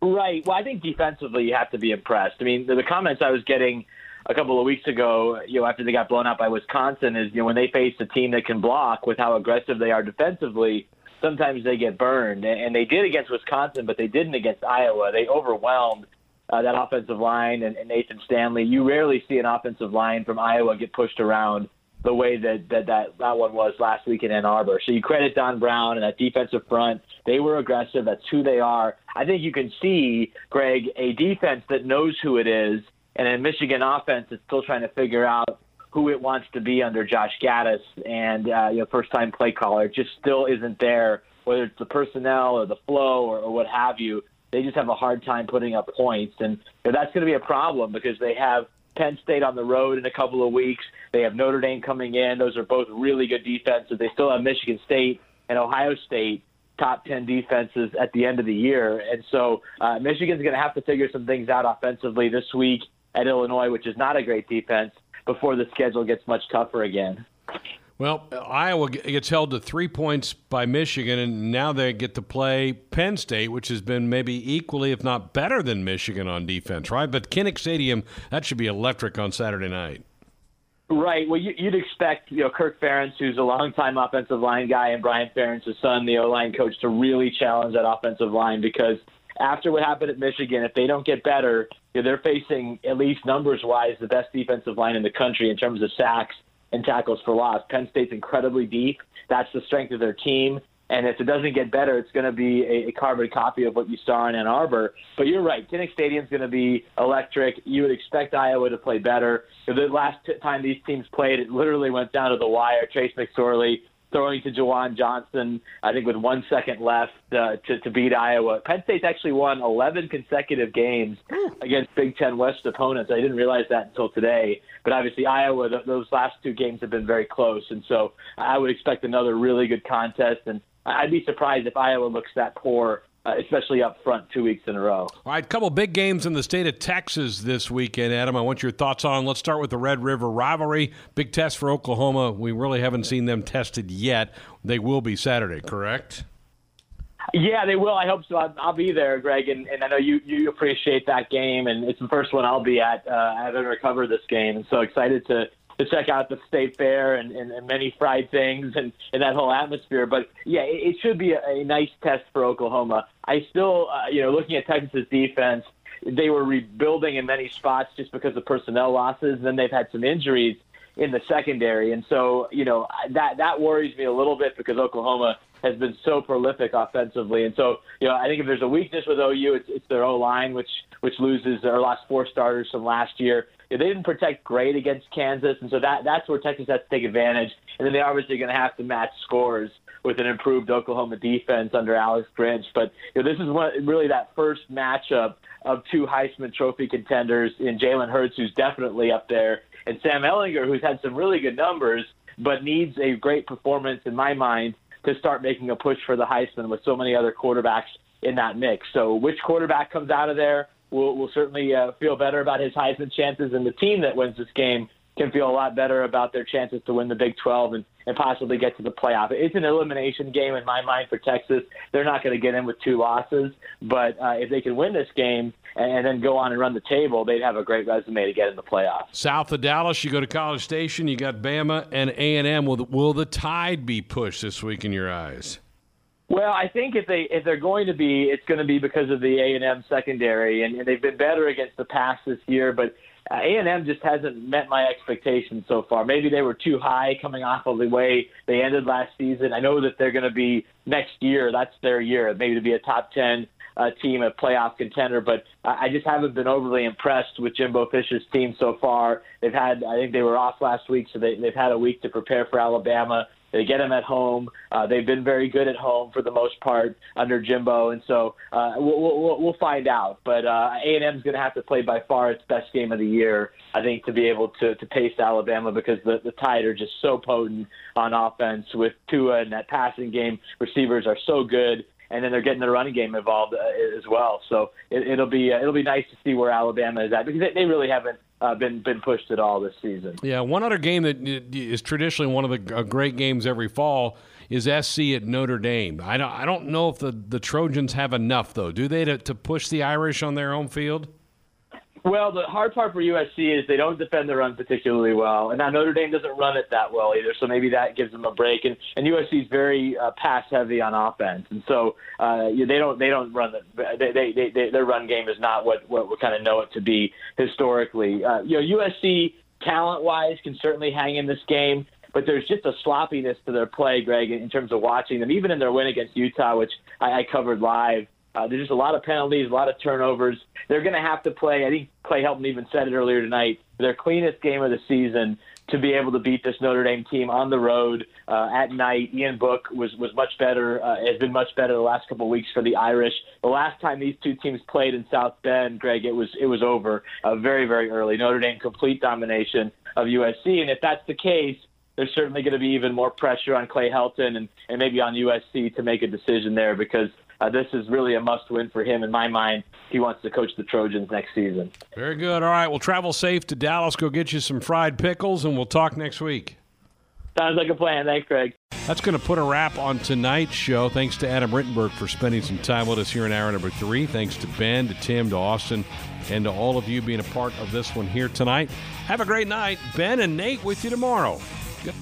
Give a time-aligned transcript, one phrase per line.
[0.00, 0.46] Right.
[0.46, 2.36] Well, I think defensively you have to be impressed.
[2.40, 3.84] I mean, the, the comments I was getting
[4.26, 7.32] a couple of weeks ago, you know, after they got blown out by Wisconsin, is
[7.32, 10.02] you know when they face a team that can block with how aggressive they are
[10.02, 10.88] defensively,
[11.20, 15.10] sometimes they get burned, and they did against Wisconsin, but they didn't against Iowa.
[15.12, 16.06] They overwhelmed
[16.50, 18.62] uh, that offensive line and, and Nathan Stanley.
[18.62, 21.68] You rarely see an offensive line from Iowa get pushed around
[22.04, 24.80] the way that, that that that one was last week in Ann Arbor.
[24.84, 27.02] So you credit Don Brown and that defensive front.
[27.26, 28.04] They were aggressive.
[28.04, 28.96] That's who they are.
[29.16, 32.80] I think you can see, Greg, a defense that knows who it is,
[33.16, 35.60] and a Michigan offense that's still trying to figure out
[35.96, 39.50] who it wants to be under Josh Gattis and uh, you know first time play
[39.50, 39.86] caller.
[39.86, 41.22] It just still isn't there.
[41.44, 44.22] Whether it's the personnel or the flow or, or what have you,
[44.52, 47.26] they just have a hard time putting up points, and you know, that's going to
[47.26, 50.52] be a problem because they have Penn State on the road in a couple of
[50.52, 50.84] weeks.
[51.14, 52.36] They have Notre Dame coming in.
[52.36, 53.98] Those are both really good defenses.
[53.98, 56.44] They still have Michigan State and Ohio State
[56.78, 58.98] top 10 defenses at the end of the year.
[58.98, 62.82] And so uh, Michigan's going to have to figure some things out offensively this week
[63.16, 64.92] at Illinois, which is not a great defense,
[65.26, 67.26] before the schedule gets much tougher again.
[67.98, 72.74] Well, Iowa gets held to three points by Michigan, and now they get to play
[72.74, 77.10] Penn State, which has been maybe equally, if not better, than Michigan on defense, right?
[77.10, 80.02] But Kinnick Stadium, that should be electric on Saturday night.
[80.88, 81.28] Right.
[81.28, 85.30] Well, you'd expect you know Kirk Ferentz, who's a longtime offensive line guy, and Brian
[85.34, 88.98] Ferentz, son, the O line coach, to really challenge that offensive line because
[89.40, 92.96] after what happened at Michigan, if they don't get better, you know, they're facing at
[92.96, 96.34] least numbers wise the best defensive line in the country in terms of sacks
[96.72, 97.62] and tackles for loss.
[97.70, 99.00] Penn State's incredibly deep.
[99.28, 100.60] That's the strength of their team.
[100.88, 103.74] And if it doesn't get better, it's going to be a, a carbon copy of
[103.74, 104.94] what you saw in Ann Arbor.
[105.16, 105.68] But you're right.
[105.68, 107.60] Kinnick Stadium's going to be electric.
[107.64, 109.46] You would expect Iowa to play better.
[109.66, 112.86] The last time these teams played, it literally went down to the wire.
[112.92, 113.80] Trace McSorley
[114.16, 118.60] throwing to Juwan Johnson, I think with one second left uh, to, to beat Iowa.
[118.64, 121.18] Penn State's actually won 11 consecutive games
[121.60, 123.10] against Big Ten West opponents.
[123.12, 124.62] I didn't realize that until today.
[124.84, 127.62] But obviously, Iowa, th- those last two games have been very close.
[127.68, 130.40] And so I would expect another really good contest.
[130.46, 133.02] And I'd be surprised if Iowa looks that poor
[133.38, 135.06] especially up front two weeks in a row.
[135.24, 138.36] All right, couple big games in the state of Texas this weekend, Adam.
[138.36, 139.26] I want your thoughts on.
[139.26, 140.92] Let's start with the Red River rivalry.
[141.14, 142.32] Big test for Oklahoma.
[142.32, 144.34] We really haven't seen them tested yet.
[144.64, 146.24] They will be Saturday, correct?
[147.34, 147.94] Yeah, they will.
[147.94, 148.36] I hope so.
[148.36, 151.84] I'll, I'll be there, Greg, and, and I know you you appreciate that game, and
[151.84, 155.26] it's the first one I'll be at uh, having recovered this game, and so excited
[155.26, 155.46] to
[155.78, 159.34] to check out the state fair and, and, and many fried things and, and that
[159.34, 160.06] whole atmosphere.
[160.06, 163.06] But yeah, it, it should be a, a nice test for Oklahoma.
[163.24, 165.64] I still, uh, you know, looking at Texas's defense,
[166.04, 169.40] they were rebuilding in many spots just because of personnel losses.
[169.42, 170.56] Then they've had some injuries
[170.96, 174.78] in the secondary, and so you know that that worries me a little bit because
[174.78, 178.68] Oklahoma has been so prolific offensively, and so you know I think if there's a
[178.68, 180.70] weakness with OU, it's, it's their O line, which
[181.00, 185.56] which loses or lost four starters from last year they didn't protect great against Kansas,
[185.60, 187.50] and so that that's where Texas has to take advantage.
[187.78, 189.70] And then they're obviously going to have to match scores
[190.04, 192.64] with an improved Oklahoma defense under Alex Grinch.
[192.74, 197.78] But you know, this is really that first matchup of two Heisman Trophy contenders in
[197.78, 202.04] Jalen Hurts, who's definitely up there, and Sam Ehlinger, who's had some really good numbers,
[202.38, 206.24] but needs a great performance in my mind to start making a push for the
[206.24, 207.90] Heisman with so many other quarterbacks
[208.22, 208.86] in that mix.
[208.92, 210.68] So which quarterback comes out of there?
[210.90, 214.36] Will will certainly uh, feel better about his Heisman chances, and the team that wins
[214.36, 217.74] this game can feel a lot better about their chances to win the Big 12
[217.74, 219.28] and, and possibly get to the playoff.
[219.30, 221.62] It's an elimination game in my mind for Texas.
[221.92, 224.92] They're not going to get in with two losses, but uh, if they can win
[224.92, 228.26] this game and then go on and run the table, they'd have a great resume
[228.26, 229.06] to get in the playoffs.
[229.12, 232.66] South of Dallas, you go to College Station, you got Bama and A&M.
[232.66, 235.60] Will will the tide be pushed this week in your eyes?
[236.28, 239.10] Well, I think if they if they're going to be, it's going to be because
[239.10, 242.38] of the A and M secondary, and, and they've been better against the pass this
[242.48, 242.72] year.
[242.72, 242.96] But
[243.30, 246.04] uh, A and M just hasn't met my expectations so far.
[246.04, 249.52] Maybe they were too high coming off of the way they ended last season.
[249.52, 251.52] I know that they're going to be next year.
[251.52, 253.46] That's their year, maybe to be a top ten
[253.76, 255.20] uh, team, a playoff contender.
[255.20, 259.22] But I just haven't been overly impressed with Jimbo Fisher's team so far.
[259.40, 262.02] They've had, I think they were off last week, so they, they've had a week
[262.02, 263.28] to prepare for Alabama.
[263.52, 264.48] They get them at home.
[264.70, 268.34] Uh, they've been very good at home for the most part under Jimbo, and so
[268.52, 270.18] uh, we'll, we'll, we'll find out.
[270.24, 272.98] But uh, A&M is going to have to play by far its best game of
[272.98, 276.64] the year, I think, to be able to, to pace Alabama because the, the Tide
[276.64, 280.38] are just so potent on offense with Tua and that passing game.
[280.60, 284.40] Receivers are so good and then they're getting the running game involved uh, as well.
[284.48, 287.40] So it, will be uh, it'll be nice to see where Alabama is at because
[287.40, 290.16] they, they really haven't uh, been been pushed at all this season.
[290.22, 294.16] Yeah, one other game that is traditionally one of the great games every fall
[294.50, 296.00] is SC at Notre Dame.
[296.02, 298.72] I don't I don't know if the, the Trojans have enough though.
[298.72, 301.08] Do they to, to push the Irish on their own field?
[302.06, 305.58] Well, the hard part for USC is they don't defend the run particularly well, and
[305.58, 307.34] now Notre Dame doesn't run it that well either.
[307.40, 308.64] So maybe that gives them a break.
[308.64, 313.00] And, and USC is very uh, pass heavy on offense, and so uh, they don't
[313.00, 316.08] they don't run the they, they, they, they their run game is not what what
[316.08, 318.24] we kind of know it to be historically.
[318.24, 322.64] Uh, you know, USC talent wise can certainly hang in this game but there's just
[322.64, 325.30] a sloppiness to their play, Greg, in terms of watching them.
[325.30, 328.74] Even in their win against Utah, which I, I covered live, uh, there's just a
[328.74, 330.36] lot of penalties, a lot of turnovers.
[330.68, 331.64] They're going to have to play.
[331.64, 333.60] I think Clay Helton even said it earlier tonight.
[333.78, 337.28] Their cleanest game of the season to be able to beat this Notre Dame team
[337.28, 339.12] on the road uh, at night.
[339.14, 340.82] Ian Book was was much better.
[340.82, 343.14] Uh, has been much better the last couple of weeks for the Irish.
[343.42, 346.62] The last time these two teams played in South Bend, Greg, it was it was
[346.62, 348.16] over uh, very very early.
[348.16, 351.56] Notre Dame complete domination of USC, and if that's the case,
[351.96, 355.14] there's certainly going to be even more pressure on Clay Helton and, and maybe on
[355.14, 357.08] USC to make a decision there because
[357.40, 359.64] uh, this is really a must win for him in my mind.
[359.90, 361.70] He wants to coach the Trojans next season.
[361.94, 362.42] Very good.
[362.42, 362.66] All right.
[362.66, 363.96] Well, travel safe to Dallas.
[363.96, 366.56] Go get you some fried pickles, and we'll talk next week.
[367.38, 368.06] Sounds like a plan.
[368.06, 368.54] Thanks, Craig.
[368.86, 370.88] That's going to put a wrap on tonight's show.
[370.88, 374.06] Thanks to Adam Rittenberg for spending some time with us here in hour number three.
[374.06, 375.84] Thanks to Ben, to Tim, to Austin,
[376.30, 378.70] and to all of you being a part of this one here tonight.
[379.06, 379.78] Have a great night.
[379.96, 381.38] Ben and Nate with you tomorrow.
[381.84, 381.94] Good.